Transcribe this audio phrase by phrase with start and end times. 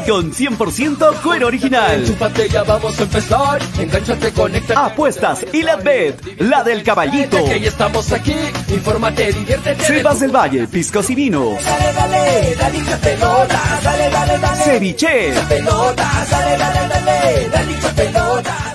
[0.00, 2.04] Raycon 100% cuero original.
[2.50, 3.60] Ya vamos a empezar.
[3.78, 4.80] Engánchate, conéctate.
[4.80, 7.44] Apuestas y la bet, la del caballito.
[7.44, 8.34] Que estamos aquí.
[8.68, 9.84] Infórmate, diviértete.
[9.84, 11.62] Sebas del Valle, piscos y vinos.
[11.62, 14.64] Dale, dale, dale pelota, dale, dale, dale.
[14.64, 15.32] Ceviche.
[15.48, 18.69] Pelota, dale, dale, dale, dale pelota,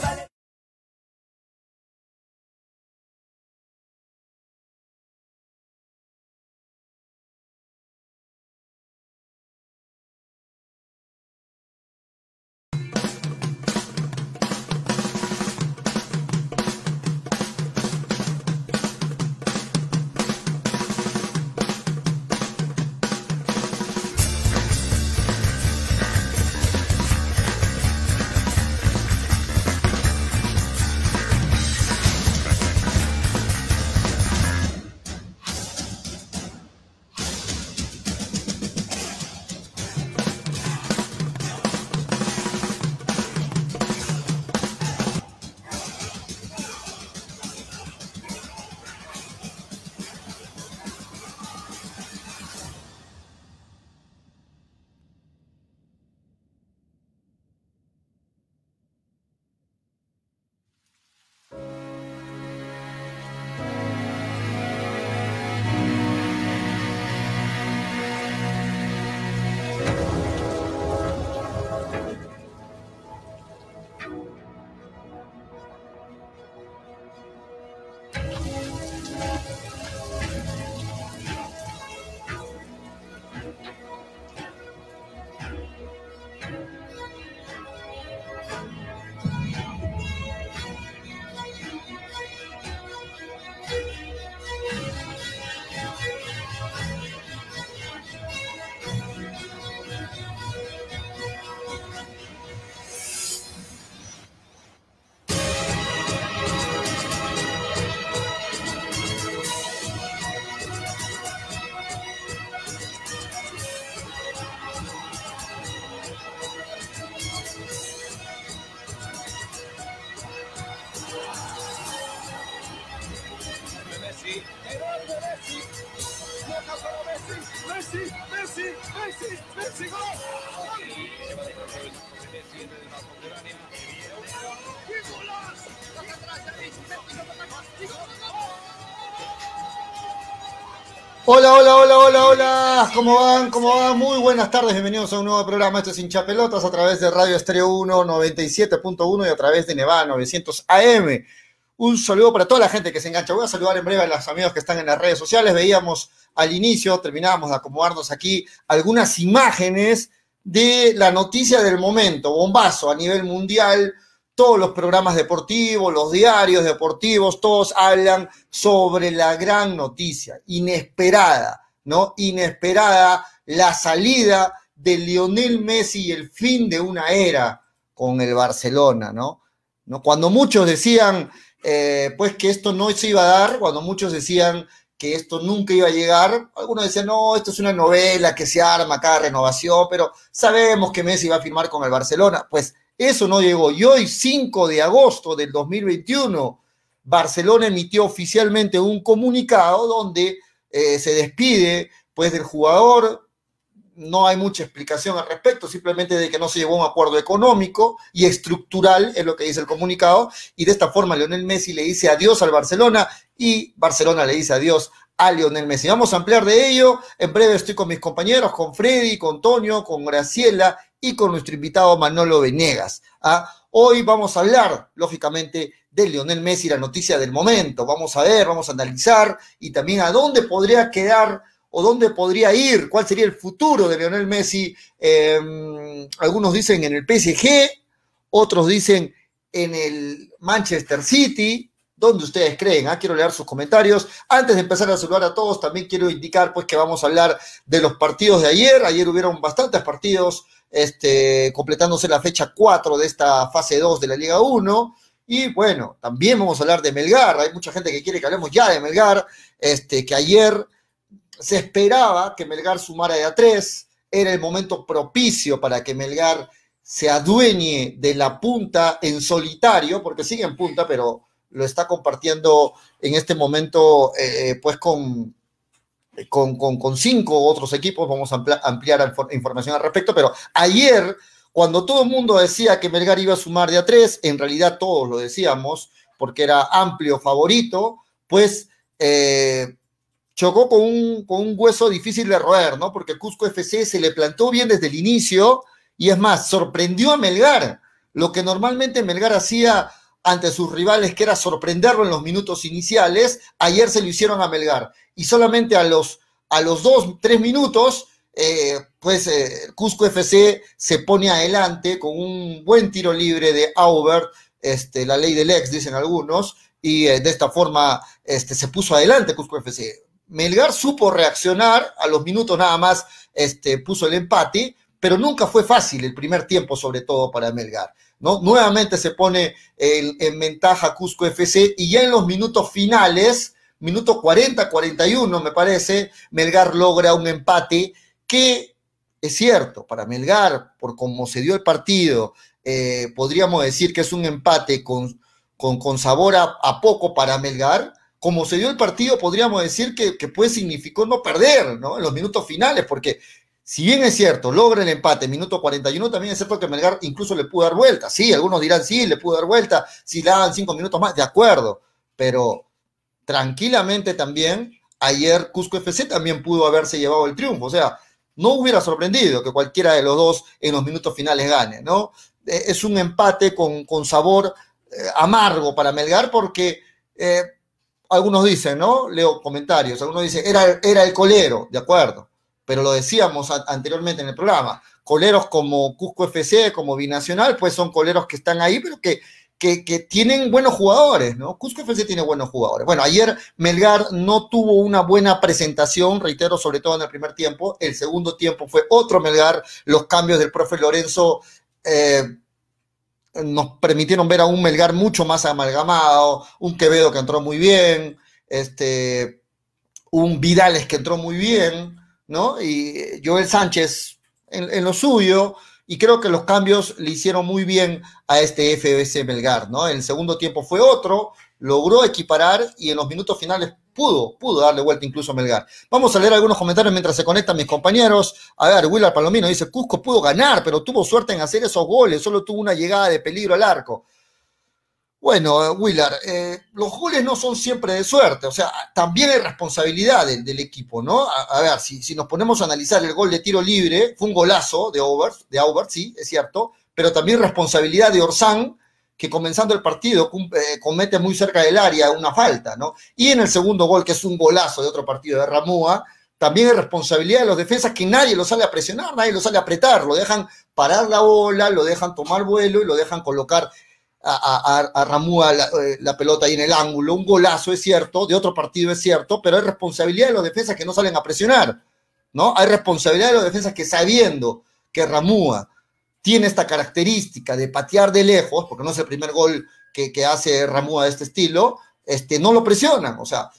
[141.28, 142.92] Hola, hola, hola, hola, hola.
[142.94, 143.50] ¿Cómo van?
[143.50, 143.98] ¿Cómo van?
[143.98, 144.74] Muy buenas tardes.
[144.74, 145.80] Bienvenidos a un nuevo programa.
[145.80, 149.74] Esto es Hincha Pelotas a través de Radio Estéreo 1 97.1 y a través de
[149.74, 151.26] Nevada 900 AM.
[151.78, 153.34] Un saludo para toda la gente que se engancha.
[153.34, 155.56] Voy a saludar en breve a los amigos que están en las redes sociales.
[155.56, 160.12] Veíamos al inicio, terminábamos de acomodarnos aquí algunas imágenes
[160.44, 163.96] de la noticia del momento, bombazo a nivel mundial.
[164.36, 172.14] Todos los programas deportivos, los diarios deportivos, todos hablan sobre la gran noticia, inesperada, ¿no?
[172.18, 177.62] Inesperada la salida de Lionel Messi y el fin de una era
[177.94, 179.42] con el Barcelona, ¿no?
[180.04, 181.32] Cuando muchos decían,
[181.64, 184.68] eh, pues que esto no se iba a dar, cuando muchos decían
[184.98, 188.62] que esto nunca iba a llegar, algunos decían, no, esto es una novela que se
[188.62, 193.28] arma cada renovación, pero sabemos que Messi va a firmar con el Barcelona, pues eso
[193.28, 193.72] no llegó.
[193.72, 196.62] Y hoy, 5 de agosto del 2021,
[197.04, 200.40] Barcelona emitió oficialmente un comunicado donde
[200.70, 203.30] eh, se despide pues del jugador.
[203.96, 207.18] No hay mucha explicación al respecto, simplemente de que no se llegó a un acuerdo
[207.18, 211.72] económico y estructural, es lo que dice el comunicado, y de esta forma Lionel Messi
[211.72, 213.08] le dice adiós al Barcelona
[213.38, 215.88] y Barcelona le dice adiós a Lionel Messi.
[215.88, 217.00] Vamos a ampliar de ello.
[217.18, 221.54] En breve estoy con mis compañeros, con Freddy, con Tonio, con Graciela y con nuestro
[221.54, 223.04] invitado Manolo Venegas.
[223.22, 223.48] ¿ah?
[223.70, 227.86] Hoy vamos a hablar, lógicamente, de Lionel Messi, la noticia del momento.
[227.86, 232.56] Vamos a ver, vamos a analizar y también a dónde podría quedar o dónde podría
[232.56, 234.76] ir, cuál sería el futuro de Lionel Messi.
[234.98, 237.70] Eh, algunos dicen en el PSG,
[238.32, 239.14] otros dicen
[239.52, 242.90] en el Manchester City, ¿Dónde ustedes creen?
[242.90, 244.08] Ah, quiero leer sus comentarios.
[244.28, 247.40] Antes de empezar a saludar a todos, también quiero indicar pues que vamos a hablar
[247.66, 248.84] de los partidos de ayer.
[248.84, 250.46] Ayer hubieron bastantes partidos,
[250.76, 254.96] este, completándose la fecha 4 de esta fase 2 de la Liga 1.
[255.28, 257.40] Y bueno, también vamos a hablar de Melgar.
[257.40, 259.26] Hay mucha gente que quiere que hablemos ya de Melgar.
[259.58, 260.68] Este, que ayer
[261.40, 263.88] se esperaba que Melgar sumara de a 3.
[264.12, 266.50] Era el momento propicio para que Melgar
[266.82, 272.74] se adueñe de la punta en solitario, porque sigue en punta, pero lo está compartiendo
[273.00, 275.34] en este momento eh, pues con,
[276.30, 278.08] con, con, cinco otros equipos.
[278.08, 281.16] Vamos a ampliar información al respecto, pero ayer
[281.56, 284.78] cuando todo el mundo decía que Melgar iba a sumar de a tres, en realidad
[284.78, 288.68] todos lo decíamos, porque era amplio favorito, pues
[289.00, 289.78] eh,
[290.36, 292.92] chocó con un, con un, hueso difícil de roer, ¿no?
[292.92, 295.64] Porque Cusco FC se le plantó bien desde el inicio
[295.98, 297.80] y es más, sorprendió a Melgar,
[298.12, 299.90] lo que normalmente Melgar hacía
[300.26, 304.50] ante sus rivales, que era sorprenderlo en los minutos iniciales, ayer se lo hicieron a
[304.50, 304.92] Melgar.
[305.16, 306.20] Y solamente a los,
[306.50, 312.66] a los dos, tres minutos eh, pues eh, Cusco FC se pone adelante con un
[312.66, 317.30] buen tiro libre de Aubert, este, la ley del ex, dicen algunos, y eh, de
[317.30, 320.04] esta forma este, se puso adelante Cusco FC.
[320.28, 325.64] Melgar supo reaccionar, a los minutos nada más este, puso el empate, pero nunca fue
[325.64, 327.94] fácil el primer tiempo, sobre todo para Melgar.
[328.22, 328.42] ¿no?
[328.42, 334.68] Nuevamente se pone en ventaja Cusco FC y ya en los minutos finales, minuto 40,
[334.68, 337.94] 41 me parece, Melgar logra un empate
[338.26, 338.76] que
[339.22, 342.34] es cierto, para Melgar, por cómo se dio el partido,
[342.64, 345.22] eh, podríamos decir que es un empate con,
[345.56, 347.94] con, sabor a, poco para Melgar.
[348.18, 351.98] Como se dio el partido, podríamos decir que, que pues significó no perder, ¿no?
[351.98, 353.20] En los minutos finales, porque
[353.68, 357.34] si bien es cierto, logra el empate, minuto 41, también es cierto que Melgar incluso
[357.34, 358.12] le pudo dar vuelta.
[358.12, 361.24] Sí, algunos dirán, sí, le pudo dar vuelta, si le daban cinco minutos más, de
[361.24, 361.82] acuerdo,
[362.16, 362.68] pero
[363.26, 367.66] tranquilamente también, ayer Cusco FC también pudo haberse llevado el triunfo.
[367.66, 367.98] O sea,
[368.36, 372.12] no hubiera sorprendido que cualquiera de los dos en los minutos finales gane, ¿no?
[372.46, 374.54] Eh, es un empate con, sabor
[374.92, 376.82] eh, amargo para Melgar porque
[377.16, 377.42] eh,
[378.10, 379.10] algunos dicen, ¿no?
[379.10, 382.30] Leo comentarios, algunos dicen, era, era el colero, de acuerdo,
[382.66, 387.92] pero lo decíamos anteriormente en el programa, coleros como Cusco FC, como Binacional, pues son
[387.92, 389.22] coleros que están ahí, pero que
[389.58, 391.58] que, tienen buenos jugadores, ¿no?
[391.58, 392.86] Cusco FC tiene buenos jugadores.
[392.86, 397.78] Bueno, ayer Melgar no tuvo una buena presentación, reitero, sobre todo en el primer tiempo.
[397.80, 399.64] El segundo tiempo fue otro Melgar.
[399.86, 401.42] Los cambios del profe Lorenzo
[401.84, 402.38] eh,
[403.44, 408.18] nos permitieron ver a un Melgar mucho más amalgamado, un Quevedo que entró muy bien,
[408.48, 409.42] este,
[410.12, 412.62] un Vidales que entró muy bien, ¿no?
[412.62, 415.56] Y Joel Sánchez en lo suyo
[415.88, 419.88] y creo que los cambios le hicieron muy bien a este FBC Melgar, ¿no?
[419.88, 424.62] En el segundo tiempo fue otro, logró equiparar y en los minutos finales pudo, pudo
[424.62, 425.66] darle vuelta incluso a Melgar.
[425.92, 428.36] Vamos a leer algunos comentarios mientras se conectan mis compañeros.
[428.58, 432.22] A ver, Willard Palomino dice, Cusco pudo ganar, pero tuvo suerte en hacer esos goles,
[432.22, 434.06] solo tuvo una llegada de peligro al arco.
[435.26, 440.28] Bueno, Willard, eh, los goles no son siempre de suerte, o sea, también hay responsabilidad
[440.28, 441.28] del, equipo, ¿no?
[441.28, 444.36] A, ver, si, si, nos ponemos a analizar el gol de tiro libre, fue un
[444.36, 448.78] golazo de Aubert, de Aubert, sí, es cierto, pero también responsabilidad de Orsán,
[449.18, 452.94] que comenzando el partido eh, comete muy cerca del área una falta, ¿no?
[453.16, 456.06] Y en el segundo gol, que es un golazo de otro partido de Ramúa,
[456.38, 459.58] también hay responsabilidad de los defensas que nadie lo sale a presionar, nadie lo sale
[459.58, 463.72] a apretar, lo dejan parar la bola, lo dejan tomar vuelo y lo dejan colocar
[464.26, 468.34] a, a, Ramúa eh, la, pelota ahí en el ángulo, un golazo es cierto, de
[468.34, 471.84] otro partido es cierto, pero hay responsabilidad de los defensas que no salen a presionar,
[472.34, 472.54] ¿no?
[472.58, 475.70] Hay responsabilidad de los defensas que sabiendo que Ramúa
[476.22, 480.66] tiene esta característica de patear de lejos, porque no es el primer gol que, hace
[480.66, 483.52] Ramúa de este estilo, este, no lo presionan, o sea,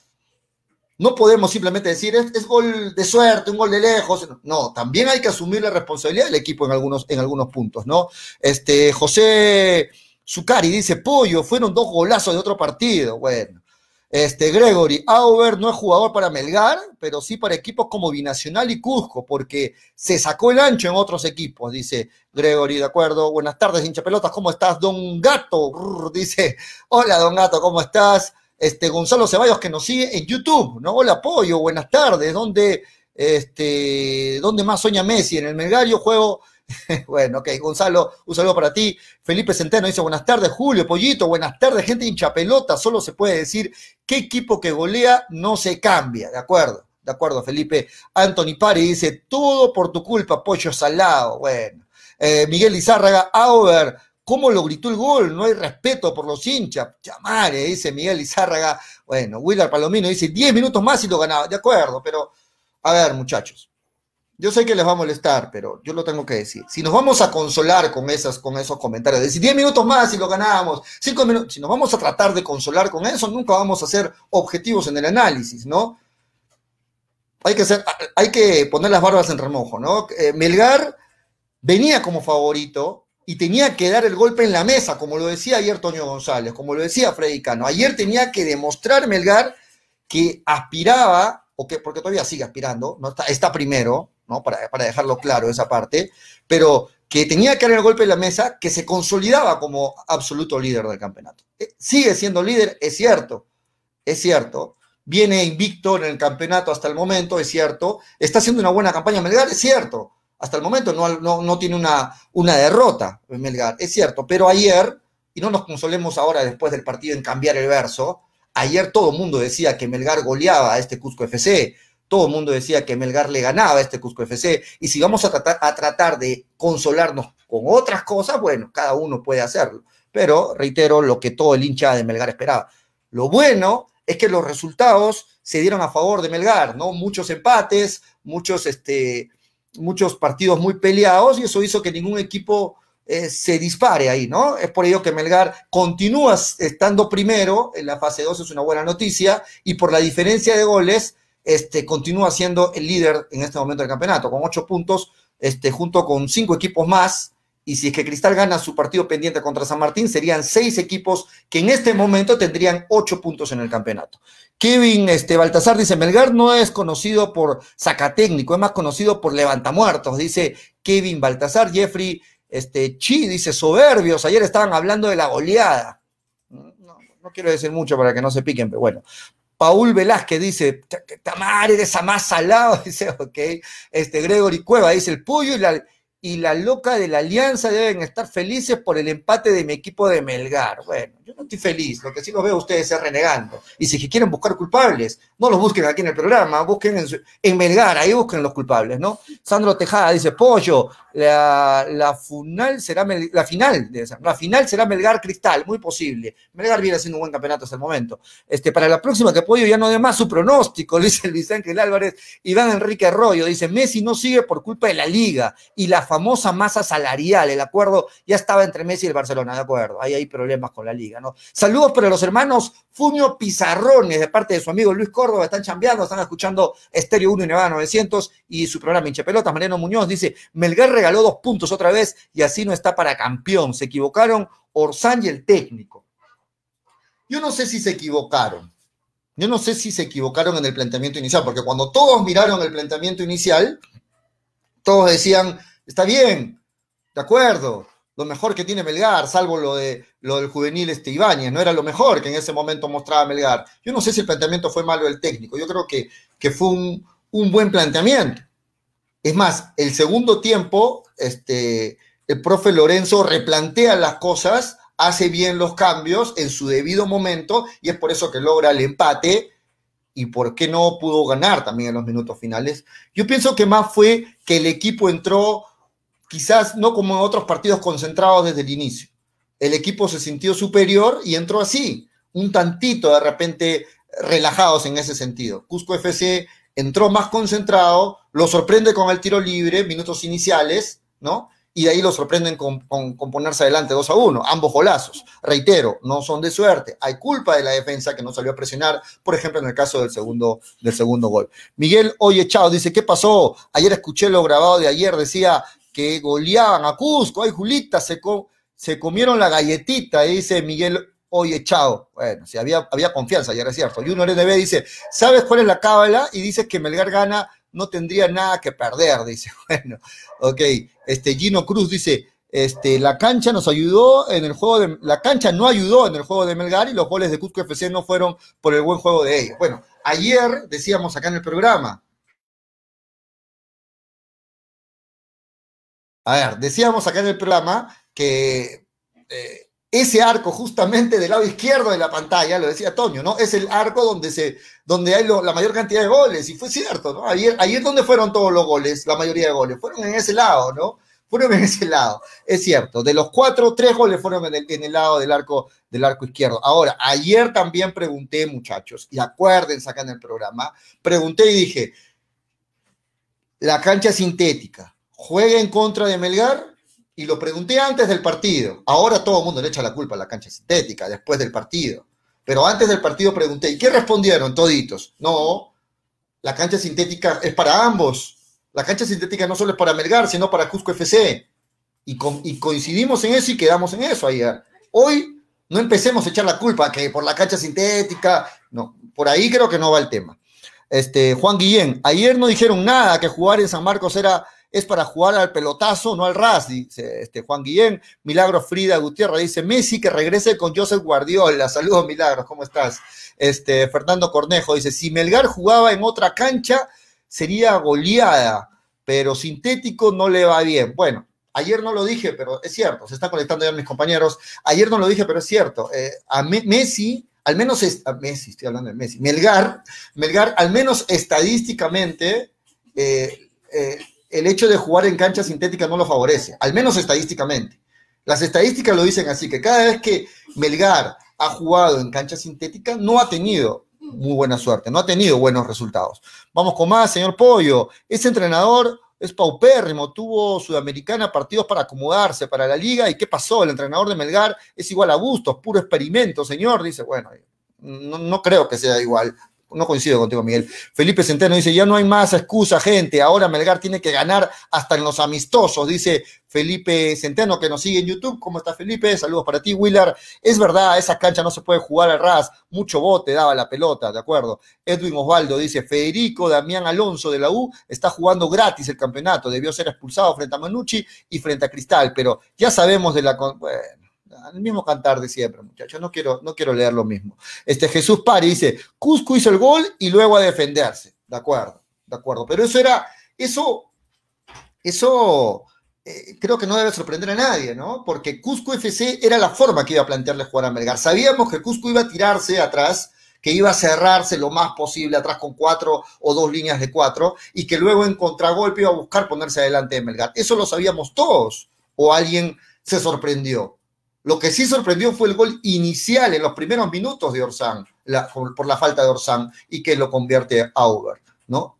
[0.98, 4.26] no podemos simplemente decir es, es, gol de suerte, un gol de lejos.
[4.42, 8.08] No, también hay que asumir la responsabilidad del equipo en algunos, en algunos puntos, ¿no?
[8.40, 9.90] Este, José
[10.26, 13.18] Zucari dice, pollo, fueron dos golazos de otro partido.
[13.18, 13.62] Bueno,
[14.10, 18.80] este, Gregory, Auber no es jugador para Melgar, pero sí para equipos como Binacional y
[18.80, 23.30] Cusco, porque se sacó el ancho en otros equipos, dice Gregory, de acuerdo.
[23.30, 24.80] Buenas tardes, hincha pelotas, ¿cómo estás?
[24.80, 26.56] Don Gato, dice,
[26.88, 28.32] hola, don Gato, ¿cómo estás?
[28.58, 30.94] Este, Gonzalo Ceballos que nos sigue en YouTube, ¿no?
[30.94, 35.38] Hola, pollo, buenas tardes, ¿dónde, este, dónde más sueña Messi?
[35.38, 36.40] En el Melgario juego
[37.06, 38.98] bueno, ok, Gonzalo, un saludo para ti.
[39.22, 43.38] Felipe Centeno dice, buenas tardes, Julio, Pollito, buenas tardes, gente hincha pelota, solo se puede
[43.38, 43.72] decir
[44.04, 46.84] qué equipo que golea no se cambia, ¿de acuerdo?
[47.02, 47.88] De acuerdo, Felipe.
[48.14, 51.38] Anthony Pari dice, todo por tu culpa, pollo salado.
[51.38, 51.86] Bueno.
[52.18, 53.96] Eh, Miguel Lizárraga, Auber,
[54.28, 55.36] ¿Cómo lo gritó el gol?
[55.36, 56.96] No hay respeto por los hinchas.
[57.00, 58.80] Chamare, dice Miguel Izárraga.
[59.06, 61.46] Bueno, Willard Palomino dice 10 minutos más y lo ganaba.
[61.46, 62.32] De acuerdo, pero
[62.82, 63.70] a ver, muchachos.
[64.38, 66.64] Yo sé que les va a molestar, pero yo lo tengo que decir.
[66.68, 70.18] Si nos vamos a consolar con, esas, con esos comentarios, decir 10 minutos más y
[70.18, 73.82] lo ganamos, 5 minutos, si nos vamos a tratar de consolar con eso, nunca vamos
[73.82, 75.98] a ser objetivos en el análisis, ¿no?
[77.44, 80.06] Hay que, ser, hay que poner las barbas en remojo, ¿no?
[80.18, 80.96] Eh, Melgar
[81.62, 85.56] venía como favorito, y tenía que dar el golpe en la mesa, como lo decía
[85.56, 87.66] ayer Toño González, como lo decía Freddy Cano.
[87.66, 89.56] Ayer tenía que demostrar Melgar
[90.06, 93.08] que aspiraba, o que, porque todavía sigue aspirando, ¿no?
[93.08, 94.42] está, está primero, ¿no?
[94.42, 96.10] Para, para, dejarlo claro esa parte,
[96.46, 100.58] pero que tenía que dar el golpe en la mesa, que se consolidaba como absoluto
[100.58, 101.44] líder del campeonato.
[101.58, 103.46] Eh, sigue siendo líder, es cierto,
[104.04, 104.76] es cierto.
[105.04, 108.00] Viene invicto en el campeonato hasta el momento, es cierto.
[108.18, 111.76] Está haciendo una buena campaña Melgar, es cierto hasta el momento no, no, no tiene
[111.76, 115.00] una, una derrota Melgar, es cierto, pero ayer,
[115.34, 118.22] y no nos consolemos ahora después del partido en cambiar el verso,
[118.54, 121.74] ayer todo el mundo decía que Melgar goleaba a este Cusco FC,
[122.08, 125.24] todo el mundo decía que Melgar le ganaba a este Cusco FC, y si vamos
[125.24, 130.54] a tratar, a tratar de consolarnos con otras cosas, bueno, cada uno puede hacerlo, pero
[130.54, 132.68] reitero lo que todo el hincha de Melgar esperaba.
[133.10, 136.92] Lo bueno es que los resultados se dieron a favor de Melgar, ¿no?
[136.92, 139.30] Muchos empates, muchos, este,
[139.78, 142.76] muchos partidos muy peleados y eso hizo que ningún equipo
[143.08, 144.56] eh, se dispare ahí, ¿no?
[144.56, 148.82] Es por ello que Melgar continúa estando primero en la fase 2, es una buena
[148.82, 153.84] noticia, y por la diferencia de goles, este, continúa siendo el líder en este momento
[153.84, 157.32] del campeonato, con ocho puntos, este, junto con cinco equipos más,
[157.64, 161.26] y si es que Cristal gana su partido pendiente contra San Martín, serían seis equipos
[161.48, 164.20] que en este momento tendrían ocho puntos en el campeonato.
[164.58, 170.18] Kevin este, Baltasar dice, Melgar no es conocido por sacatécnico, es más conocido por levantamuertos,
[170.18, 171.72] dice Kevin Baltasar.
[171.72, 176.00] Jeffrey este, Chi dice, soberbios, ayer estaban hablando de la goleada.
[176.48, 176.72] No,
[177.22, 179.02] no quiero decir mucho para que no se piquen, pero bueno.
[179.56, 180.82] Paul Velázquez dice,
[181.22, 183.38] Tamar, eres a más salado, dice, ok.
[183.90, 185.82] Este, Gregory Cueva dice, el Puyo y la,
[186.20, 190.08] y la loca de la alianza deben estar felices por el empate de mi equipo
[190.08, 190.84] de Melgar.
[190.84, 193.60] Bueno, yo no estoy feliz, lo que sí los veo a ustedes es renegando.
[193.80, 197.04] Y si quieren buscar culpables, no los busquen aquí en el programa, busquen
[197.42, 199.18] en, Melgar, ahí busquen los culpables, ¿no?
[199.42, 203.90] Sandro Tejada dice, Pollo, la, la final será la final,
[204.20, 206.36] la final será Melgar Cristal, muy posible.
[206.52, 208.20] Melgar viene haciendo un buen campeonato hasta el momento.
[208.46, 211.78] Este, para la próxima que Pollo ya no dé más su pronóstico, dice Luis Ángel
[211.78, 212.14] Álvarez,
[212.44, 216.52] Iván Enrique Arroyo, dice, Messi no sigue por culpa de la liga y la famosa
[216.52, 220.26] masa salarial, el acuerdo ya estaba entre Messi y el Barcelona, de acuerdo, ahí hay
[220.26, 221.15] problemas con la liga,
[221.52, 226.04] Saludos para los hermanos Funio Pizarrones, de parte de su amigo Luis Córdoba, están chambeando,
[226.04, 230.34] están escuchando Estéreo 1 y Nevada 900 y su programa Hinche Pelotas, Mariano Muñoz dice,
[230.54, 235.24] Melgar regaló dos puntos otra vez y así no está para campeón, se equivocaron Orsán
[235.24, 236.04] y el técnico.
[237.28, 238.72] Yo no sé si se equivocaron,
[239.36, 242.72] yo no sé si se equivocaron en el planteamiento inicial, porque cuando todos miraron el
[242.72, 243.78] planteamiento inicial,
[244.82, 246.62] todos decían, está bien,
[247.14, 251.52] de acuerdo, lo mejor que tiene Melgar, salvo lo, de, lo del juvenil este Ibáñez,
[251.52, 253.64] no era lo mejor que en ese momento mostraba Melgar.
[253.84, 256.08] Yo no sé si el planteamiento fue malo del técnico, yo creo que,
[256.38, 258.42] que fue un, un, buen planteamiento.
[259.22, 265.74] Es más, el segundo tiempo, este, el profe Lorenzo replantea las cosas, hace bien los
[265.74, 269.50] cambios en su debido momento y es por eso que logra el empate
[270.14, 272.86] y por qué no pudo ganar también en los minutos finales.
[273.14, 275.64] Yo pienso que más fue que el equipo entró
[276.28, 279.08] quizás no como en otros partidos concentrados desde el inicio.
[279.58, 283.86] El equipo se sintió superior y entró así, un tantito de repente
[284.20, 285.66] relajados en ese sentido.
[285.66, 291.50] Cusco FC entró más concentrado, lo sorprende con el tiro libre, minutos iniciales, ¿no?
[291.76, 294.42] y de ahí lo sorprenden con, ponerse adelante 2 a 1.
[294.46, 296.96] Ambos golazos, reitero, no son de suerte.
[297.02, 300.00] Hay culpa de la defensa que no salió a presionar, por ejemplo, en el caso
[300.00, 301.50] del segundo, del segundo gol.
[301.76, 303.54] Miguel Oye Chao dice: ¿Qué pasó?
[303.74, 305.62] Ayer escuché lo grabado de ayer, decía
[305.96, 307.42] que goleaban a Cusco.
[307.42, 308.20] Ay, Julita, se,
[309.00, 312.10] comieron la galletita, dice Miguel Oye Chao.
[312.12, 314.02] Bueno, si había, confianza, ayer es cierto.
[314.02, 316.28] Y uno NB dice: ¿Sabes cuál es la cábala?
[316.34, 319.50] Y dice que Melgar gana no tendría nada que perder, dice.
[319.68, 319.98] Bueno,
[320.40, 320.60] ok.
[321.06, 325.50] Este, Gino Cruz dice, este, la cancha nos ayudó en el juego de, la cancha
[325.50, 328.36] no ayudó en el juego de Melgar y los goles de Cusco FC no fueron
[328.60, 329.58] por el buen juego de ellos.
[329.58, 332.04] Bueno, ayer decíamos acá en el programa,
[336.26, 338.86] a ver, decíamos acá en el programa que
[339.28, 343.38] eh, ese arco justamente del lado izquierdo de la pantalla, lo decía Toño, ¿no?
[343.38, 347.14] Es el arco donde, se, donde hay la mayor cantidad de goles, y fue cierto,
[347.14, 347.28] ¿no?
[347.28, 350.72] Ayer, ayer donde fueron todos los goles, la mayoría de goles, fueron en ese lado,
[350.72, 350.98] ¿no?
[351.28, 352.20] fueron en ese lado.
[352.44, 355.70] Es cierto, de los cuatro, tres goles fueron en el, en el lado del arco,
[355.88, 356.64] del arco izquierdo.
[356.64, 361.92] Ahora, ayer también pregunté, muchachos, y acuérdense acá en el programa, pregunté y dije,
[363.60, 366.64] la cancha sintética, ¿juega en contra de Melgar?
[367.16, 368.82] Y lo pregunté antes del partido.
[368.86, 372.06] Ahora todo el mundo le echa la culpa a la cancha sintética, después del partido.
[372.44, 375.14] Pero antes del partido pregunté, ¿y qué respondieron toditos?
[375.18, 375.74] No,
[376.42, 378.36] la cancha sintética es para ambos.
[378.72, 381.48] La cancha sintética no solo es para Melgar, sino para Cusco FC.
[382.04, 384.62] Y, y coincidimos en eso y quedamos en eso ayer.
[384.92, 389.50] Hoy no empecemos a echar la culpa que por la cancha sintética, no, por ahí
[389.50, 390.38] creo que no va el tema.
[390.88, 395.04] Este, Juan Guillén, ayer no dijeron nada que jugar en San Marcos era es para
[395.04, 398.02] jugar al pelotazo, no al ras, dice este, Juan Guillén.
[398.24, 401.68] Milagro Frida Gutiérrez dice, Messi que regrese con Joseph Guardiola.
[401.68, 403.00] Saludos, Milagros, ¿cómo estás?
[403.36, 406.88] Este, Fernando Cornejo dice, si Melgar jugaba en otra cancha,
[407.28, 408.70] sería goleada,
[409.04, 410.94] pero sintético no le va bien.
[410.96, 414.38] Bueno, ayer no lo dije, pero es cierto, se están conectando ya mis compañeros.
[414.64, 415.90] Ayer no lo dije, pero es cierto.
[415.92, 417.82] Eh, a Messi, al menos,
[418.20, 419.82] Messi, estoy hablando de Messi, Melgar,
[420.14, 422.52] Melgar, al menos estadísticamente,
[422.94, 423.98] eh, eh,
[424.30, 427.80] el hecho de jugar en cancha sintética no lo favorece, al menos estadísticamente.
[428.24, 432.96] Las estadísticas lo dicen así, que cada vez que Melgar ha jugado en cancha sintética,
[432.96, 436.20] no ha tenido muy buena suerte, no ha tenido buenos resultados.
[436.52, 437.88] Vamos con más, señor Pollo.
[438.08, 443.08] Ese entrenador es paupérrimo, tuvo Sudamericana partidos para acomodarse para la liga.
[443.08, 443.62] ¿Y qué pasó?
[443.62, 446.82] El entrenador de Melgar es igual a Bustos, puro experimento, señor.
[446.82, 447.30] Dice, bueno,
[447.78, 449.34] no, no creo que sea igual
[449.70, 450.68] no coincido contigo, Miguel.
[450.94, 453.20] Felipe Centeno dice, ya no hay más excusa, gente.
[453.20, 457.98] Ahora Melgar tiene que ganar hasta en los amistosos, dice Felipe Centeno, que nos sigue
[457.98, 458.38] en YouTube.
[458.40, 459.16] ¿Cómo está Felipe?
[459.16, 460.14] Saludos para ti, Willard.
[460.40, 462.50] Es verdad, esa cancha no se puede jugar al ras.
[462.70, 464.60] Mucho bote daba la pelota, ¿de acuerdo?
[464.84, 469.50] Edwin Osvaldo dice, Federico Damián Alonso de la U está jugando gratis el campeonato.
[469.50, 473.36] Debió ser expulsado frente a Manucci y frente a Cristal, pero ya sabemos de la...
[474.54, 476.00] el mismo cantar de siempre, muchachos.
[476.00, 477.36] No quiero, no quiero leer lo mismo.
[477.64, 481.14] Este Jesús Pari dice: Cusco hizo el gol y luego a defenderse.
[481.26, 482.46] De acuerdo, de acuerdo.
[482.46, 483.06] Pero eso era,
[483.36, 483.92] eso,
[484.82, 485.64] eso
[486.08, 488.04] eh, creo que no debe sorprender a nadie, ¿no?
[488.06, 490.98] Porque Cusco FC era la forma que iba a plantearle jugar a Melgar.
[490.98, 493.10] Sabíamos que Cusco iba a tirarse atrás,
[493.42, 497.34] que iba a cerrarse lo más posible atrás con cuatro o dos líneas de cuatro
[497.52, 500.30] y que luego en contragolpe iba a buscar ponerse adelante de Melgar.
[500.36, 501.68] Eso lo sabíamos todos.
[501.96, 503.76] O alguien se sorprendió.
[504.26, 507.86] Lo que sí sorprendió fue el gol inicial en los primeros minutos de Orsán,
[508.34, 511.78] por, la falta de Orsán, y que lo convierte a Uber, ¿no?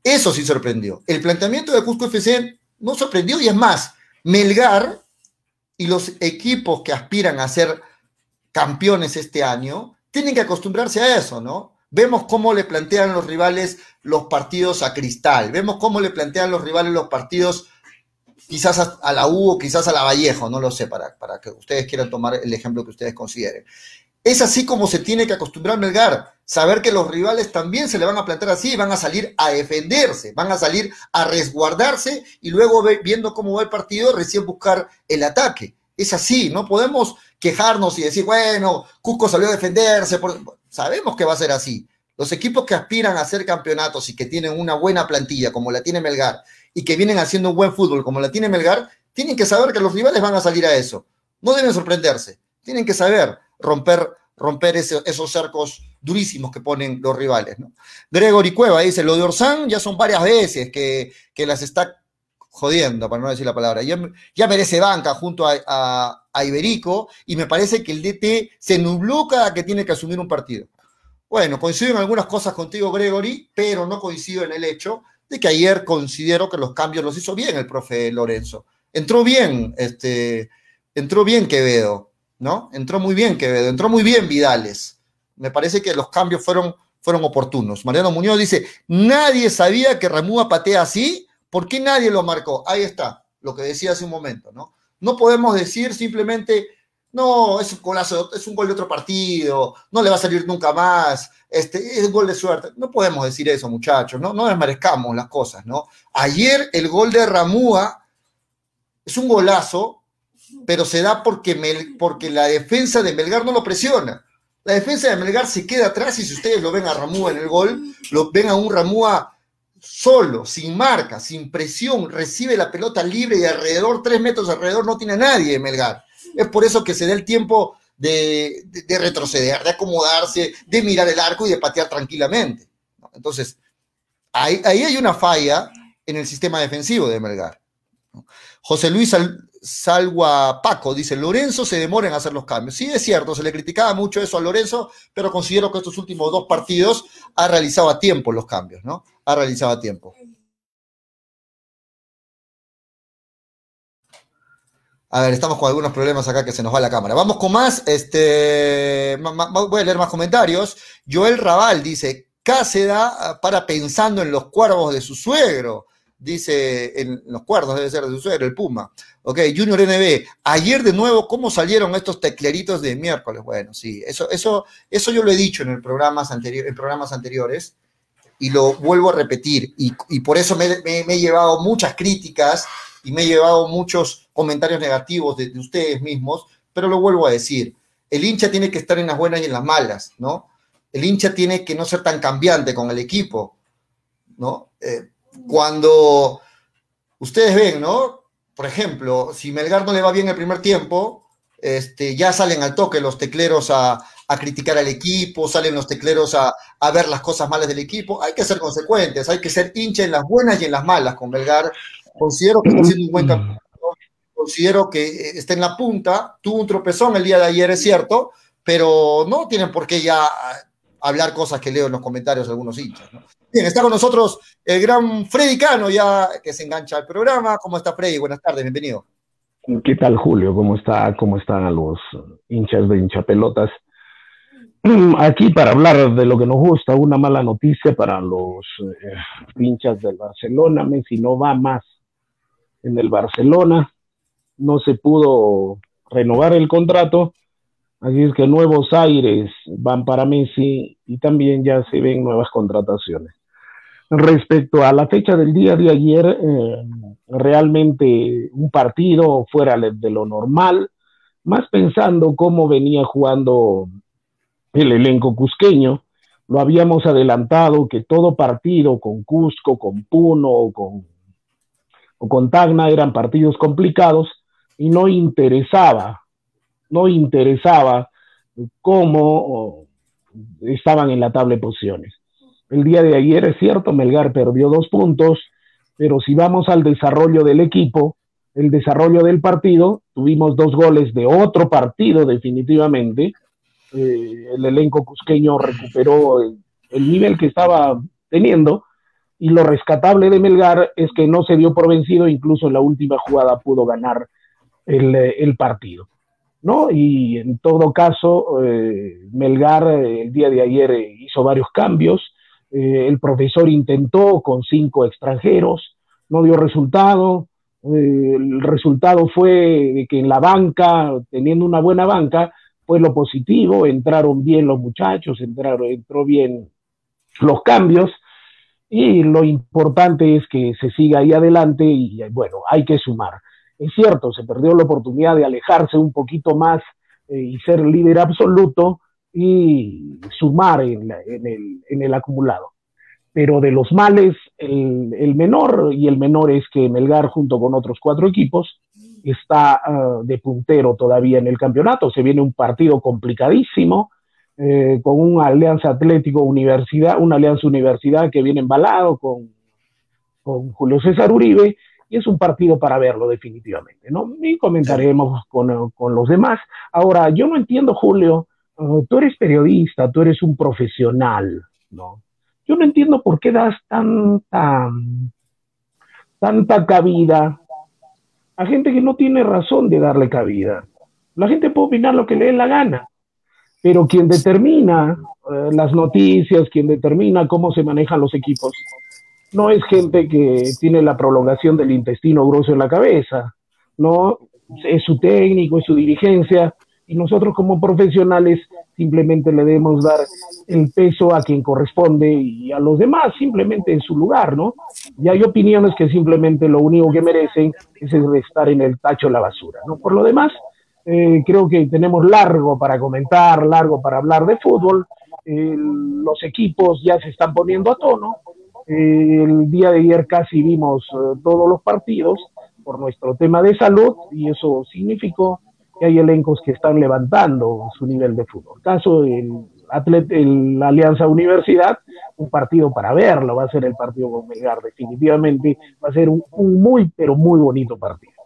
[0.00, 1.02] Eso sí sorprendió.
[1.08, 5.00] El planteamiento de Cusco FC no sorprendió y es más, Melgar
[5.76, 7.82] y los equipos que aspiran a ser
[8.52, 11.74] campeones este año tienen que acostumbrarse a eso, ¿no?
[11.90, 16.62] Vemos cómo le plantean los rivales los partidos a Cristal, vemos cómo le plantean los
[16.62, 17.66] rivales los partidos
[18.46, 21.50] quizás a la U o quizás a la Vallejo, no lo sé, para, para que
[21.50, 23.64] ustedes quieran tomar el ejemplo que ustedes consideren.
[24.24, 28.04] Es así como se tiene que acostumbrar Melgar, saber que los rivales también se le
[28.04, 32.50] van a plantear así, van a salir a defenderse, van a salir a resguardarse y
[32.50, 35.74] luego viendo cómo va el partido, recién buscar el ataque.
[35.96, 40.20] Es así, no podemos quejarnos y decir, bueno, Cusco salió a defenderse,
[40.68, 41.88] sabemos que va a ser así.
[42.16, 45.82] Los equipos que aspiran a ser campeonatos y que tienen una buena plantilla, como la
[45.82, 46.42] tiene Melgar,
[46.78, 49.80] y que vienen haciendo un buen fútbol como la tiene Melgar, tienen que saber que
[49.80, 51.06] los rivales van a salir a eso.
[51.40, 52.38] No deben sorprenderse.
[52.62, 57.56] Tienen que saber romper, romper esos cercos durísimos que ponen los rivales.
[58.12, 61.96] Gregory Cueva dice, lo de Orsán ya son varias veces que, que las está
[62.48, 63.82] jodiendo, para no decir la palabra.
[63.82, 63.98] Ya,
[64.36, 69.26] ya merece banca junto a, a, Iberico y me parece que el DT se nubló
[69.26, 70.68] cada que tiene que asumir un partido.
[71.28, 75.48] Bueno, coincido en algunas cosas contigo, Gregory, pero no coincido en el hecho de que
[75.48, 78.64] ayer considero que los cambios los hizo bien el profe Lorenzo.
[78.92, 80.50] Entró bien, este,
[80.94, 82.70] entró bien Quevedo, ¿no?
[82.72, 85.00] Entró muy bien Quevedo, entró muy bien Vidales.
[85.36, 87.84] Me parece que los cambios fueron, fueron oportunos.
[87.84, 92.64] Mariano Muñoz dice, nadie sabía que Ramúa patea así, ¿por qué nadie lo marcó?
[92.66, 94.74] Ahí está, lo que decía hace un momento, ¿no?
[95.00, 96.68] No podemos decir simplemente,
[97.18, 100.46] no, es un golazo, es un gol de otro partido, no le va a salir
[100.46, 102.68] nunca más, este, es gol de suerte.
[102.76, 105.88] No podemos decir eso, muchachos, no, no desmerezcamos las cosas, ¿no?
[106.12, 108.06] Ayer el gol de Ramúa
[109.04, 110.04] es un golazo,
[110.64, 111.56] pero se da porque,
[111.98, 114.24] porque la defensa de Melgar no lo presiona.
[114.62, 117.38] La defensa de Melgar se queda atrás y si ustedes lo ven a Ramúa en
[117.38, 119.36] el gol, lo ven a un Ramúa
[119.80, 124.96] solo, sin marca, sin presión, recibe la pelota libre y alrededor, tres metros alrededor, no
[124.96, 126.04] tiene nadie Melgar.
[126.36, 131.18] Es por eso que se da el tiempo de, retroceder, de acomodarse, de mirar el
[131.18, 132.68] arco y de patear tranquilamente.
[133.12, 133.58] Entonces,
[134.32, 135.70] ahí, ahí hay una falla
[136.06, 137.60] en el sistema defensivo de Melgar.
[138.62, 139.14] José Luis
[139.60, 142.76] Salgua Paco dice, Lorenzo se demora en hacer los cambios.
[142.76, 146.30] Sí, es cierto, se le criticaba mucho eso a Lorenzo, pero considero que estos últimos
[146.30, 149.04] dos partidos ha realizado a tiempo los cambios, ¿no?
[149.24, 150.14] Ha realizado a tiempo.
[155.10, 157.14] A ver, estamos con algunos problemas acá que se nos va la cámara.
[157.14, 157.82] Vamos con más.
[157.86, 160.76] Este, voy a leer más comentarios.
[161.10, 165.86] Joel Raval dice: Cáceda ah, para pensando en los cuervos de su suegro.
[166.20, 168.92] Dice, en los cuerdos debe ser de su suegro, el Puma.
[169.22, 170.26] Ok, Junior NB.
[170.44, 173.42] Ayer de nuevo, ¿cómo salieron estos tecleritos de miércoles?
[173.44, 177.76] Bueno, sí, eso, eso, eso yo lo he dicho en, el programas en programas anteriores
[178.40, 179.72] y lo vuelvo a repetir.
[179.76, 182.66] Y, por eso me he llevado muchas críticas
[183.04, 187.74] y me he llevado muchos comentarios negativos de, ustedes mismos, pero lo vuelvo a decir,
[188.10, 190.48] el hincha tiene que estar en las buenas y en las malas, ¿no?
[190.92, 193.56] El hincha tiene que no ser tan cambiante con el equipo,
[194.36, 194.70] ¿no?
[194.80, 195.10] Eh,
[195.46, 196.40] cuando
[197.18, 198.22] ustedes ven, ¿no?
[198.54, 201.26] Por ejemplo, si Melgar no le va bien el primer tiempo,
[201.60, 204.04] este, ya salen al toque los tecleros a,
[204.38, 208.22] criticar al equipo, salen los tecleros a, a, ver las cosas malas del equipo.
[208.22, 211.14] Hay que ser consecuentes, hay que ser hincha en las buenas y en las malas
[211.14, 211.72] con Melgar
[212.18, 213.28] Considero que está haciendo un buen mm.
[213.28, 213.64] campeonato,
[214.34, 217.82] considero que eh, está en la punta, tuvo un tropezón el día de ayer, es
[217.82, 218.30] cierto,
[218.64, 220.26] pero no tienen por qué ya
[221.00, 223.08] hablar cosas que leo en los comentarios de algunos hinchas.
[223.52, 227.56] Bien, está con nosotros el gran Freddy Cano, ya que se engancha al programa.
[227.58, 228.18] ¿Cómo está Freddy?
[228.18, 229.06] Buenas tardes, bienvenido.
[229.84, 230.54] ¿Qué tal, Julio?
[230.54, 231.14] ¿Cómo está?
[231.16, 231.98] ¿Cómo están los
[232.48, 233.70] hinchas de hinchapelotas?
[235.18, 239.14] Aquí para hablar de lo que nos gusta, una mala noticia para los eh,
[239.56, 240.84] hinchas del Barcelona.
[240.84, 241.82] Messi no va más
[242.88, 243.92] en el Barcelona,
[244.56, 245.78] no se pudo
[246.10, 247.32] renovar el contrato,
[248.00, 253.34] así es que nuevos aires van para Messi y también ya se ven nuevas contrataciones.
[254.10, 256.76] Respecto a la fecha del día de ayer, eh,
[257.28, 260.90] realmente un partido fuera de lo normal,
[261.44, 263.88] más pensando cómo venía jugando
[264.72, 266.02] el elenco cusqueño,
[266.48, 271.04] lo habíamos adelantado que todo partido con Cusco, con Puno, con
[272.18, 274.28] o con Tacna eran partidos complicados
[274.76, 276.22] y no interesaba,
[276.90, 278.10] no interesaba
[278.80, 279.86] cómo
[280.60, 282.14] estaban en la tabla posiciones.
[282.70, 285.38] El día de ayer es cierto, Melgar perdió dos puntos,
[285.96, 288.16] pero si vamos al desarrollo del equipo,
[288.54, 293.32] el desarrollo del partido, tuvimos dos goles de otro partido definitivamente.
[293.94, 298.84] Eh, el elenco cusqueño recuperó el nivel que estaba teniendo
[299.38, 302.80] y lo rescatable de Melgar es que no se dio por vencido, incluso en la
[302.80, 304.26] última jugada pudo ganar
[304.84, 306.08] el, el partido.
[306.62, 306.90] ¿no?
[306.90, 312.20] Y en todo caso, eh, Melgar eh, el día de ayer eh, hizo varios cambios.
[312.70, 315.96] el profesor intentó con cinco extranjeros,
[316.28, 317.48] no dio resultado.
[317.82, 322.52] el resultado fue que en la banca, teniendo una buena banca,
[322.84, 326.68] fue lo positivo, entraron bien los muchachos, entraron, entró bien
[327.40, 328.10] los cambios
[328.90, 333.34] y lo importante es que se siga ahí adelante y bueno, hay que sumar.
[333.78, 336.82] Es cierto, se perdió la oportunidad de alejarse un poquito más
[337.28, 339.00] eh, y ser líder absoluto
[339.32, 342.72] y sumar en, el, en, el, acumulado.
[343.32, 347.74] Pero de los males, el, el, menor, y el menor es que Melgar junto con
[347.74, 348.80] otros cuatro equipos
[349.22, 352.10] está ah, de puntero todavía en el campeonato.
[352.10, 354.10] Se viene un partido complicadísimo
[354.60, 359.50] eh, con un Alianza Atlético Universidad, una Alianza Universidad que viene embalado con,
[360.42, 361.76] con Julio César Uribe,
[362.10, 364.34] y es un partido para verlo definitivamente, ¿no?
[364.42, 366.58] Y comentaremos con, con los demás.
[366.90, 372.22] Ahora, yo no entiendo, Julio, uh, tú eres periodista, tú eres un profesional, ¿no?
[372.66, 374.90] Yo no entiendo por qué das tanta,
[376.40, 377.60] tanta cabida
[378.56, 380.84] a gente que no tiene razón de darle cabida.
[381.36, 383.08] La gente puede opinar lo que le dé la gana
[383.82, 385.16] pero quien determina
[385.50, 388.72] eh, las noticias, quien determina cómo se manejan los equipos,
[389.52, 393.54] no es gente que tiene la prolongación del intestino grueso en la cabeza,
[393.96, 394.38] no
[394.84, 396.74] es su técnico, es su dirigencia,
[397.08, 398.60] y nosotros como profesionales
[398.94, 400.20] simplemente le debemos dar
[400.66, 404.74] el peso a quien corresponde y a los demás simplemente en su lugar, ¿no?
[405.16, 409.32] Y hay opiniones que simplemente lo único que merecen es estar en el tacho de
[409.32, 409.96] la basura, ¿no?
[409.96, 410.52] Por lo demás,
[411.10, 415.06] eh, creo que tenemos largo para comentar, largo para hablar de fútbol.
[415.46, 418.36] los equipos ya se están poniendo a tono.
[418.86, 422.38] el día de ayer casi vimos eh, todos los partidos
[422.84, 425.60] por nuestro tema de salud y eso significó
[425.98, 428.82] que hay elencos que están levantando su nivel de fútbol.
[428.82, 432.00] Caso el, la Alianza Universidad,
[432.36, 436.28] un partido para verlo, va a ser el partido con Melgar, definitivamente va a ser
[436.28, 436.42] un
[436.82, 438.37] muy, pero muy bonito partido.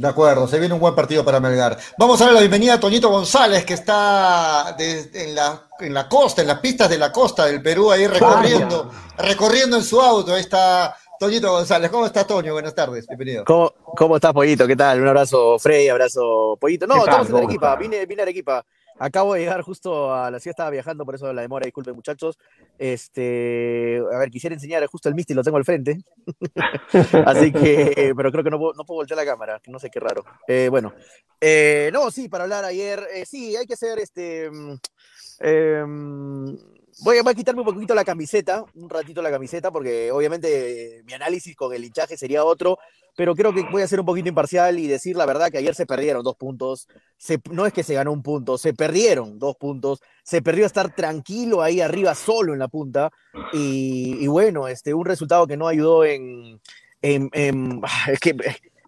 [0.00, 1.76] De acuerdo, se viene un buen partido para Melgar.
[1.98, 6.08] Vamos a darle la bienvenida a Toñito González, que está de- en, la, en la
[6.08, 10.32] costa, en las pistas de la costa del Perú, ahí recorriendo, recorriendo en su auto.
[10.32, 11.90] Ahí está Toñito González.
[11.90, 12.54] ¿Cómo está, Toño?
[12.54, 13.44] Buenas tardes, bienvenido.
[13.44, 14.66] ¿Cómo, ¿Cómo estás, Pollito?
[14.66, 15.02] ¿Qué tal?
[15.02, 16.86] Un abrazo, Freddy, abrazo, Pollito.
[16.86, 17.78] No, estamos en ¿Cómo Arequipa, estás?
[17.80, 18.64] vine, vine a Arequipa.
[19.02, 22.38] Acabo de llegar justo a la ciudad, estaba viajando, por eso la demora, disculpen muchachos.
[22.78, 26.02] Este, a ver, quisiera enseñar justo el Misty, lo tengo al frente.
[27.24, 30.22] Así que, pero creo que no puedo, voltear la cámara, no sé qué raro.
[30.46, 30.92] Eh, bueno,
[31.40, 34.50] eh, no, sí, para hablar ayer, eh, sí, hay que hacer este.
[36.98, 41.12] Voy, a, quitarme un poquito la camiseta, un ratito la camiseta, porque obviamente eh, mi
[41.12, 42.78] análisis con el hinchaje sería otro,
[43.16, 45.74] pero creo que voy a ser un poquito imparcial y decir la verdad que ayer
[45.74, 46.88] se perdieron dos puntos.
[47.50, 50.00] No es que se ganó un punto, se perdieron dos puntos.
[50.22, 53.10] Se perdió estar tranquilo ahí arriba, solo en la punta.
[53.52, 56.60] Y, bueno, este, un resultado que no ayudó en.
[57.02, 58.34] en- en- ah, es, que,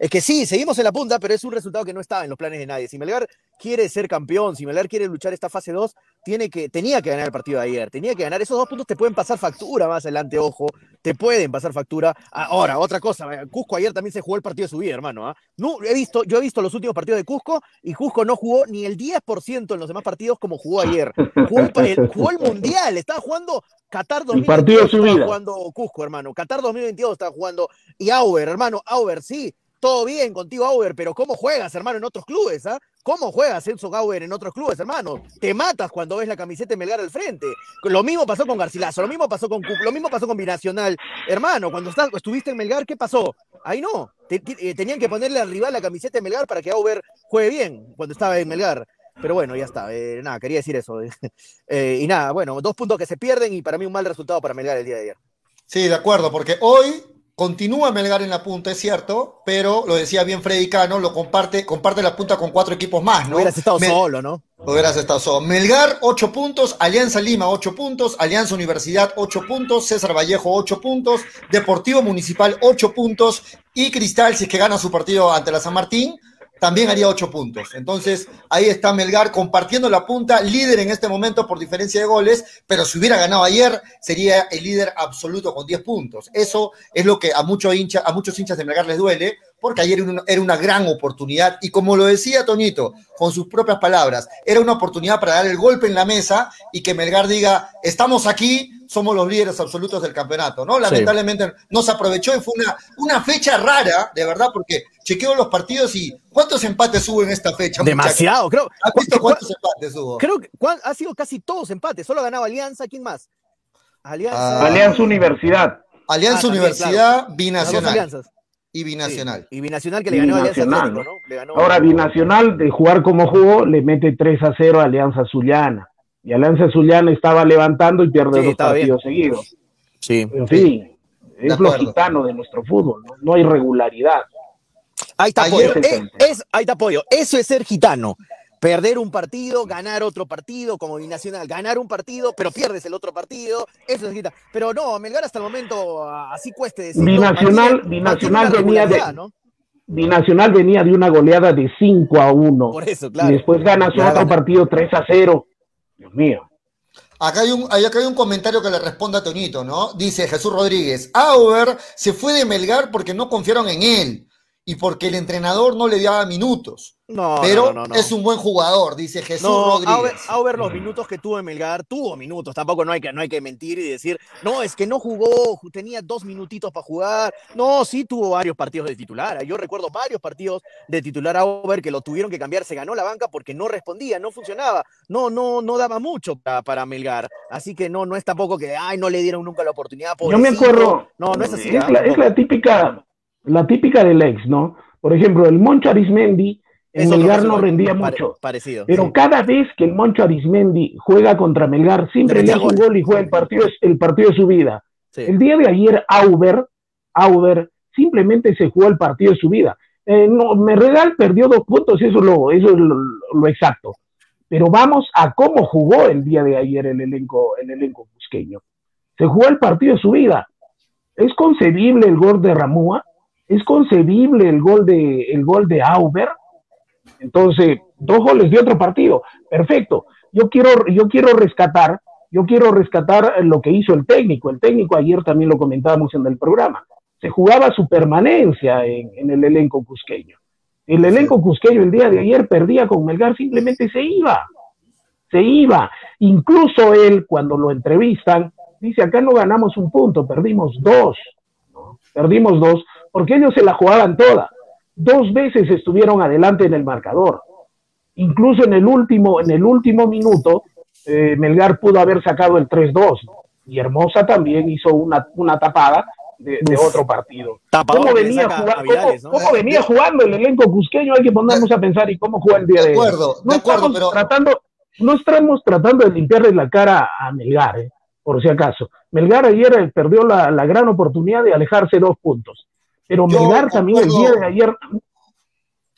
[0.02, 2.30] es que sí, seguimos en la punta, pero es un resultado que no estaba en
[2.30, 2.88] los planes de nadie.
[2.88, 7.00] Si Melgar quiere ser campeón, si Melgar quiere luchar esta fase 2, tiene que, tenía
[7.00, 7.88] que ganar el partido de ayer.
[7.88, 8.42] Tenía que ganar.
[8.42, 10.66] Esos dos puntos te pueden pasar factura más adelante, ojo
[11.02, 12.16] te pueden pasar factura.
[12.30, 15.28] Ahora, otra cosa, eh, Cusco ayer también se jugó el partido de su vida, hermano.
[15.28, 15.36] ¿ah?
[15.56, 18.64] No, he visto, yo he visto los últimos partidos de Cusco y Cusco no jugó
[18.66, 21.12] ni el 10% en los demás partidos como jugó ayer.
[21.48, 25.24] Jugó el, jugó Mundial, estaba jugando Qatar El partido 2022, de su estaba vida.
[25.26, 26.32] jugando Cusco, hermano.
[26.32, 27.68] Qatar 2022 estaba jugando.
[27.98, 29.54] Y Auber, hermano, Auber, sí.
[29.82, 32.64] Todo bien contigo, Auber, pero ¿cómo juegas, hermano, en otros clubes?
[32.66, 32.78] ¿ah?
[33.02, 35.24] ¿Cómo juegas, Enzo Auber, en otros clubes, hermano?
[35.40, 37.48] Te matas cuando ves la camiseta de Melgar al frente.
[37.82, 40.96] Lo mismo pasó con Garcilaso, lo mismo pasó con lo mismo pasó con Binacional.
[41.26, 43.34] Hermano, cuando estás- estuviste en Melgar, ¿qué pasó?
[43.64, 44.12] Ahí no.
[44.30, 47.92] Eh, tenían que ponerle al rival la camiseta de Melgar para que Auber juegue bien
[47.96, 48.86] cuando estaba en Melgar.
[49.20, 49.92] Pero bueno, ya está.
[49.92, 51.00] eh, nada, quería decir eso.
[51.66, 54.40] Eh, y nada, bueno, dos puntos que se pierden y para mí un mal resultado
[54.40, 55.16] para Melgar el día de ayer.
[55.66, 57.02] Sí, de acuerdo, porque hoy
[57.34, 61.64] continúa Melgar en la punta, es cierto, pero lo decía bien Freddy Cano, lo comparte,
[61.66, 63.36] comparte la punta con cuatro equipos más, ¿no?
[63.36, 64.42] Hubieras estado Mel- solo, ¿no?
[64.64, 65.40] Hubieras estado solo.
[65.44, 66.76] Melgar, 8 puntos.
[66.78, 68.14] Alianza Lima, 8 puntos.
[68.20, 69.86] Alianza Universidad, 8 puntos.
[69.88, 71.22] César Vallejo, 8 puntos.
[71.50, 73.42] Deportivo Municipal, 8 puntos.
[73.74, 76.14] Y Cristal, si es que gana su partido ante la San Martín,
[76.62, 77.74] también haría 8 puntos.
[77.74, 82.44] Entonces, ahí está Melgar compartiendo la punta, líder en este momento por diferencia de goles,
[82.68, 86.30] pero si hubiera ganado ayer, sería el líder absoluto con 10 puntos.
[86.32, 89.80] Eso es lo que a, muchos hincha, a muchos hinchas de Melgar les duele, porque
[89.80, 91.56] ayer era una, gran oportunidad.
[91.62, 95.56] Y como lo decía Toñito, con sus propias palabras, era una oportunidad para dar el
[95.56, 100.12] golpe en la mesa y que Melgar diga, estamos aquí, somos los líderes absolutos del
[100.12, 100.80] campeonato, ¿no?
[100.80, 105.46] Lamentablemente no se aprovechó y fue una, una fecha rara, de verdad, porque chequeo los
[105.46, 107.84] partidos y ¿cuántos empates hubo en esta fecha?
[107.84, 108.68] Demasiado, creo.
[108.82, 110.18] ¿Has visto cu- cuántos empates hubo?
[110.18, 110.50] Creo que
[110.82, 112.04] ha sido casi todos empates.
[112.04, 112.88] Solo ha ganado Alianza.
[112.88, 113.28] ¿Quién más?
[114.02, 114.60] Alianza.
[114.60, 115.78] Ah, Alianza Universidad.
[116.08, 118.26] Alianza Ah, también, Universidad, Las dos Binacional alianzas.
[118.72, 119.46] Y Binacional.
[119.50, 121.18] Sí, Y Binacional que le ganó a Alianza Atlético, ¿no?
[121.28, 125.24] Le ganó- Ahora Binacional, de jugar como jugó, le mete 3 a 0 a Alianza
[125.30, 125.88] Zuliana.
[126.24, 128.56] Y Alianza Zuliana estaba levantando y pierde Sí, dos bien.
[128.56, 129.56] partidos seguidos.
[129.98, 130.26] Sí.
[130.32, 130.96] En fin,
[131.38, 133.14] es lo gitano de nuestro fútbol, ¿no?
[133.20, 134.22] No hay regularidad.
[135.18, 135.86] Ahí está Ayer- Pollo.
[135.86, 137.02] Eh, es, ahí está Pollo.
[137.10, 138.16] Eso es ser gitano.
[138.62, 141.48] Perder un partido, ganar otro partido, como Binacional.
[141.48, 143.66] Ganar un partido, pero pierdes el otro partido.
[143.88, 144.22] Eso es.
[144.52, 147.10] Pero no, Melgar hasta el momento, así cueste decirlo.
[147.10, 149.02] Binacional- Binacional venía de-.
[149.86, 152.70] Binacional venía de una goleada de 5 a 1.
[152.70, 153.30] Por eso, Y claro.
[153.30, 154.28] después gana su Ya otro gana.
[154.28, 155.44] partido 3 a 0.
[155.96, 156.48] Dios mío.
[157.18, 159.92] Acá hay, un, acá hay un comentario que le responde a Toñito, ¿no?
[159.94, 164.28] Dice Jesús Rodríguez, Auer se fue de Melgar porque no confiaron en él
[164.64, 166.96] y porque el entrenador no le daba minutos.
[167.08, 167.94] No, pero no, no, no.
[167.94, 169.88] es un buen jugador, dice Jesús No, Rodríguez.
[169.94, 173.20] Auber, Auber los minutos que tuvo en Melgar, tuvo minutos, tampoco no hay, que, no
[173.20, 176.84] hay que mentir y decir, no, es que no jugó, ju- tenía dos minutitos para
[176.84, 177.34] jugar.
[177.54, 179.42] No, sí tuvo varios partidos de titular.
[179.44, 183.02] Yo recuerdo varios partidos de titular Auber que lo tuvieron que cambiar, se ganó la
[183.02, 187.28] banca porque no respondía, no funcionaba, no, no, no daba mucho para, para Melgar.
[187.50, 190.14] Así que no, no es tampoco que, ay, no le dieron nunca la oportunidad.
[190.18, 190.64] Yo me pobrecito.
[190.64, 191.08] acuerdo.
[191.18, 191.76] No, no es así.
[191.76, 193.04] Es la, es la típica,
[193.44, 194.76] la típica del ex, ¿no?
[195.00, 196.60] Por ejemplo, el Moncho Arismendi
[196.92, 198.36] en Melgar no rendía mucho.
[198.40, 198.84] Parecido.
[198.86, 199.12] Pero sí.
[199.12, 202.76] cada vez que el Moncho Arismendi juega contra Melgar, siempre Le hace un gol.
[202.76, 204.84] gol y juega el partido, el partido de su vida.
[205.10, 205.22] Sí.
[205.22, 206.66] El día de ayer, Auber,
[207.14, 209.76] Auber simplemente se jugó el partido de su vida.
[210.04, 212.96] Eh, no, Merredal perdió dos puntos, eso es, lo, eso es lo,
[213.34, 213.94] lo exacto.
[214.48, 218.60] Pero vamos a cómo jugó el día de ayer el elenco, el elenco cusqueño.
[219.16, 220.46] Se jugó el partido de su vida.
[221.16, 223.04] ¿Es concebible el gol de Ramúa?
[223.54, 226.28] ¿Es concebible el gol de, el gol de Auber?
[227.18, 229.22] Entonces, dos goles de otro partido.
[229.50, 230.06] Perfecto.
[230.32, 232.00] Yo quiero, yo quiero rescatar
[232.32, 234.48] yo quiero rescatar lo que hizo el técnico.
[234.48, 236.82] El técnico ayer también lo comentábamos en el programa.
[237.20, 240.38] Se jugaba su permanencia en, el elenco cusqueño.
[240.86, 244.46] El elenco cusqueño el día de ayer perdía con Melgar, simplemente se iba.
[245.30, 245.90] Se iba.
[246.20, 251.18] Incluso él, cuando lo entrevistan, dice, acá no ganamos un punto, perdimos dos.
[252.14, 254.50] Perdimos dos, porque ellos se la jugaban toda.
[254.96, 257.42] Dos veces estuvieron adelante en el marcador.
[258.16, 260.64] Incluso en el último, en el último minuto,
[261.06, 263.20] eh, Melgar pudo haber sacado el 3-2.
[263.66, 266.06] Y Hermosa también hizo una, una tapada
[266.38, 267.60] de, otro partido.
[267.86, 271.14] ¿Cómo, venía, jugando el elenco cusqueño?
[271.16, 273.58] Hay que ponernos a pensar y cómo juega el día de, de acuerdo, No de
[273.58, 274.62] acuerdo, estamos tratando,
[274.98, 277.90] no estamos tratando de limpiarle la cara a Melgar, eh,
[278.22, 278.90] por si acaso.
[279.12, 282.66] Melgar ayer eh, perdió la, la, gran oportunidad de alejarse dos puntos.
[283.06, 284.76] Pero Melgar también el día de ayer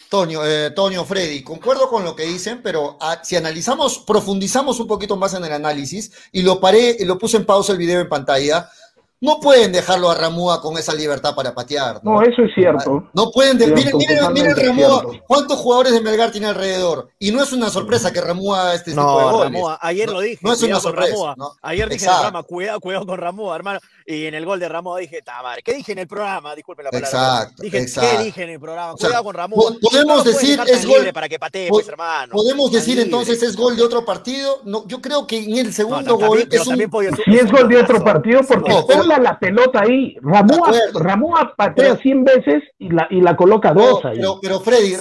[0.09, 4.87] Toño, eh, Toño, Freddy, concuerdo con lo que dicen, pero ah, si analizamos, profundizamos un
[4.87, 8.09] poquito más en el análisis y lo paré, lo puse en pausa el video en
[8.09, 8.69] pantalla,
[9.25, 12.01] no pueden dejarlo a Ramúa con esa libertad para patear.
[12.03, 13.09] No, eso es cierto.
[13.15, 13.57] No pueden.
[13.57, 17.09] miren, miren, miren Ramúa, ¿cuántos jugadores de Melgar tiene alrededor?
[17.19, 19.53] Y no es una sorpresa que Ramúa este no, tipo de goles.
[19.53, 20.39] Ramúa, ayer lo dije.
[20.43, 21.35] No es una sorpresa.
[21.63, 23.81] Ayer dije en el programa, cuidado, cuidado con Ramúa, hermano.
[24.07, 26.55] Y en el gol de Ramúa dije, madre, ¿qué dije en el programa?
[26.55, 27.09] Disculpe la palabra.
[27.09, 27.63] Exacto.
[27.63, 28.11] Dije, exacto.
[28.19, 28.95] ¿qué dije en el programa?
[28.95, 29.77] Cuidado con Ramúa.
[29.81, 31.11] Podemos decir, es gol.
[31.15, 32.33] Para que patee, pues, hermano.
[32.33, 34.61] Podemos decir entonces, es gol de otro partido.
[34.65, 36.47] No, yo creo que en el segundo gol.
[36.51, 36.77] es un...
[37.25, 38.75] Si es gol de otro partido, porque
[39.19, 44.21] la pelota ahí Ramúa, patea 100 veces y la, y la coloca dos ahí.
[44.41, 44.97] Pero, Freddy,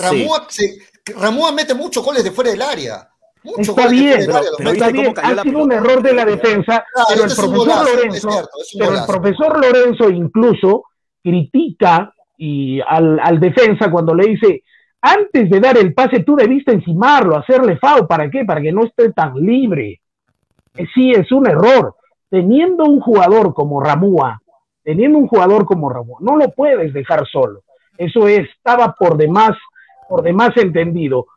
[1.15, 3.10] Ramúa, mete muchos goles de fuera del área.
[3.58, 4.21] está bien,
[4.58, 5.13] pero, está bien.
[5.21, 10.10] Ha sido un error de la defensa, pero, el profesor Lorenzo, pero el profesor Lorenzo
[10.10, 10.86] incluso
[11.21, 14.63] critica y al, al defensa cuando le dice,
[15.06, 18.45] antes de dar el pase tú debiste encimarlo, hacerle FAO, ¿para qué?
[18.45, 19.99] Para que no esté tan libre.
[20.76, 21.95] Eh, sí, es un error.
[22.34, 24.41] Teniendo un jugador como Ramúa,
[24.84, 27.62] teniendo un jugador como Ramón, no lo puedes dejar solo.
[27.96, 29.52] Eso estaba por demás,
[30.10, 31.28] por demás entendido.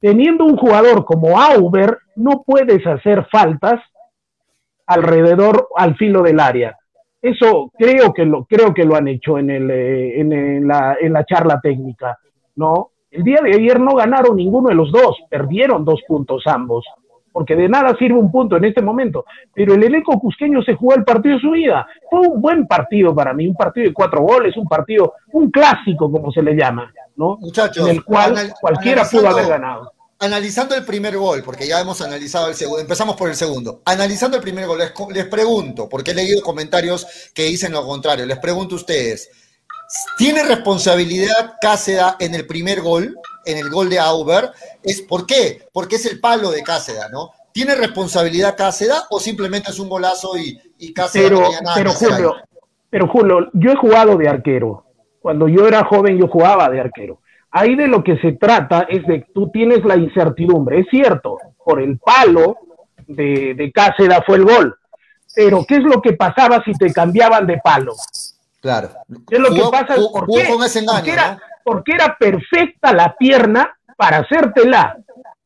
[0.00, 3.78] Teniendo un jugador como Auber, no puedes hacer faltas
[4.86, 6.78] alrededor, al filo del área.
[7.20, 11.12] Eso creo que lo, creo que lo han hecho en, el, eh, en, la, en
[11.12, 12.18] la charla técnica,
[12.56, 12.92] ¿no?
[13.10, 16.86] El día de ayer no ganaron ninguno de los dos, perdieron dos puntos ambos
[17.32, 19.24] porque de nada sirve un punto en este momento.
[19.54, 21.86] Pero el elenco cusqueño se jugó el partido de su vida.
[22.10, 26.10] Fue un buen partido para mí, un partido de cuatro goles, un partido, un clásico,
[26.10, 27.38] como se le llama, ¿no?
[27.40, 29.92] Muchachos, en el cual cualquiera pudo haber ganado.
[30.20, 33.82] Analizando el primer gol, porque ya hemos analizado el segundo, empezamos por el segundo.
[33.84, 38.24] Analizando el primer gol, les, les pregunto, porque he leído comentarios que dicen lo contrario,
[38.24, 39.30] les pregunto a ustedes,
[40.16, 43.16] ¿tiene responsabilidad Cáceda en el primer gol?
[43.44, 44.50] En el gol de Auber,
[44.82, 45.66] es ¿por qué?
[45.72, 47.30] Porque es el palo de Cáceda, ¿no?
[47.52, 52.34] ¿Tiene responsabilidad Cáceda o simplemente es un golazo y, y Cáceda pero, pero Julio,
[52.88, 54.86] pero Julio, yo he jugado de arquero.
[55.20, 57.20] Cuando yo era joven yo jugaba de arquero.
[57.50, 60.80] Ahí de lo que se trata es de que tú tienes la incertidumbre.
[60.80, 62.56] Es cierto, por el palo
[63.06, 64.76] de, de Cáceda fue el gol.
[65.34, 67.94] Pero ¿qué es lo que pasaba si te cambiaban de palo?
[68.60, 68.90] Claro.
[69.28, 69.96] ¿Qué es lo que pasa?
[69.96, 70.48] ¿Por qué?
[70.48, 71.38] Con ese engaño, ¿no?
[71.64, 74.96] Porque era perfecta la pierna para hacértela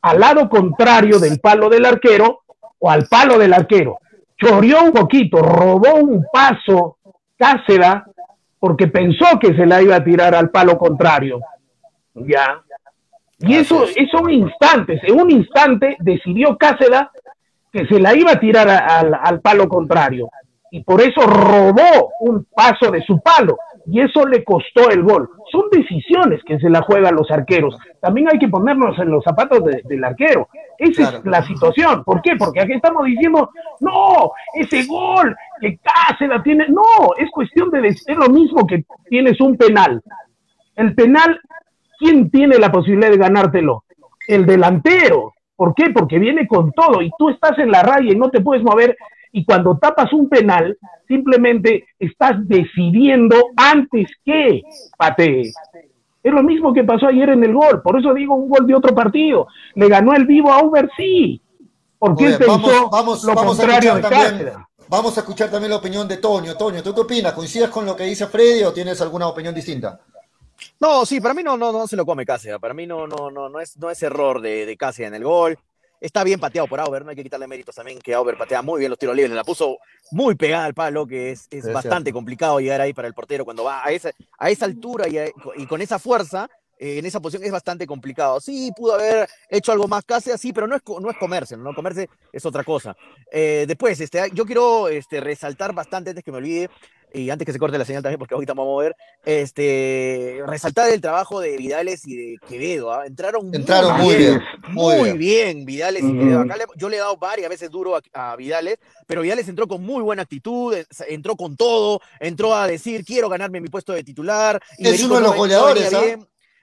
[0.02, 2.42] al lado contrario del palo del arquero
[2.78, 3.98] o al palo del arquero.
[4.36, 6.98] Chorió un poquito, robó un paso
[7.36, 8.02] Cáceres
[8.58, 11.40] porque pensó que se la iba a tirar al palo contrario.
[12.14, 12.62] Ya.
[13.38, 15.00] Y eso, es son instantes.
[15.04, 17.02] En un instante decidió Cáceres
[17.72, 20.30] que se la iba a tirar al, al palo contrario.
[20.70, 23.58] Y por eso robó un paso de su palo
[23.89, 25.30] y eso le costó el gol.
[25.51, 27.76] Son decisiones que se la juegan los arqueros.
[28.01, 30.49] También hay que ponernos en los zapatos del arquero.
[30.78, 32.03] Esa es la situación.
[32.05, 32.37] ¿Por qué?
[32.37, 36.66] Porque aquí estamos diciendo, no, ese gol que Cáceres tiene.
[36.68, 37.87] No, es cuestión de.
[37.89, 40.03] Es lo mismo que tienes un penal.
[40.74, 41.41] El penal,
[41.99, 43.84] ¿quién tiene la posibilidad de ganártelo?
[44.26, 45.32] El delantero.
[45.55, 45.91] ¿Por qué?
[45.91, 48.97] Porque viene con todo y tú estás en la raya y no te puedes mover
[49.37, 54.62] y cuando tapas un penal, simplemente estás decidiendo antes que
[54.97, 55.55] patees.
[56.22, 58.74] Es lo mismo que pasó ayer en el gol, por eso digo un gol de
[58.74, 59.47] otro partido.
[59.74, 61.43] Le ganó el vivo a Uber, sí,
[61.99, 64.53] porque él pensó vamos, lo contrario de también,
[64.89, 66.57] Vamos a escuchar también la opinión de Toño.
[66.57, 67.34] Toño, ¿tú qué opinas?
[67.34, 70.01] ¿Coincides con lo que dice Freddy o tienes alguna opinión distinta?
[70.80, 72.59] No, sí, para mí no, no, no se lo come Cáceres.
[72.59, 75.24] Para mí no, no, no, no es, no es error de, de Cáceres en el
[75.24, 75.59] gol.
[76.01, 78.80] Está bien pateado por Auber, no hay que quitarle méritos también, que Auber patea muy
[78.80, 79.78] bien los tiros libres, la puso
[80.11, 83.64] muy pegada al palo, que es, es bastante complicado llegar ahí para el portero cuando
[83.64, 87.53] va a esa, a esa altura y, con esa fuerza, eh, en esa posición es
[87.53, 88.40] bastante complicado.
[88.40, 91.74] Sí, pudo haber hecho algo más casi así, pero no es, no es comerse, ¿no?
[91.74, 92.94] Comerse es otra cosa.
[93.32, 96.68] Eh, después, este, yo quiero este, resaltar bastante antes que me olvide
[97.16, 100.90] y antes que se corte la señal también, porque ahorita vamos a ver, este, resaltar
[100.90, 102.92] el trabajo de Vidales y de Quevedo.
[102.92, 103.06] ¿ah?
[103.06, 105.64] Entraron, Entraron muy bien, muy bien.
[105.64, 106.40] Vidales y Quevedo.
[106.40, 110.02] Acá yo le he dado varias veces duro a, Vidales, pero Vidales entró con muy
[110.02, 110.76] buena actitud,
[111.08, 114.60] entró con todo, entró a decir, quiero ganarme mi puesto de titular.
[114.76, 116.02] Y es uno de los goleadores, ¿ah?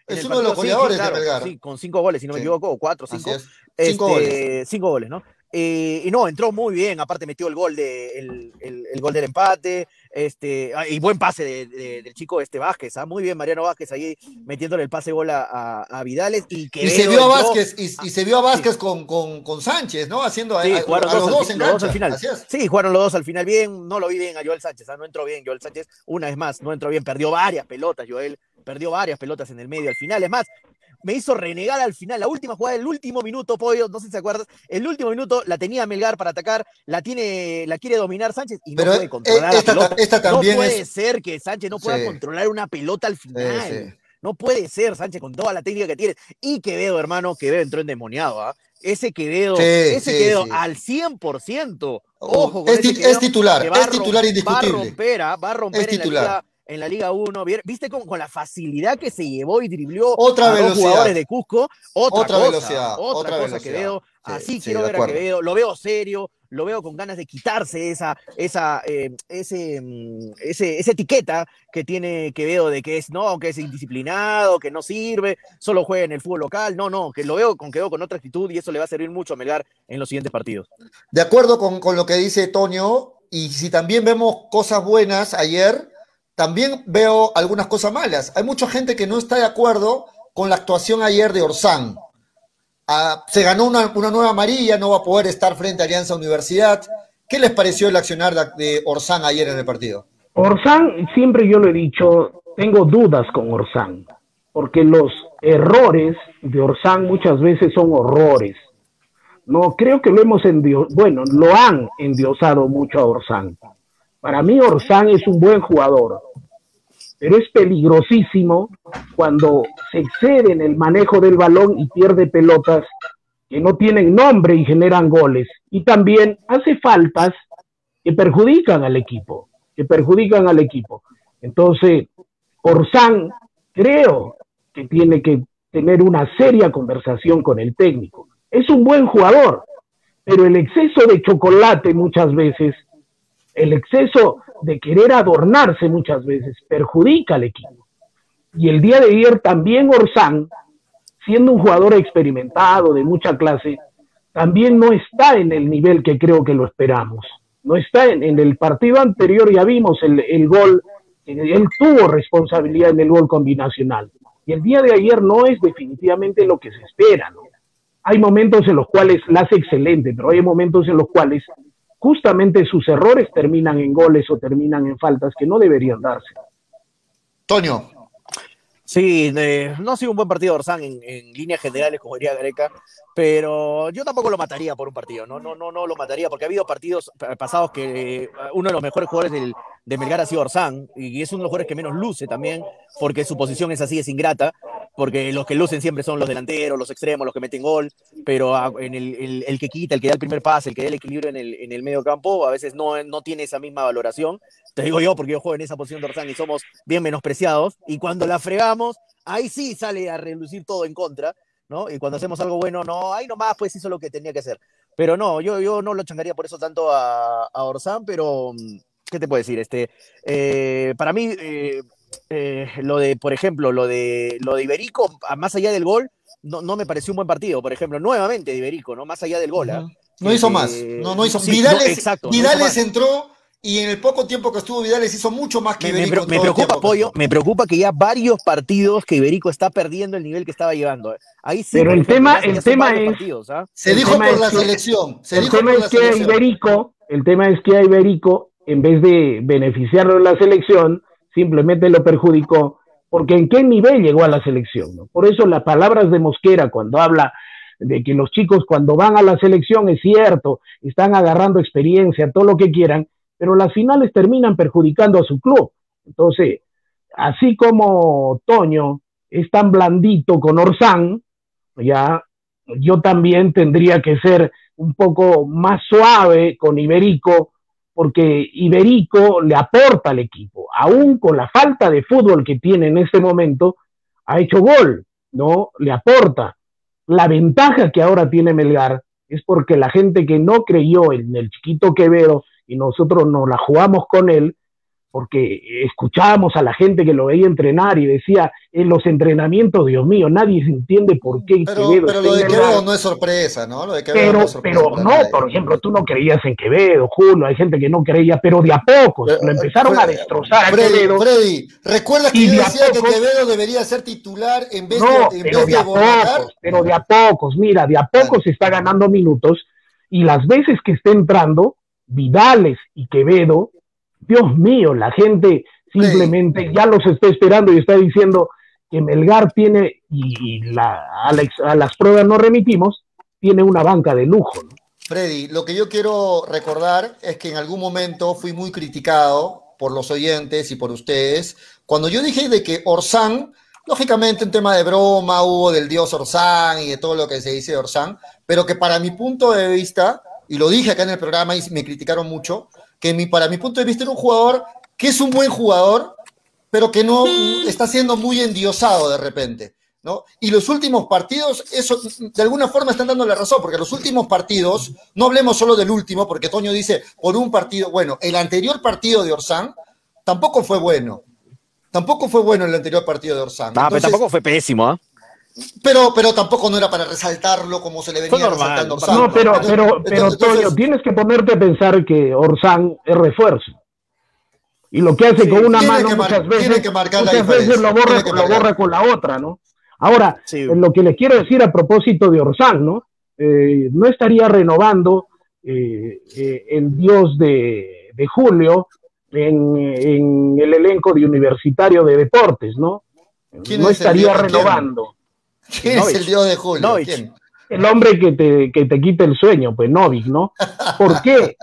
[0.06, 1.44] Es uno de los goleadores de Melgar.
[1.44, 3.32] Sí, con cinco goles, si no me equivoco, o cuatro, cinco.
[3.32, 3.40] cinco
[3.78, 4.70] este, goles.
[4.70, 5.24] Cinco goles, ¿no?
[5.56, 9.88] Eh, y no, entró muy bien, aparte metió el gol, de, el, gol del empate,
[10.10, 13.06] este, ah, y buen pase del chico este Vázquez, ¿ah?
[13.06, 16.46] muy bien Mariano Vázquez ahí metiéndole el pase gol a, a, Vidales.
[16.50, 20.10] Y, y, se vio a Vázquez, y, se vio a Vázquez con, con, con, Sánchez,
[20.10, 20.24] ¿no?
[20.24, 21.52] Haciendo sí, a, jugaron los, dos,
[21.84, 22.18] al, final.
[22.48, 24.98] Sí, jugaron los dos al final bien, no lo vi bien a Joel Sánchez, ¿ah?
[24.98, 28.40] no entró bien Joel Sánchez, una vez más, no entró bien, perdió varias pelotas Joel,
[28.64, 30.48] perdió varias pelotas en el medio al final, es más,
[31.04, 32.20] me hizo renegar al final.
[32.20, 35.44] La última jugada, el último minuto, Pollo, no sé si se acuerdas, el último minuto
[35.46, 39.56] la tenía Melgar para atacar, la tiene, la quiere dominar Sánchez y no puede controlar
[39.56, 40.22] esta, la pelota.
[40.22, 43.98] también no puede ser que Sánchez no pueda controlar una pelota al final.
[44.22, 46.16] No puede ser, Sánchez, con toda la técnica que tiene.
[46.40, 48.56] Y Quevedo, hermano, Quevedo entró endemoniado, ¿ah?
[48.82, 52.02] Ese Quevedo, ese Quevedo al 100%.
[52.20, 54.72] Ojo, es, es titular, es titular indiscutible.
[54.72, 55.36] Va a romper, ¿ah?
[55.36, 57.46] va a romper en la en la Liga 1.
[57.64, 61.26] ¿Viste con, con la facilidad que se llevó y driblió otra a los jugadores de
[61.26, 61.70] Cusco?
[61.94, 62.96] Otra, otra cosa, velocidad.
[63.00, 64.04] Otra, cosa que veo.
[64.24, 65.42] Así quiero ver a Quevedo.
[65.42, 70.80] Lo veo serio, lo veo con ganas de quitarse esa, esa, eh, ese, mm, ese,
[70.80, 75.38] esa etiqueta que tiene Quevedo de que es, no, que es indisciplinado, que no sirve,
[75.60, 76.78] solo juega en el fútbol local.
[76.78, 78.88] No, no, que lo veo con Quevedo con otra actitud y eso le va a
[78.88, 80.70] servir mucho a Melgar en los siguientes partidos.
[81.12, 85.90] De acuerdo con, con lo que dice Toño, y si también vemos cosas buenas ayer,
[86.36, 88.34] también veo algunas cosas malas.
[88.36, 91.96] Hay mucha gente que no está de acuerdo con la actuación ayer de Orsán.
[92.88, 96.82] Ah, se ganó una, nueva amarilla, no va a poder estar frente a Alianza Universidad.
[97.30, 100.06] ¿Qué les pareció el accionar de, Orsán ayer en el partido?
[100.34, 104.06] Orsán, siempre yo lo he dicho, tengo dudas con Orsán,
[104.52, 105.12] porque los
[105.42, 108.58] errores de Orsán muchas veces son horrores.
[109.46, 113.58] No creo que lo hemos endiosado, bueno, lo han endiosado mucho a Orsán.
[114.24, 116.22] Para mí Orsán es un buen jugador,
[117.20, 118.70] pero es peligrosísimo
[119.18, 122.86] cuando se excede en el manejo del balón y pierde pelotas
[123.50, 125.50] que no tienen nombre y generan goles.
[125.70, 127.32] Y también hace faltas
[128.02, 131.04] que perjudican al equipo, que perjudican al equipo.
[131.42, 132.08] Entonces,
[132.62, 133.30] Orsán
[133.74, 134.38] creo
[134.72, 138.30] que tiene que tener una seria conversación con el técnico.
[138.50, 139.66] Es un buen jugador,
[140.24, 142.74] pero el exceso de chocolate muchas veces
[143.54, 147.88] el exceso de querer adornarse muchas veces perjudica al equipo.
[148.56, 150.48] Y el día de ayer también Orsán,
[151.26, 153.78] siendo un jugador experimentado de mucha clase,
[154.32, 157.26] también no está en el nivel que creo que lo esperamos.
[157.64, 160.82] No está en, el partido anterior, ya vimos el, el gol,
[161.26, 164.12] él tuvo responsabilidad en el gol combinacional.
[164.46, 167.32] Y el día de ayer no es definitivamente lo que se espera.
[168.04, 171.44] Hay momentos en los cuales la hace excelente, pero hay momentos en los cuales
[172.04, 176.34] justamente sus errores terminan en goles o terminan en faltas que no deberían darse.
[177.46, 177.92] Toño.
[178.84, 179.34] Sí,
[179.80, 182.70] no ha sido un buen partido Orsán en, en, líneas generales, como diría Greca,
[183.16, 186.44] pero yo tampoco lo mataría por un partido, no, no, no, no lo mataría, porque
[186.44, 189.54] ha habido partidos pasados que uno de los mejores jugadores del,
[189.86, 192.62] de Melgar ha sido Orsán, y es uno de los jugadores que menos luce también,
[193.00, 194.54] porque su posición es así, es ingrata,
[194.96, 197.92] porque los que lucen siempre son los delanteros, los extremos, los que meten gol,
[198.26, 200.88] pero en el, el, que quita, el que da el primer pase, el que da
[200.90, 203.84] el equilibrio en el, en el medio campo, a veces no, no tiene esa misma
[203.84, 204.40] valoración.
[204.74, 207.78] Te digo yo, porque yo juego en esa posición de Orsán y somos bien menospreciados,
[207.88, 211.36] y cuando la fregamos, ahí sí sale a relucir todo en contra,
[211.70, 211.90] ¿no?
[211.90, 214.60] Y cuando hacemos algo bueno, no, ahí nomás pues hizo lo que tenía que hacer.
[214.96, 218.54] Pero no, yo, yo no lo changaría por eso tanto a, a Orsán, pero
[219.10, 219.60] ¿qué te puedo decir?
[219.60, 219.90] Este,
[220.24, 221.82] eh, para mí, eh,
[222.30, 226.10] eh, lo de, por ejemplo, lo de, lo de Iberico, más allá del gol,
[226.42, 227.62] no, no, me pareció un buen partido.
[227.62, 229.06] Por ejemplo, nuevamente de Iberico, ¿no?
[229.06, 229.70] Más allá del gol.
[229.70, 229.88] ¿ah?
[230.20, 230.72] No hizo más.
[231.02, 231.40] No, no hizo.
[231.40, 233.34] Vidales, exacto, Vidales entró
[233.66, 236.28] y en el poco tiempo que estuvo Vidales hizo mucho más que Iberico.
[236.28, 240.44] Me, preocupa, Pollo, me preocupa que ya varios partidos que Iberico está perdiendo el nivel
[240.44, 241.16] que estaba llevando.
[241.42, 243.50] Ahí sí, Pero el tema, el tema es.
[243.50, 243.66] ¿ah?
[243.74, 245.22] Se dijo por la selección.
[245.32, 250.18] el tema es que Iberico, el tema es que a Iberico, en vez de beneficiarlo
[250.18, 251.02] en la selección,
[251.34, 252.80] simplemente lo perjudicó,
[253.10, 255.08] porque en qué nivel llegó a la selección.
[255.12, 257.34] Por eso las palabras de Mosquera cuando habla
[257.80, 262.44] de que los chicos cuando van a la selección es cierto, están agarrando experiencia, todo
[262.44, 263.08] lo que quieran,
[263.38, 265.72] pero las finales terminan perjudicando a su club.
[266.06, 266.62] Entonces,
[267.16, 271.22] así como Toño es tan blandito con Orsán,
[271.76, 272.24] ya
[272.66, 277.53] yo también tendría que ser un poco más suave con Iberico,
[277.94, 282.98] porque Iberico le aporta al equipo, aún con la falta de fútbol que tiene en
[282.98, 283.76] este momento,
[284.26, 285.70] ha hecho gol, ¿no?
[285.80, 286.56] Le aporta.
[287.08, 291.50] La ventaja que ahora tiene Melgar es porque la gente que no creyó en el
[291.50, 294.56] chiquito Quevedo y nosotros nos la jugamos con él,
[295.14, 300.08] porque escuchábamos a la gente que lo veía entrenar y decía, en los entrenamientos, Dios
[300.08, 302.08] mío, nadie se entiende por qué pero, Quevedo.
[302.08, 303.86] Pero lo de Quevedo no es sorpresa, ¿no?
[303.86, 304.80] Lo de Quevedo pero, no es sorpresa.
[304.80, 308.40] Pero no, por ejemplo, tú no creías en Quevedo, Julio, hay gente que no creía,
[308.42, 311.22] pero de a poco lo empezaron Freddy, a destrozar Freddy, Quevedo.
[311.22, 315.38] Freddy, ¿recuerdas que yo de decía que Quevedo debería ser titular en vez No, de,
[315.38, 318.42] en pero vez de de a pocos, pero de a pocos, mira, de a pocos
[318.42, 319.64] se está ganando minutos
[320.10, 321.76] y las veces que esté entrando,
[322.08, 323.70] Vidales y Quevedo,
[324.28, 328.50] Dios mío, la gente simplemente ya los está esperando y está diciendo
[328.90, 333.04] que Melgar tiene, y, la, a, la a las pruebas no remitimos,
[333.40, 334.54] tiene una banca de lujo.
[334.64, 334.70] ¿no?
[335.00, 339.92] Freddy, lo que yo quiero recordar es que en algún momento fui muy criticado por
[339.92, 343.54] los oyentes y por ustedes cuando yo dije de que Orsán,
[343.86, 347.52] lógicamente un tema de broma hubo del dios Orsán y de todo lo que se
[347.52, 351.10] dice de Orsán, pero que para mi punto de vista, y lo dije acá en
[351.10, 352.70] el programa y me criticaron mucho,
[353.04, 354.64] que mi, para mi punto de vista era un jugador
[354.96, 356.16] que es un buen jugador,
[356.70, 357.28] pero que no
[357.68, 359.76] está siendo muy endiosado de repente.
[360.04, 360.24] ¿no?
[360.40, 364.28] Y los últimos partidos, eso de alguna forma están dando la razón, porque los últimos
[364.28, 368.82] partidos, no hablemos solo del último, porque Toño dice, por un partido, bueno, el anterior
[368.82, 369.76] partido de Orsán
[370.24, 371.24] tampoco fue bueno.
[371.92, 373.72] Tampoco fue bueno el anterior partido de Orsán.
[373.72, 374.98] Ah, pero Entonces, tampoco fue pésimo, ¿ah?
[375.84, 379.16] Pero, pero tampoco no era para resaltarlo como se le venía normal, resaltando Orsán.
[379.18, 383.16] No, pero, Entonces- pero, pero entonces- Toño, tienes que ponerte a pensar que Orsán es
[383.16, 383.72] refuerzo.
[384.92, 387.32] Y lo que hace Sí, con una mano que muchas veces, tiene que marcar la
[387.32, 388.58] muchas veces lo borra, tiene que lo marcar.
[388.62, 389.60] borra con la otra, ¿no?
[390.00, 390.64] Ahora, Sí.
[390.66, 393.08] lo que les quiero decir a propósito de Orsán, ¿no?
[393.38, 395.28] Eh, no estaría renovando
[395.66, 398.88] eh, eh, el dios de, de Julio
[399.32, 403.04] en, en el elenco de Universitario de Deportes, ¿no?
[403.64, 404.42] ¿Quién No es estaría dios?
[405.70, 405.94] ¿Quién?
[405.96, 406.06] renovando.
[406.06, 406.88] ¿Quién es el dios de Julio?
[406.88, 407.06] Novich.
[407.16, 407.34] ¿Quién?
[407.70, 410.54] el hombre que te, que te quita el sueño, pues Novik, ¿no?
[410.98, 411.56] ¿Por qué?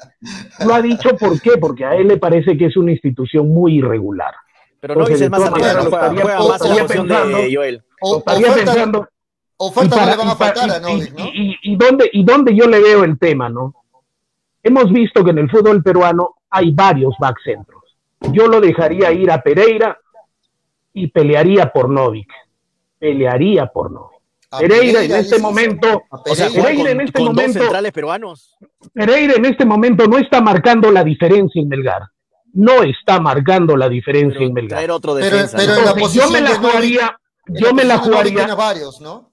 [0.66, 3.78] Lo ha dicho por qué, porque a él le parece que es una institución muy
[3.78, 4.34] irregular.
[4.80, 7.84] Pero Novich es más arriba, juega, juega más la estaría posición pensando- de Joel.
[8.00, 9.08] O, Estaría pensando,
[9.58, 10.88] no le van a faltar ¿no?
[10.88, 11.02] y-
[11.34, 13.74] y- y dónde, ¿Y dónde yo le veo el tema, no?
[14.64, 17.82] Hemos visto que en el fútbol peruano hay varios backcentros.
[18.32, 19.96] Yo lo dejaría ir a Pereira
[20.92, 22.32] y pelearía por Novik.
[23.00, 24.20] Pelearía por Novik.
[24.52, 26.74] A Pereira en este momento, A O sea, Pereira.
[26.82, 28.56] con, en este momento- centrales peruanos.
[28.92, 32.02] Pereira en este momento no está marcando la diferencia en Melgar.
[32.52, 34.76] No está marcando la diferencia Pero en Melgar.
[34.78, 35.56] traer otro Pero- defensa.
[35.56, 35.78] pero ¿no?
[35.78, 39.30] en la Entonces, yo me la jugaría, yo me la jugaría, varios, ¿no?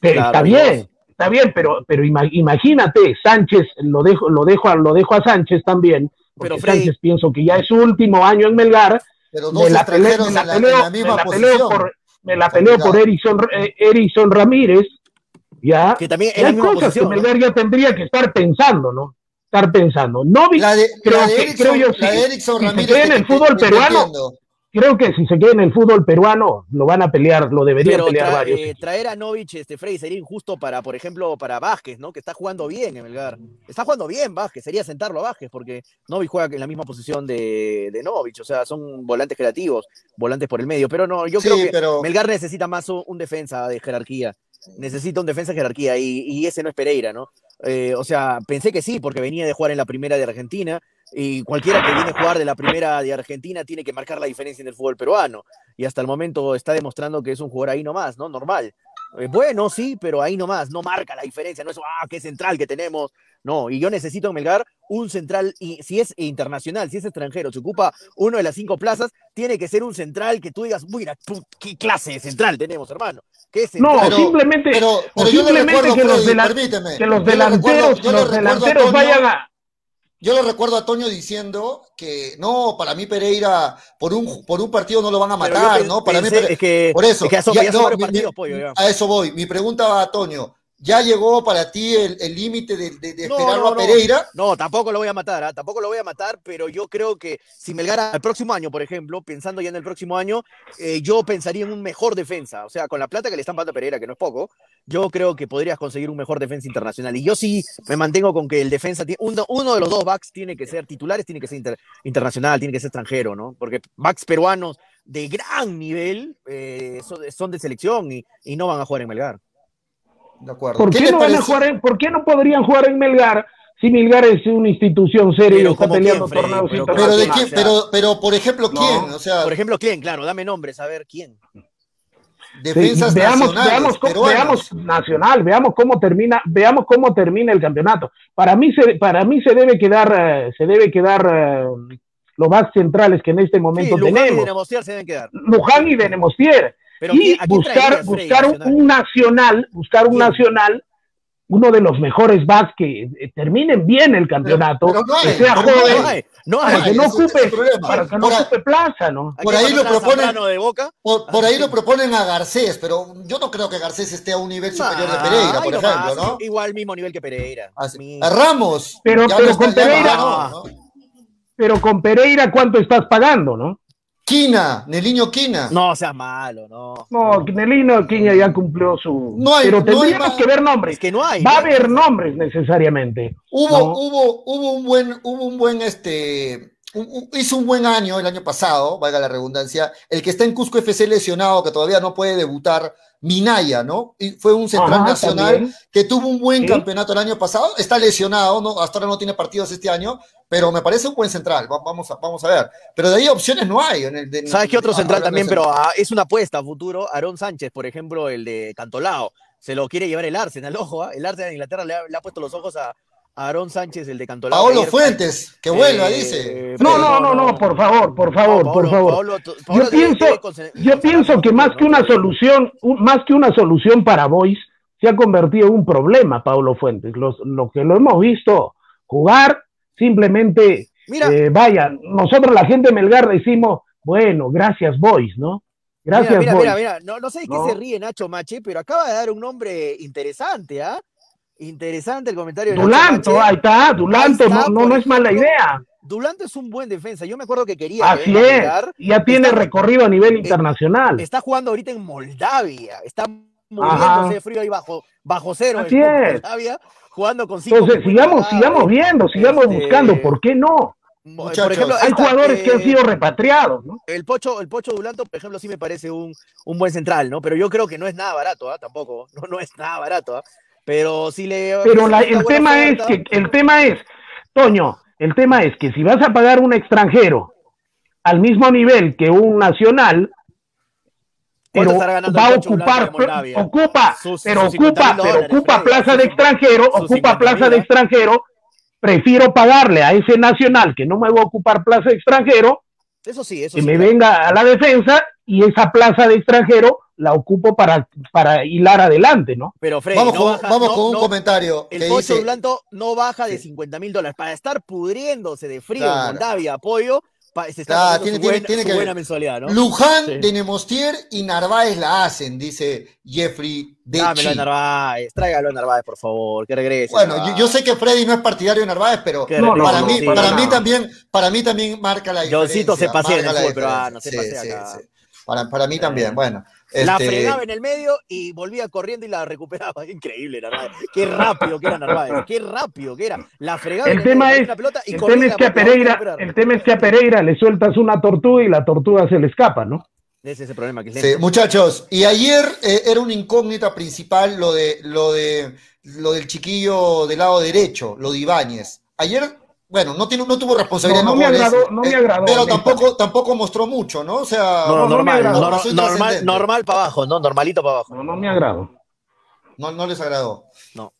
[0.00, 4.68] pero Claro, está bien, está bien, pero, pero ima- imagínate, Sánchez, lo dejo, lo dejo,
[4.68, 7.74] a- lo dejo a Sánchez también, porque Pero, Freddy- Sánchez pienso que ya es su
[7.74, 9.02] último año en Melgar,
[9.32, 11.68] Pero dos la, extranjeros en la la, en peleo- la misma me la peleo posición.
[11.68, 11.92] por,
[12.22, 14.86] me la peleo por Erison, eh, Erison Ramírez,
[15.62, 17.08] ya, Que también Y es la hay misma cosas posición.
[17.10, 17.22] que ¿no?
[17.22, 19.14] Melgar ya tendría que estar pensando, ¿no?
[19.44, 20.22] Estar pensando.
[20.24, 22.16] La de, creo la de que- Erickson, creo yo, la sí.
[22.16, 22.94] de Erickson Si se Ramírez.
[22.94, 24.34] queda en el fútbol peruano, entiendo.
[24.72, 27.96] Creo que si se queda en el fútbol peruano, lo van a pelear, lo deberían
[27.96, 28.60] Pero pelear tra- varios.
[28.60, 32.12] eh, traer a Novich, este, Freddy, sería injusto para, por ejemplo, para Vázquez, ¿no?
[32.12, 33.38] Que está jugando bien en Melgar.
[33.68, 37.26] Está jugando bien Vázquez, sería sentarlo a Vázquez, porque Novich juega en la misma posición
[37.26, 40.88] de, de Novich, o sea, son volantes creativos, volantes por el medio.
[40.88, 44.34] Pero no, yo Sí, creo que pero- Melgar necesita más un, un defensa de jerarquía.
[44.78, 47.28] Necesita un defensa de jerarquía y, y ese no es Pereira, ¿no?
[47.64, 50.80] Eh, o sea, pensé que sí, porque venía de jugar en la primera de Argentina
[51.12, 54.26] y cualquiera que viene a jugar de la primera de Argentina tiene que marcar la
[54.26, 55.44] diferencia en el fútbol peruano.
[55.76, 58.28] Y hasta el momento está demostrando que es un jugador ahí nomás, ¿no?
[58.28, 58.74] Normal.
[59.18, 62.56] Eh, bueno, sí, pero ahí nomás, no marca la diferencia, no es, ah, qué central
[62.56, 63.10] que tenemos.
[63.44, 67.50] No, y yo necesito en Melgar un central, y si es internacional, si es extranjero,
[67.50, 70.84] se ocupa uno de las cinco plazas, tiene que ser un central que tú digas,
[70.88, 71.16] mira,
[71.58, 73.20] qué clase de central tenemos, hermano.
[73.50, 73.98] ¿Qué No, central?
[74.04, 76.96] Pero- simplemente, Pero, yo simplemente recuerdo, que, los Freddy, delan- permíteme.
[76.98, 79.48] que los yo le delanteros, recuerdo- yo le los delanteros vayan a...
[80.24, 84.70] Yo le recuerdo a Toño diciendo que no, para mí Pereira por un, por un
[84.70, 86.04] partido no lo van a matar, ¿no?
[86.04, 87.24] Para mí pensé- Pere- es que, por eso.
[87.24, 88.72] es que ya son, ya- ya son no, varios mi- partidos, mi- pollo, ya.
[88.76, 89.32] A eso voy.
[89.32, 90.54] Mi pregunta va a Toño.
[90.84, 93.76] ¿Ya llegó para ti el límite de, de- de No, esperarlo no, a.
[93.76, 94.26] Pereira?
[94.34, 95.52] No, tampoco lo voy a matar, ¿ah?
[95.52, 98.82] tampoco lo voy a matar, pero yo creo que si Melgar al próximo año, por
[98.82, 100.42] ejemplo, pensando ya en el próximo año,
[100.80, 102.66] eh, yo pensaría en un mejor defensa.
[102.66, 104.50] O sea, con la plata que le están pagando a Pereira, que no es poco,
[104.84, 107.14] yo creo que podrías conseguir un mejor defensa internacional.
[107.14, 110.32] Y yo sí me mantengo con que el defensa, uno, uno de los dos backs
[110.32, 113.54] tiene que ser titulares, tiene que ser inter- internacional, tiene que ser extranjero, ¿no?
[113.56, 118.80] Porque backs peruanos de gran nivel eh, son, son de selección y, y no van
[118.80, 119.38] a jugar en Melgar.
[120.44, 120.78] De acuerdo.
[120.78, 123.46] ¿Por qué, no van a jugar en- ¿Por qué no podrían jugar en Melgar
[123.80, 127.28] si Melgar es una institución seria y está ¿como peleando quién, torneos Pero Pero, de
[127.28, 128.80] quién, pero, pero, por ejemplo, No.
[128.80, 129.14] ¿quién?
[129.14, 130.00] O sea, Por ejemplo, ¿quién?
[130.00, 131.38] Claro, dame nombres, a ver quién.
[132.62, 138.10] defensas Sí, veamos, veamos, cómo- veamos nacional, veamos cómo termina, veamos cómo termina el campeonato.
[138.34, 141.64] Para mí se, para mí se debe quedar, eh, se debe quedar eh,
[142.36, 145.30] los más centrales que en este Sí, momento Luján y tenemos, Denemostier se deben quedar.
[145.32, 148.72] Luján y Denemostier, Pero y ¿quién- a quién buscar, buscar nacional?
[148.72, 150.84] un nacional, buscar un nacional,
[151.48, 155.32] uno de los mejores backs que eh, terminen bien el campeonato, pero no hay, que
[155.34, 156.72] sea joven, No hay, no hay.
[156.74, 157.50] para que no ocupe,
[157.80, 159.34] para que no Por ocupe plaza, ¿no?
[159.42, 160.90] Por ahí lo proponen- Zambrano de Boca.
[161.02, 161.60] Por, por Ah, ahí sí.
[161.60, 165.10] lo proponen a Garcés, pero yo no creo que Garcés esté a un nivel superior
[165.10, 166.36] de Ah, Pereira, por ejemplo, ¿no?
[166.38, 167.72] Igual mismo nivel que Pereira.
[167.74, 169.00] Así- A Ramos.
[169.02, 170.52] Pero- no con Pereira-.
[171.54, 173.78] Pero con Pereira, ¿cuánto estás pagando, no?
[174.32, 175.68] Quina, Neliño Quina.
[175.70, 177.06] No seas malo, no.
[177.10, 179.36] No, Nelino Quiña ya cumplió su.
[179.38, 180.92] No hay- pero no hay tendríamos que ver nombres.
[180.94, 181.42] Es que no hay.
[181.42, 183.36] Va a haber nombres necesariamente.
[183.50, 183.84] Hubo, No.
[183.92, 188.26] hubo, hubo un buen, hubo un buen, este, un- un- hizo un buen año el
[188.26, 192.14] año pasado, valga la redundancia, el que está en Cusco FC lesionado, que todavía no
[192.14, 194.14] puede debutar, Minaya, ¿no?
[194.18, 195.74] Y fue un central Ajá, nacional también.
[195.90, 196.68] que tuvo un buen Sí.
[196.68, 198.80] campeonato el año pasado, está lesionado, ¿no?
[198.80, 200.18] hasta ahora no tiene partidos este año,
[200.48, 202.70] pero me parece un buen central, va- vamos a, vamos a ver.
[202.96, 204.04] Pero de ahí opciones no hay.
[204.04, 205.46] En el, de- ¿Sabes qué otro ah, central también?
[205.46, 207.08] Pero ah, es una apuesta a futuro.
[207.14, 209.32] Aarón Sánchez, por ejemplo, el de Cantolao.
[209.60, 211.04] Se lo quiere llevar el Arsenal, ojo.
[211.04, 212.92] ah, El Arsenal de Inglaterra le ha, le ha puesto los ojos a
[213.34, 214.62] Aarón Sánchez, el de Cantolao.
[214.64, 216.76] Paolo Ayer- Fuentes, que vuelva, Eh, dice.
[216.80, 219.12] No, no, no, no, por favor, por favor, por Paolo- favor.
[219.12, 224.04] Paolo- Paolo Yo pienso, yo pienso que más que una solución, más que una solución
[224.04, 224.58] para Boys,
[225.00, 227.16] se ha convertido en un problema, Paulo Fuentes.
[227.16, 228.74] Los- lo que lo hemos visto
[229.06, 229.64] jugar,
[229.96, 235.62] simplemente, Mira, eh, vaya, nosotros la gente de Melgar decimos, bueno, gracias Boys, ¿no?
[236.04, 236.64] Gracias mira, Boys.
[236.64, 237.12] mira, mira, mira.
[237.14, 237.66] No, no sé de qué No.
[237.68, 241.00] se ríe Nacho Mache, pero acaba de dar un nombre interesante, ¿ah?
[241.62, 245.82] Interesante el comentario Dulanto, ahí está, Dulanto, Ahí está, no, no, es mala ejemplo, idea.
[246.00, 247.24] Dulanto es un buen defensa.
[247.24, 248.92] Yo me acuerdo que quería que Así a es, Melgar.
[248.98, 251.20] ya tiene Está- recorrido a nivel internacional.
[251.20, 252.98] Está jugando ahorita en Moldavia.
[253.04, 253.26] Está
[253.68, 256.32] muriéndose de frío ahí bajo, bajo cero Así en es.
[256.32, 260.96] Moldavia, jugando con cinco Entonces, sigamos, sigamos viendo, sigamos Este, buscando, ¿por qué no?
[261.36, 263.98] Por ejemplo, Hay esta, jugadores que han eh, sido repatriados, ¿no?
[264.08, 266.34] El Pocho, el Pocho Dulanto, por ejemplo, sí me parece un,
[266.64, 267.40] un buen central, ¿no?
[267.40, 268.78] Pero yo creo que no es nada barato, ¿ah?
[268.78, 269.28] Tampoco.
[269.34, 270.42] No, no es nada barato, ¿ah?
[270.84, 271.76] Pero si le.
[271.84, 273.98] Pero la- el tema es que, el tema es,
[274.52, 277.54] Toño, el tema es que si vas a pagar un extranjero
[278.24, 280.30] al mismo nivel que un nacional,
[281.74, 283.10] ¿Cuánto pero va a ocupar,
[283.56, 287.38] ocupa, Sus- pero sus 50 ocupa, mil pero dólares, ocupa plaza de extranjero, ocupa 50
[287.38, 287.78] plaza de ¿ah?
[287.78, 288.44] extranjero,
[289.00, 292.82] prefiero pagarle a ese nacional que no me va a ocupar plaza de extranjero,
[293.24, 293.86] Eso sí, eso que sí.
[293.86, 294.10] me claro.
[294.10, 299.54] venga a la defensa y esa plaza de extranjero la ocupo para, para hilar adelante,
[299.56, 299.74] ¿no?
[299.78, 302.82] Pero Freddy, Vamos, no con, baja- vamos no- con un no- comentario El dice, Blanco
[302.90, 303.64] no baja de Sí.
[303.68, 304.34] 50 mil dólares.
[304.36, 306.20] Para estar pudriéndose de frío Claro.
[306.20, 307.22] en Moldavia, apoyo,
[307.74, 309.68] se está Claro, tiene- su, tiene- buena, tiene su que- buena mensualidad, ¿no?
[309.68, 310.38] Luján, Sí.
[310.38, 316.16] Denemostier y Narváez la hacen, dice Jeffrey de Dámelo a Narváez, tráigalo a Narváez, por
[316.16, 317.12] favor, que regrese.
[317.12, 320.24] Bueno, yo, sé que Freddy no es partidario de Narváez, pero No, para mí, sí.
[320.24, 320.56] para no.
[320.56, 322.58] mí también, para mí también marca la diferencia.
[322.84, 324.86] Johncito se pasea en el la fútbol peruano, se pasea Sí, acá.
[324.94, 325.08] sí, sí.
[325.44, 326.64] Para, para mí también, bueno.
[326.94, 330.06] La este, fregaba en el medio y volvía corriendo y la recuperaba.
[330.08, 330.92] Increíble, Narváez.
[331.12, 332.44] Qué rápido que era Narváez.
[332.46, 333.48] Qué rápido que era.
[333.58, 335.74] La fregaba El en tema medio, es, la pelota y el tema es que a
[335.74, 339.38] Pereira, el tema es que a Pereira le sueltas una tortuga y la tortuga se
[339.38, 340.04] le escapa, ¿no?
[340.42, 344.58] Ese es el problema que es Sí, muchachos, y ayer eh, era una incógnita principal
[344.58, 345.72] lo de lo de
[346.02, 349.02] lo del chiquillo del lado derecho, lo de Ibáñez.
[349.18, 349.56] Ayer,
[349.92, 352.66] bueno, no tiene, no tuvo responsabilidad No, no me agradó, no me eh, agradó, pero
[352.66, 354.36] tampoco tampoco mostró mucho, ¿no?
[354.36, 355.60] O sea, No, no normal, agradó.
[355.60, 357.38] nor- Pasó normal, normal para abajo, ¿no?
[357.38, 358.14] Normalito para abajo.
[358.14, 358.90] No, no me agrado.
[359.76, 360.64] no, no les agradó.
[360.94, 361.12] No.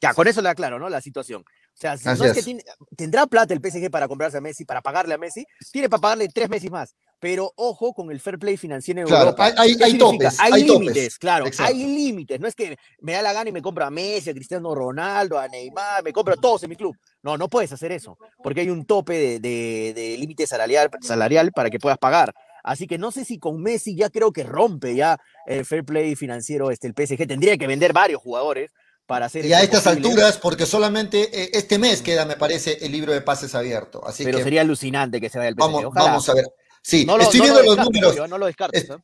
[0.00, 0.88] Ya, con eso le aclaro, ¿no?
[0.88, 1.42] La situación.
[1.42, 2.64] O sea, si no es que tiene-
[2.96, 6.28] tendrá plata el PSG para comprarse a Messi, para pagarle a Messi, tiene para pagarle
[6.28, 6.94] tres Messi más.
[7.22, 9.52] Pero ojo con el fair play financiero en Claro, Europa.
[9.56, 10.80] hay- hay- topes, Hay topes.
[10.80, 11.72] límites, claro, Exacto.
[11.72, 12.40] hay límites.
[12.40, 15.38] No es que me da la gana y me compro a Messi, a Cristiano Ronaldo,
[15.38, 16.96] a Neymar, me compro a todos en mi club.
[17.22, 21.52] No, no puedes hacer eso, porque hay un tope de, de- de límite salarial, salarial
[21.52, 22.34] para que puedas pagar.
[22.64, 25.16] Así que no sé si con Messi ya creo que rompe ya
[25.46, 27.28] el fair play financiero este, el PSG.
[27.28, 28.72] Tendría que vender varios jugadores
[29.06, 32.84] para hacer Y a estas posible, alturas, porque solamente eh, este mes queda, me parece,
[32.84, 34.04] el libro de pases abierto.
[34.04, 35.66] Así Pero que sería alucinante que se vaya el PSG.
[35.70, 36.06] vamos, Ojalá.
[36.06, 36.46] vamos a ver.
[36.82, 38.10] Sí, No lo, estoy no lo viendo los números.
[38.10, 38.56] Julio, no lo ¿eh?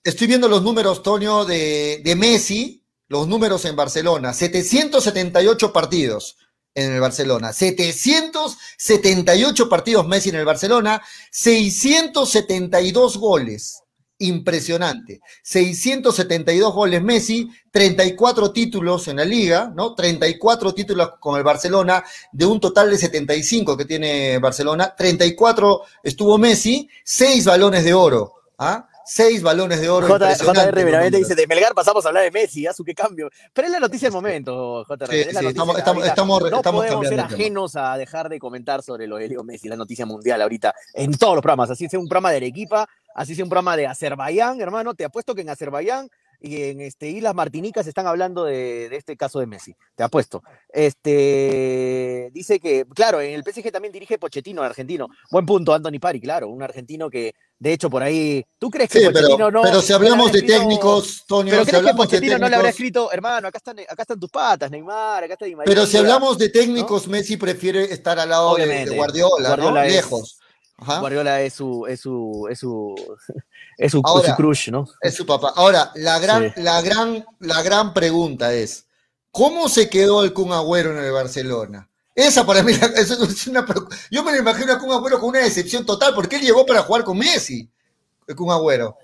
[0.03, 4.35] Estoy viendo los números, Toño, de, de Messi, los números en Barcelona.
[4.35, 6.37] 778 partidos
[6.75, 7.53] en el Barcelona.
[7.53, 11.01] 778 partidos Messi en el Barcelona.
[11.31, 13.85] 672 goles.
[14.21, 15.21] Impresionante.
[15.43, 19.95] 672 goles Messi, 34 títulos en la liga, ¿no?
[19.95, 22.03] 34 títulos con el Barcelona,
[22.33, 24.95] de un total de 75 que tiene Barcelona.
[24.97, 28.35] 34 estuvo Messi, 6 balones de oro.
[28.59, 28.89] ¿ah?
[29.11, 30.07] 6 balones de oro.
[30.07, 33.31] JR Benavente dice, de Melgar pasamos a hablar de Messi, a su qué cambio.
[33.55, 35.07] Pero es la noticia del momento, JR.
[35.11, 39.29] Sí, sí, estamos- no estamos podemos ser ajenos a dejar de comentar sobre lo de
[39.29, 41.71] Leo Messi, la noticia mundial ahorita, en todos los programas.
[41.71, 42.87] Así sea un programa de Arequipa,
[43.19, 44.95] así sea un programa de Azerbaiyán, hermano.
[44.95, 46.09] Te apuesto que en Azerbaiyán
[46.41, 49.75] y en este, Islas Martinicas están hablando de, de este caso de Messi.
[49.97, 50.43] Te apuesto.
[50.73, 55.09] Este, dice que, claro, en el PSG también dirige Pochettino, argentino.
[55.31, 58.45] Buen punto, Anthony Pari, claro, un argentino que, de hecho, por ahí.
[58.59, 59.63] ¿Tú crees que Sí, Pochettino pero, no.?
[59.63, 62.69] pero si hablamos de escrito- técnicos, Toño, pero si crees que Pochettino no le habrá
[62.71, 65.73] escrito, hermano, acá están, acá están tus patas, Neymar, acá está Di María.
[65.75, 69.87] pero si hablamos de técnicos, Messi prefiere estar al lado de, Guardiola, Guardiola ¿no?
[69.87, 70.38] es- Lejos.
[70.79, 71.01] Ajá.
[71.01, 72.95] Guardiola es su, es su, es su,
[73.79, 74.87] es su, Ahora, su crush, ¿no?
[75.01, 75.53] Es su papá.
[75.57, 76.63] Ahora, la gran, Sí.
[76.63, 78.87] la gran, la gran pregunta es,
[79.31, 81.89] ¿cómo se quedó el Kun Agüero en el Barcelona?
[82.15, 83.65] Esa para mí es una
[84.11, 86.83] Yo me lo imagino a Kun Agüero con una decepción total, porque él llegó para
[86.83, 87.69] jugar con Messi,
[88.27, 88.97] el Kun Agüero.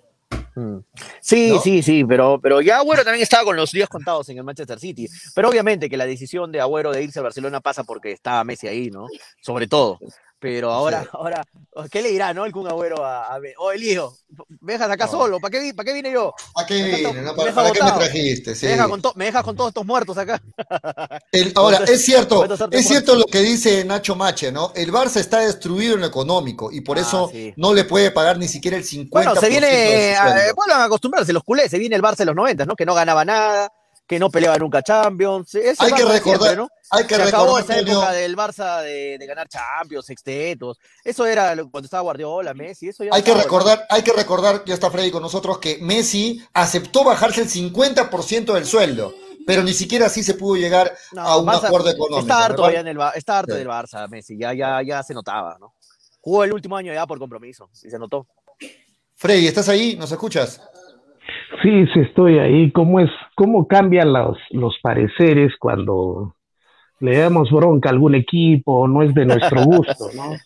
[0.56, 0.78] Mm.
[1.20, 1.60] Sí, ¿no?
[1.60, 4.78] sí, sí, pero, pero ya Agüero también estaba con los días contados en el Manchester
[4.78, 5.08] City.
[5.34, 8.68] Pero obviamente que la decisión de Agüero de irse a Barcelona pasa porque estaba Messi
[8.68, 9.06] ahí, ¿no?
[9.40, 9.98] Sobre todo.
[10.44, 11.08] Pero ahora, Sí.
[11.14, 11.42] ahora,
[11.90, 12.44] ¿qué le dirá, no?
[12.44, 14.14] El Kun Agüero a, a oh, el hijo,
[14.60, 15.10] me dejas acá No.
[15.12, 16.34] solo, ¿para qué, ¿para qué vine yo?
[16.54, 17.22] ¿A qué vine?
[17.22, 17.34] no?
[17.34, 18.54] ¿Para, para qué me trajiste?
[18.54, 18.66] Sí.
[18.66, 20.42] Me, dejas con to- me dejas con todos estos muertos acá.
[21.32, 24.70] El- ahora, es cierto, es cierto lo que dice Nacho Mache, ¿no?
[24.74, 27.54] El Barça está destruido en lo económico y por Ah, eso sí.
[27.56, 29.08] no le puede pagar ni siquiera el 50%.
[29.10, 32.36] Bueno, se viene, a- vuelvan a acostumbrarse, los culés, se viene el Barça de los
[32.36, 32.76] 90, ¿no?
[32.76, 33.72] Que no ganaba nada,
[34.06, 35.54] que no peleaba nunca Champions.
[35.54, 36.22] ese Hay que recordar,
[36.54, 36.68] siempre, ¿no?
[36.90, 40.78] hay que se acabó recordar, esa Antonio, época del Barça de, de ganar Champions, sextetos.
[41.02, 44.74] Eso era cuando estaba Guardiola, Messi, eso ya hay que recordar, hay que recordar, ya
[44.74, 49.14] está Freddy con nosotros, que Messi aceptó bajarse el 50% del sueldo,
[49.46, 51.22] pero ni siquiera así se pudo llegar ¿no?
[51.22, 52.20] a un Barça- acuerdo económico.
[52.20, 53.58] Está harto, en el, está harto Sí.
[53.58, 55.74] del Barça, Messi, ya, ya, ya se notaba, ¿no?
[56.20, 58.26] Jugó el último año ya por compromiso, y se notó.
[59.16, 59.96] Freddy, ¿estás ahí?
[59.96, 60.60] ¿Nos escuchas?
[61.62, 62.70] Sí, sí estoy ahí.
[62.72, 66.34] ¿Cómo es, cómo cambian los, los pareceres cuando
[67.00, 70.22] le damos bronca a algún equipo, no es de nuestro gusto, ¿no?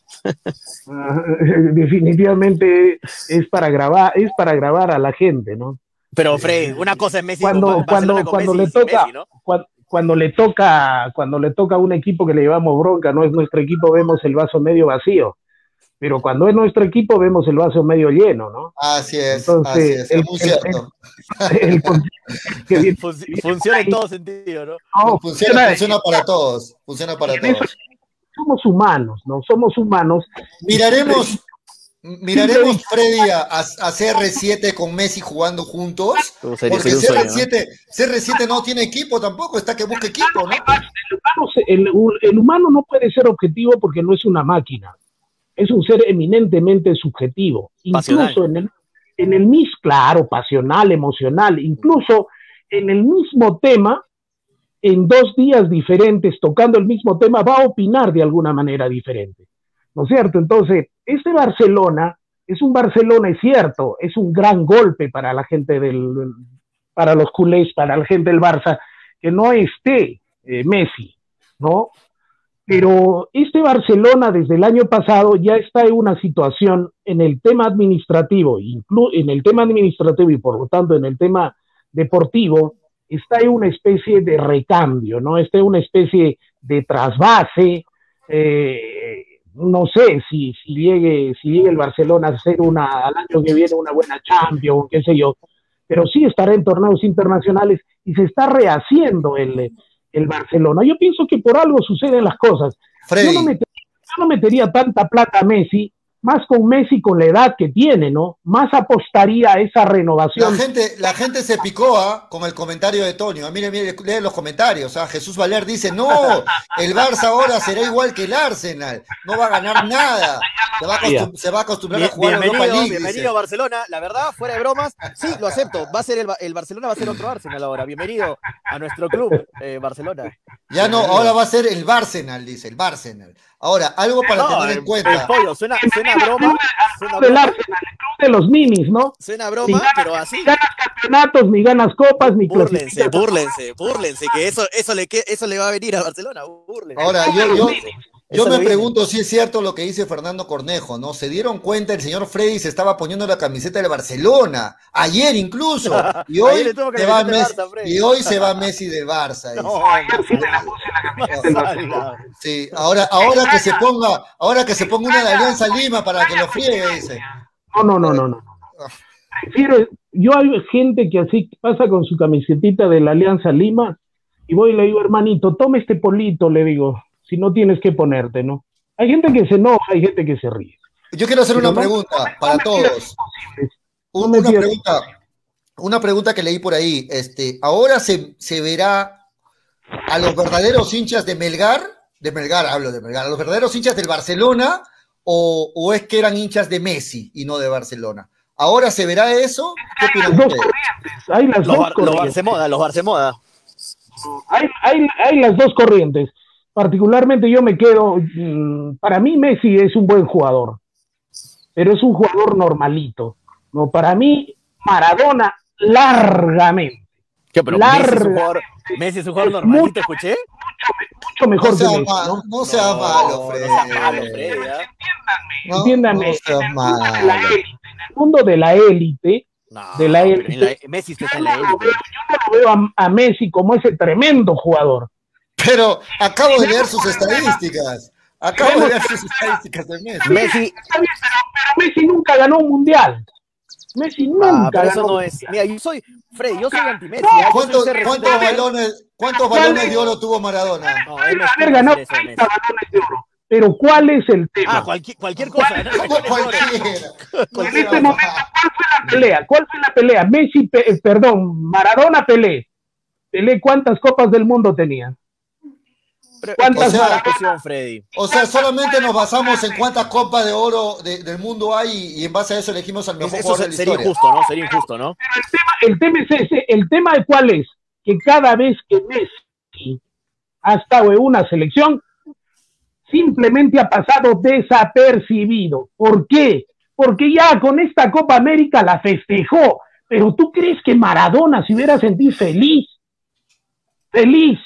[0.90, 1.22] Ah,
[1.72, 2.98] definitivamente
[3.28, 5.78] es para grabar, es para grabar a la gente, ¿no?
[6.14, 9.26] Pero, Fred, una cosa es Messi Cuando, cuando, cuando Messi le toca, Messi, ¿no?
[9.44, 13.22] cuan- cuando, le toca, cuando le toca a un equipo que le llevamos bronca, no
[13.22, 15.36] es nuestro equipo, vemos el vaso medio vacío.
[15.99, 18.72] Pero cuando es nuestro equipo vemos el vaso medio lleno, ¿no?
[18.76, 20.92] Así es, Entonces, así es, el- es muy cierto.
[21.61, 22.09] El concepto
[22.68, 24.72] que viene- Fun- funciona en todo sentido, ¿no?
[24.94, 27.76] no, Funciona, funciona- funciona para todos, funciona para eso todos.
[28.34, 29.40] somos humanos, ¿no?
[29.46, 30.24] Somos humanos.
[30.62, 31.38] Miraremos,
[32.03, 37.30] miraremos Freddy a, a- a CR7 con Messi jugando juntos, porque sería un sueño, ¿no?
[37.30, 40.44] CR7, CR7 no tiene equipo tampoco, está que busca equipo, ¿no?
[40.46, 41.88] humano el,
[42.22, 44.94] el humano no puede ser objetivo porque no es una máquina.
[45.59, 47.72] Es un ser eminentemente subjetivo.
[47.92, 48.30] Pasional.
[48.30, 48.70] Incluso en el,
[49.16, 52.28] en el claro, pasional, emocional, incluso
[52.70, 54.02] en el mismo tema,
[54.80, 59.44] en dos días diferentes, tocando el mismo tema, va a opinar de alguna manera diferente.
[59.94, 60.38] ¿No es cierto?
[60.38, 65.80] Entonces, este Barcelona es un Barcelona, es cierto, es un gran golpe para la gente
[65.80, 66.32] del,
[66.94, 68.78] para los culés, para la gente del Barça,
[69.20, 71.14] que no esté eh, Messi,
[71.59, 71.88] ¿no?
[72.68, 77.64] Pero este Barcelona desde el año pasado ya está en una situación en el tema
[77.64, 81.56] administrativo, inclu en el tema administrativo y por lo tanto en el tema
[81.90, 82.74] deportivo,
[83.08, 85.38] está en una especie de recambio, ¿no?
[85.38, 87.86] Está en una especie de trasvase,
[88.28, 93.54] eh, no sé si, llegue, si llegue el Barcelona a hacer una, al año que
[93.54, 95.38] viene una buena Champions, qué sé yo,
[95.86, 99.72] pero sí estará en torneos internacionales y se está rehaciendo el,
[100.12, 100.82] el Barcelona.
[100.84, 102.74] Yo pienso que por algo suceden las cosas.
[103.11, 107.26] Yo no, metería, yo no metería tanta plata a Messi, más con Messi con la
[107.26, 108.38] edad que tiene, ¿no?
[108.44, 110.54] Más apostaría a esa la renovación.
[110.56, 112.28] gente, la gente se picó ¿ah?
[112.28, 113.46] con el comentario de Tonio.
[113.46, 114.96] Ah, Mire, mire, lee los comentarios.
[114.96, 115.06] ¿ah?
[115.06, 116.11] Jesús Valer dice, no,
[116.78, 120.40] el Barça ahora será igual que el Arsenal, no va a ganar nada,
[120.81, 122.91] se va a, acostum- se va a acostumbrar a jugar a Europa bienvenido, League.
[122.91, 123.29] bienvenido dice.
[123.29, 123.85] a Barcelona.
[123.89, 125.87] La verdad, fuera de bromas, sí, lo acepto.
[125.95, 127.85] Va a ser el, Ba- el Barcelona va a ser otro Arsenal ahora.
[127.85, 130.37] Bienvenido a nuestro club, eh, Barcelona.
[130.70, 133.35] Ya no, ahora va a ser el Barsenal, dice, el Barsenal.
[133.61, 135.12] Ahora, algo para No, tener el, en cuenta.
[135.12, 136.57] el pollo, suena, suena a broma,
[136.99, 139.12] suena a broma, Arsenal, el club de los minis, ¿no?
[139.18, 140.37] suena a broma, ganas, pero así.
[140.37, 145.24] ni ganas campeonatos, ni ganas copas, ni Búrlense, búrlense, búrlense, que eso, eso, le, que-
[145.26, 146.45] eso le va a venir a Barcelona.
[146.45, 147.03] Búrlense.
[147.03, 147.68] Ahora, yo, yo,
[148.31, 151.14] yo me pregunto si es cierto lo que dice Fernando Cornejo, ¿no?
[151.14, 155.93] Se dieron cuenta, el señor Freddy se estaba poniendo la camiseta del Barcelona, ayer incluso,
[156.29, 159.55] y hoy, se va Messi, Barça, y hoy se va Messi del Barça.
[159.55, 159.81] No,
[161.53, 162.18] salga.
[162.41, 166.26] Sí, ahora, ahora que se ponga, ahora que se ponga una de Alianza Lima para
[166.26, 167.20] que lo friegue, dice.
[167.76, 168.43] No, no, no, no, no.
[169.43, 173.99] Prefiero, yo hay gente que así pasa con su camisetita de la Alianza Lima
[174.47, 177.93] y voy y le digo, hermanito, toma este polito, le digo, si no tienes que
[177.93, 178.64] ponerte, ¿no?
[178.97, 180.79] Hay gente que se enoja, hay gente que se ríe.
[181.12, 183.16] Yo quiero hacer una no- pregunta para no todos.
[184.12, 185.01] No Una pregunta,
[185.76, 187.07] una pregunta que leí por ahí.
[187.11, 189.26] Este, ahora se, se verá
[190.09, 191.83] a los verdaderos hinchas de Melgar,
[192.20, 194.83] de Melgar hablo de Melgar, a los verdaderos hinchas del Barcelona,
[195.24, 198.29] o, o es que eran hinchas de Messi y no de Barcelona.
[198.57, 199.74] ¿Ahora se verá eso?
[200.01, 202.20] ¿Qué opinan Dos corrientes, hay las Los, dos bar, los corrientes.
[202.24, 203.35] Barcemoda, los Barcemoda.
[204.49, 206.31] hay, hay, hay las dos corrientes.
[206.79, 210.79] Particularmente yo me quedo, mm, para mí Messi es un buen jugador,
[211.74, 213.35] pero es un jugador normalito.
[213.72, 214.55] No, para mí
[214.87, 217.03] Maradona largamente,
[217.53, 218.61] ¿Qué, pero Messi es un jugador,
[218.97, 220.37] Messi es un jugador Es normalito, mucho- escuché.
[221.26, 222.43] mucho mejor No que sea, Messi, ma- ¿no?
[222.47, 222.83] no sea.
[222.83, 223.74] No malo, Freddy, ¿ah?
[225.66, 227.49] No, sea en el mundo de la malo.
[227.49, 230.79] élite, en el mundo de la élite, No, De la élite.
[230.87, 231.85] Messi está en la yo no lo élite.
[231.87, 235.09] veo, yo no lo veo a, a Messi como ese tremendo jugador.
[235.68, 238.12] Pero acabo de leer sus estadísticas.
[238.40, 240.28] Acabo de leer sus estadísticas de Messi.
[240.28, 240.52] Pero,
[240.92, 243.24] pero Messi nunca ganó un mundial.
[243.94, 245.44] Messi nunca ah, pero ganó eso no es.
[245.50, 246.02] Mira, yo soy,
[246.32, 247.24] Freddy, yo soy anti-Messi.
[247.30, 247.48] ¿ah?
[247.52, 248.50] ¿Cuántos, CR7 cuántos River.
[248.56, 251.04] balones, cuántos balones de oro tuvo Maradona?
[251.06, 252.60] No, él no haber ganado de hacer eso, 30 Messi.
[252.60, 253.26] balones de oro.
[253.50, 254.78] Pero ¿cuál es el tema?
[254.78, 255.80] Ah, cualquier, cualquier cosa.
[255.80, 256.52] en este momento,
[257.52, 259.46] ¿cuál fue la pelea?
[259.46, 260.24] ¿Cuál fue la pelea?
[260.24, 262.68] Messi, pe- eh, perdón, Maradona Pelé.
[263.30, 265.14] Pelé, ¿cuántas copas del mundo tenía?
[266.41, 267.24] Pero, ¿Cuántas Maradonas?
[267.24, 268.05] discusión, Freddy.
[268.16, 272.24] O sea, solamente nos basamos en cuántas copas de oro de- del mundo hay y
[272.24, 274.07] en base a eso elegimos al mejor Eso jugador de la sería historia.
[274.11, 274.43] injusto, ¿no?
[274.47, 275.16] Sería injusto, ¿no?
[275.86, 276.64] El tema es ese.
[276.68, 277.66] ¿El tema de cuál es?
[278.05, 280.01] Que cada vez que Messi
[280.62, 282.03] ha estado en una selección,
[283.11, 285.89] simplemente ha pasado desapercibido.
[285.97, 286.66] ¿Por qué?
[286.95, 289.80] Porque ya con esta Copa América la festejó.
[290.09, 292.86] Pero ¿tú crees que Maradona se hubiera sentido feliz?
[294.11, 294.59] Feliz,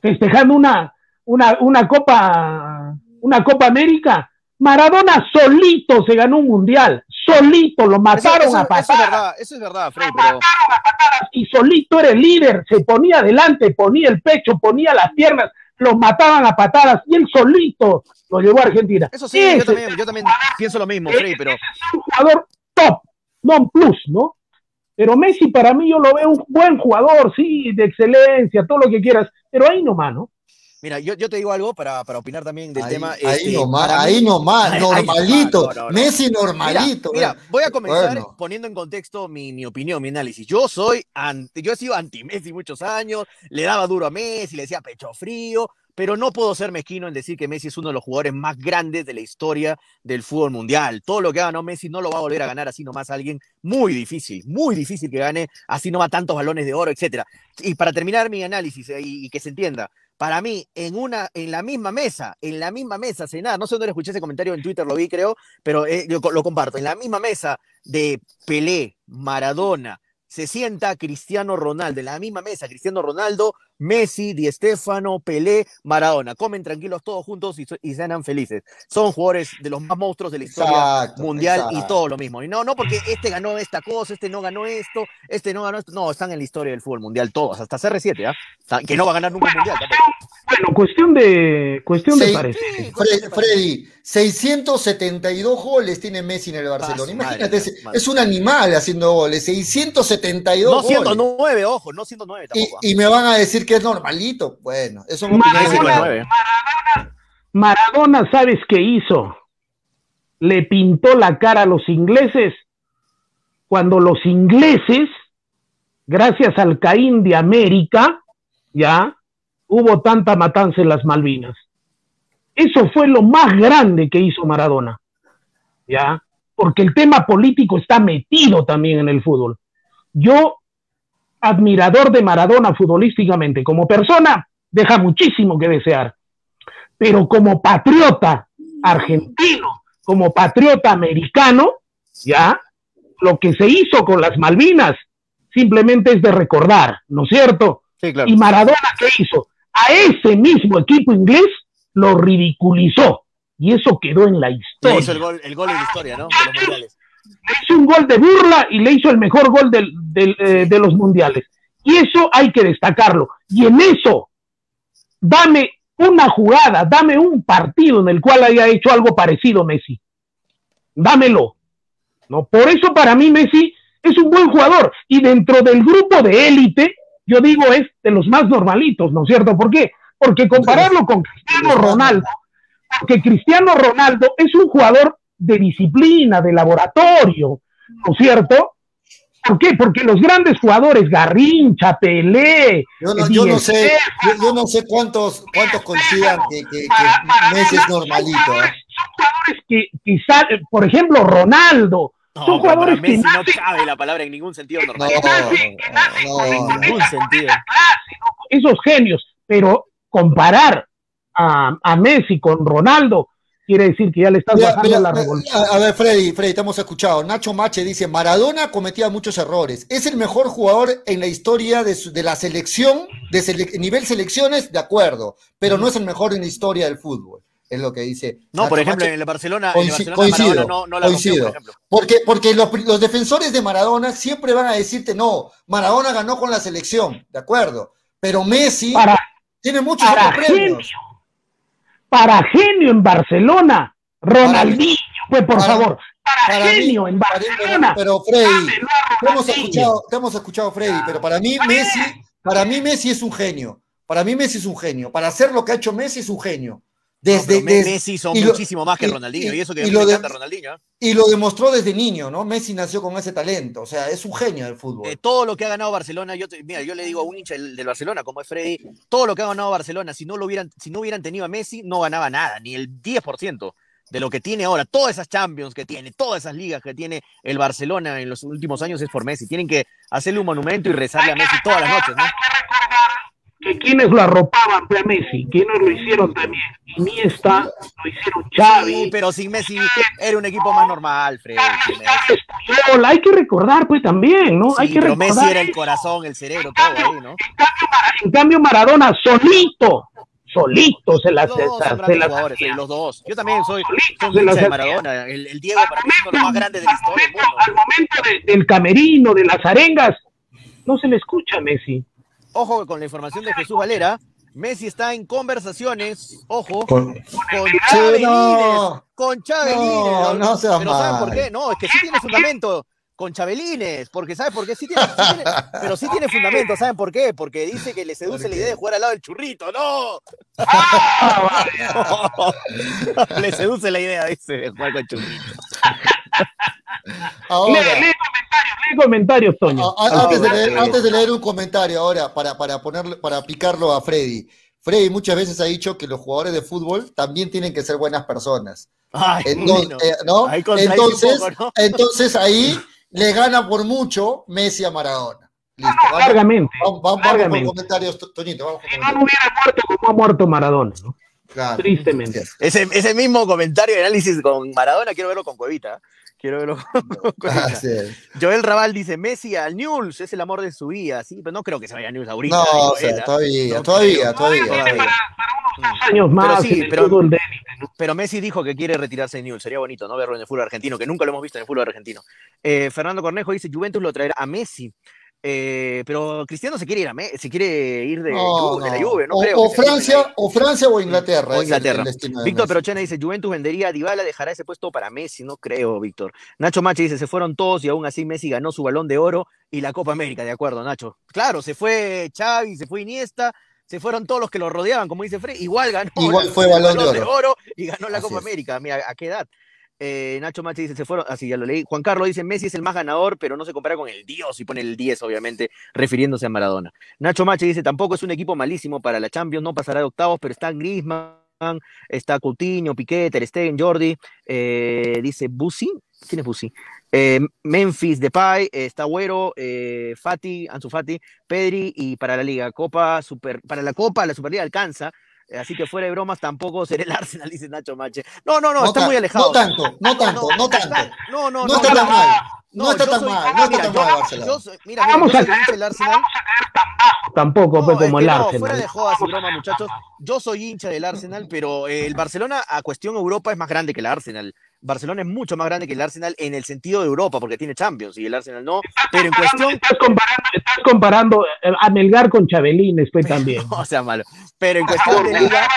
[0.00, 0.94] festejando una,
[1.30, 4.28] una, una Copa, una Copa América.
[4.58, 9.34] Maradona solito se ganó un mundial, solito lo mataron eso- a eso es patadas verdad,
[9.38, 10.38] eso es verdad, Freddy, pero
[11.32, 15.96] y solito era el líder, se ponía adelante, ponía el pecho, ponía las piernas, lo
[15.96, 19.08] mataban a patadas y él solito lo llevó a Argentina.
[19.10, 20.26] Eso sí, yo también, yo también
[20.58, 21.60] pienso lo mismo, Freddy, pero es
[21.94, 23.00] un jugador top,
[23.42, 24.36] non plus, ¿no?
[24.94, 28.90] Pero Messi para mí yo lo veo un buen jugador, sí, de excelencia, todo lo
[28.90, 30.28] que quieras, pero ahí nomás, ¿no?
[30.82, 33.12] Mira, yo, yo te digo algo para, para opinar también del Ahí, tema.
[33.12, 35.68] ahí este, nomás, ahí nomás, normalito.
[35.68, 35.90] no, no, no.
[35.90, 37.10] Messi normalito.
[37.12, 37.46] mira, bueno.
[37.50, 38.34] voy a comenzar Bueno.
[38.38, 40.46] poniendo en contexto mi, mi opinión, mi análisis.
[40.46, 44.56] Yo soy anti, yo he sido anti Messi muchos años, le daba duro a Messi,
[44.56, 47.88] le decía pecho frío, pero no puedo ser mezquino en decir que Messi es uno
[47.88, 51.02] de los jugadores más grandes de la historia del fútbol mundial.
[51.04, 53.10] Todo lo que ha ganado Messi no lo va a volver a ganar así nomás
[53.10, 57.26] alguien muy difícil, muy difícil que gane así nomás tantos balones de oro, etcétera.
[57.58, 59.90] Y para terminar mi análisis eh, y, y que se entienda,
[60.20, 63.76] para mí, en una, en la misma mesa, en la misma mesa, cenar, no sé
[63.76, 66.84] dónde escuché ese comentario en Twitter, lo vi creo, pero eh, co- lo comparto, en
[66.84, 73.00] la misma mesa de Pelé, Maradona, se sienta Cristiano Ronaldo, en la misma mesa, Cristiano
[73.00, 78.62] Ronaldo, Messi, Di Stéfano, Pelé, Maradona, comen tranquilos todos juntos y, y felices.
[78.88, 82.42] Son jugadores de los más monstruos de la historia Exacto, mundial y todo lo mismo.
[82.42, 85.78] Y no, no porque este ganó esta cosa, este no ganó esto, este no ganó
[85.78, 88.34] esto, no, están en la historia del fútbol mundial todos, hasta CR7, ¿ah?
[88.58, 89.76] Está- Que no va a ganar nunca un mundial.
[90.46, 92.32] Bueno, cuestión de, cuestión de Sí.
[92.32, 92.62] parecer.
[92.76, 97.04] Sí, Fre- Freddy, 672 goles tiene Messi en el Barcelona.
[97.08, 97.98] Ah, Imagínate, madre, es, madre.
[97.98, 99.44] es un animal haciendo goles.
[99.44, 100.98] 672 No goles.
[100.98, 102.76] 109, ojo, no 109 Y, tampoco.
[102.76, 102.80] ¿ah?
[102.82, 104.58] y me van a decir que es normalito.
[104.62, 106.26] Bueno, eso es Maradona- 9.
[107.52, 109.36] Maradona, ¿sabes qué hizo?
[110.38, 112.54] Le pintó la cara a los ingleses
[113.68, 115.08] cuando los ingleses,
[116.06, 118.20] gracias al Caín de América,
[118.72, 119.16] ya
[119.66, 121.56] hubo tanta matanza en las Malvinas.
[122.54, 125.00] Eso fue lo más grande que hizo Maradona,
[125.86, 126.22] ya,
[126.54, 129.56] porque el tema político está metido también en el fútbol.
[130.12, 130.56] Yo,
[131.40, 136.14] admirador de Maradona futbolísticamente, como persona, deja muchísimo que desear
[137.00, 138.46] pero como patriota
[138.82, 141.76] argentino, como patriota americano,
[142.26, 142.60] ya,
[143.22, 144.96] lo que se hizo con las Malvinas
[145.50, 147.84] simplemente es de recordar, ¿no es cierto?
[147.98, 148.28] Sí, claro.
[148.28, 149.48] Y Maradona, ¿qué hizo?
[149.72, 151.46] A ese mismo equipo inglés
[151.94, 153.22] lo ridiculizó
[153.56, 155.12] y eso quedó en la historia.
[155.12, 156.28] el gol, el gol de la historia, ¿no?
[156.28, 156.98] De los mundiales.
[157.30, 160.66] Le hizo un gol de burla y le hizo el mejor gol del- del, eh,
[160.68, 161.44] de los mundiales.
[161.84, 163.28] Y eso hay que destacarlo.
[163.48, 164.30] Y en eso,
[165.20, 170.00] dame una jugada, dame un partido en el cual haya hecho algo parecido Messi.
[170.94, 171.56] Dámelo.
[172.28, 172.44] ¿No?
[172.44, 174.92] Por eso para mí Messi es un buen jugador.
[175.08, 176.94] Y dentro del grupo de élite,
[177.26, 179.56] yo digo es de los más normalitos, ¿no es cierto?
[179.56, 179.92] ¿Por qué?
[180.18, 182.26] Porque compararlo con Cristiano Ronaldo,
[183.00, 188.74] porque Cristiano Ronaldo es un jugador de disciplina, de laboratorio, ¿no es cierto?
[189.42, 189.74] ¿Por qué?
[189.74, 193.90] Porque los grandes jugadores, Garrincha, Pelé, Yo no, yo no sé,
[194.22, 198.38] yo, yo no sé cuántos, cuántos coincidan que, que- que Messi es normalito.
[198.62, 198.70] ¿eh?
[198.94, 203.86] son jugadores que, que salen, por ejemplo, Ronaldo, No, son jugadores que no nacen cabe
[203.86, 205.10] la palabra en ningún sentido No, normal.
[205.22, 205.76] no, en
[206.52, 206.78] no, no.
[206.78, 207.54] ningún sentido.
[208.50, 210.86] esos genios, pero comparar
[211.34, 213.29] a, a Messi con Ronaldo
[213.70, 215.64] quiere decir que ya le estás Mira, bajando mira, la revolución.
[215.70, 217.22] a, ver, Freddy, Freddy, te hemos escuchado.
[217.22, 219.86] Nacho Mache dice, Maradona cometía muchos errores.
[219.88, 224.04] Es el mejor jugador en la historia de, su- de la selección, de sele- nivel
[224.06, 227.42] selecciones, de acuerdo, pero no es el mejor en la historia del fútbol.
[227.68, 228.38] Es lo que dice.
[228.52, 229.14] No, Nacho por ejemplo, Mache.
[229.14, 231.44] en el Barcelona, en el Barcelona coincido, Maradona no, no la rompió, coincido.
[231.46, 231.72] por ejemplo.
[231.88, 236.50] Porque, porque los, los defensores de Maradona siempre van a decirte, no, Maradona ganó con
[236.50, 239.16] la selección, de acuerdo, pero Messi Para,
[239.60, 240.90] tiene muchos para otros genio, premios.
[242.10, 244.96] Para genio en Barcelona, Ronaldinho,
[245.30, 247.94] pues por para- favor, para, Para mí- genio en Barcelona.
[247.96, 248.66] pero, pero Freddy,
[249.20, 252.00] te hemos escuchado, te hemos escuchado, Freddy, pero para mí Messi,
[252.42, 253.80] para mí Messi es un genio.
[254.06, 255.12] Para mí Messi es un genio.
[255.12, 256.82] Para hacer lo que ha hecho Messi es un genio.
[257.22, 259.90] Desde, Messi son y lo- muchísimo más que y- Ronaldinho, y- y, eso que y
[259.90, 260.70] lo de- encanta Ronaldinho.
[260.98, 262.44] y lo demostró desde niño, ¿no?
[262.46, 263.82] Messi nació con ese talento.
[263.82, 265.06] O sea, es un genio del fútbol.
[265.08, 267.36] Eh, todo lo que ha ganado Barcelona, yo te- mira, yo le digo a un
[267.36, 268.78] hincha del, del Barcelona, como es Freddy,
[269.10, 271.48] todo lo que ha ganado Barcelona, si no lo hubieran, si no hubieran tenido a
[271.48, 273.74] Messi, no ganaba nada, ni el 10%
[274.10, 277.20] de lo que tiene ahora, todas esas Champions que tiene, todas esas ligas que tiene
[277.44, 279.46] el Barcelona en los últimos años es por Messi.
[279.46, 282.24] Tienen que hacerle un monumento y rezarle a Messi todas las noches, ¿no?
[283.60, 286.62] Que quienes lo arropaban fue a Messi, quienes lo hicieron también.
[286.96, 287.70] Iniesta,
[288.02, 289.76] lo hicieron Xavi, Sí, pero sin Messi
[290.18, 291.38] era un equipo más normal.
[291.44, 294.74] Puyol, hay que recordar pues también, ¿no?
[294.78, 295.34] hay que pero recordar.
[295.34, 297.34] Messi era el corazón, el cerebro, todo ahí, ¿no?
[298.24, 300.08] En cambio Maradona solito,
[300.46, 302.42] solito se las Los dos se las.
[302.56, 303.24] Freddy, los dos.
[303.28, 303.82] Yo también soy,
[304.20, 304.68] soy Se las de.
[304.68, 305.24] Maradona.
[305.26, 307.32] El, el Diego para mí es uno de los más grandes de la historia del
[307.32, 307.48] mundo.
[307.58, 310.16] Al momento de- del camerino, de las arengas,
[310.86, 312.04] no se le escucha a Messi.
[312.52, 314.18] Ojo con la información de Jesús Valera.
[314.52, 319.04] Messi está en conversaciones, ojo, Con- con Chabelines, no.
[319.14, 319.78] con Chabelines.
[319.86, 321.50] No, no seas Pero ¿saben por qué?
[321.52, 324.74] No, es que sí tiene fundamento con Chabelines, porque ¿saben por qué?
[324.74, 325.44] Sí tiene, sí tiene-
[325.80, 327.32] pero sí tiene fundamento, ¿saben por qué?
[327.32, 330.18] Porque dice que le seduce ¿Por la idea de jugar al lado del churrito, ¡no!
[330.58, 331.68] Ah,
[333.40, 335.44] le seduce la idea, dice, de jugar con churrito.
[337.04, 337.12] Lee,
[337.48, 339.94] Ahora, lee comentarios, lee comentarios, Toño.
[339.98, 340.78] a- a- antes, de Ah, leer, ok.
[340.84, 344.48] antes de leer un comentario ahora, para, para ponerle, para aplicarlo a Freddy.
[344.82, 348.24] Freddy muchas veces ha dicho que los jugadores de fútbol también tienen que ser buenas
[348.24, 348.88] personas.
[349.12, 349.98] Ay, Entonces, bueno.
[350.02, 350.46] eh, ¿no?
[350.46, 351.72] Ahí entonces, un poco, ¿no?
[351.76, 355.50] entonces ahí le gana por mucho Messi a Maradona.
[355.76, 356.70] Listo, vamos, Largamente.
[356.84, 357.66] vamos, vamos, vamos con largamente.
[357.68, 359.40] comentarios, To- Toñito, vamos con Si no, no comentarios.
[359.42, 361.16] hubiera muerto como ha muerto Maradona, ¿no?
[361.52, 361.76] Claro.
[361.78, 362.44] Tristemente.
[362.60, 366.00] Ese, ese mismo comentario de análisis con Maradona, quiero verlo con Cuevita.
[366.40, 366.42] ¿Eh?
[366.42, 366.78] Quiero verlo.
[368.40, 371.62] Joel Raval dice, Messi al Newell's es el amor de su vida, sí, pero no
[371.62, 372.56] creo que se vaya a Newell's ahorita.
[372.56, 373.24] No, digo o sea, él, ¿ah?
[373.24, 374.34] todavía, No todavía, creo.
[374.34, 374.66] todavía.
[374.66, 375.06] Todavía.
[375.76, 376.88] Dos años más sí, el
[377.96, 380.16] pero- Messi dijo que quiere retirarse de Newell's, sería bonito, ¿no?
[380.16, 382.22] Verlo en el fútbol argentino, que nunca lo hemos visto en el fútbol argentino.
[382.62, 384.92] Eh, Fernando Cornejo dice, Juventus lo traerá a Messi.
[385.42, 388.90] Eh, pero Cristiano se quiere ir a Me- se quiere ir de, No, Ju- de
[388.90, 389.02] la.
[389.08, 389.58] Juve, no o, creo.
[389.60, 389.70] o.
[389.70, 391.56] Francia, o Francia o Inglaterra.
[391.56, 392.04] O Inglaterra.
[392.44, 392.68] Víctor.
[392.68, 395.42] Perochena dice, Juventus vendería a Dybala, dejará ese puesto para Messi.
[395.44, 396.32] No creo, Víctor.
[396.58, 399.46] Nacho Machi dice, se fueron todos y aún así Messi ganó su balón de oro
[399.70, 400.44] y la Copa América.
[400.44, 401.16] De acuerdo, Nacho.
[401.28, 403.54] Claro, se fue Xavi, se fue Iniesta,
[403.86, 405.56] se fueron todos los que lo rodeaban, como dice Fred.
[405.58, 407.56] Igual ganó Igual fue Balón de Oro.
[407.76, 408.44] y ganó la Así Copa es.
[408.44, 408.78] América.
[408.78, 409.48] Mira, ¿a qué edad?
[410.02, 411.84] Eh, Nacho Machi dice, se fueron, así ya lo leí.
[411.86, 414.58] Juan Carlos dice, Messi es el más ganador, pero no se compara con el Dios
[414.58, 416.90] y pone el 10, obviamente, refiriéndose a Maradona.
[417.18, 420.38] Nacho Machi dice, tampoco es un equipo malísimo para la Champions, no pasará de octavos,
[420.40, 421.36] pero está Griezmann,
[422.08, 424.16] está Coutinho, Piqué, Ter Stegen, Jordi,
[424.46, 425.92] eh, dice Busi,
[426.26, 426.72] ¿quién es Busi?
[427.12, 429.52] Eh, Memphis, Depay, está Güero,
[430.16, 434.62] Fati, Ansu Fati, Pedri y para la Liga Copa, Super, para la Copa, la Superliga
[434.62, 435.12] alcanza,
[435.58, 438.22] así que fuera de bromas tampoco será el Arsenal, dice Nacho Mache.
[438.44, 439.46] No, no, no, No está muy alejado.
[439.46, 440.76] No tanto, no tanto, no tanto.
[440.86, 442.40] está- No, no, No está tan mal.
[442.72, 445.78] No está tan mal, no está mira, tan mal soy- Mira, Vamos yo a caer,
[445.78, 446.20] no Arsenal.
[447.34, 448.58] tampoco, No, pues, es como el no, Arsenal.
[448.60, 449.88] fuera de jodas y bromas, muchachos.
[450.20, 453.92] Yo soy hincha del Arsenal, pero eh, el Barcelona a cuestión Europa es más grande
[453.92, 454.54] que el Arsenal.
[454.82, 457.74] Barcelona es mucho más grande que el Arsenal en el sentido de Europa, porque tiene
[457.74, 458.80] Champions y el Arsenal no.
[459.12, 463.62] Pero en cuestión, Estás comparando, estás comparando eh, a Melgar con Chabelines, pues también.
[463.70, 464.24] no sea malo.
[464.58, 465.68] Pero en cuestión de liga,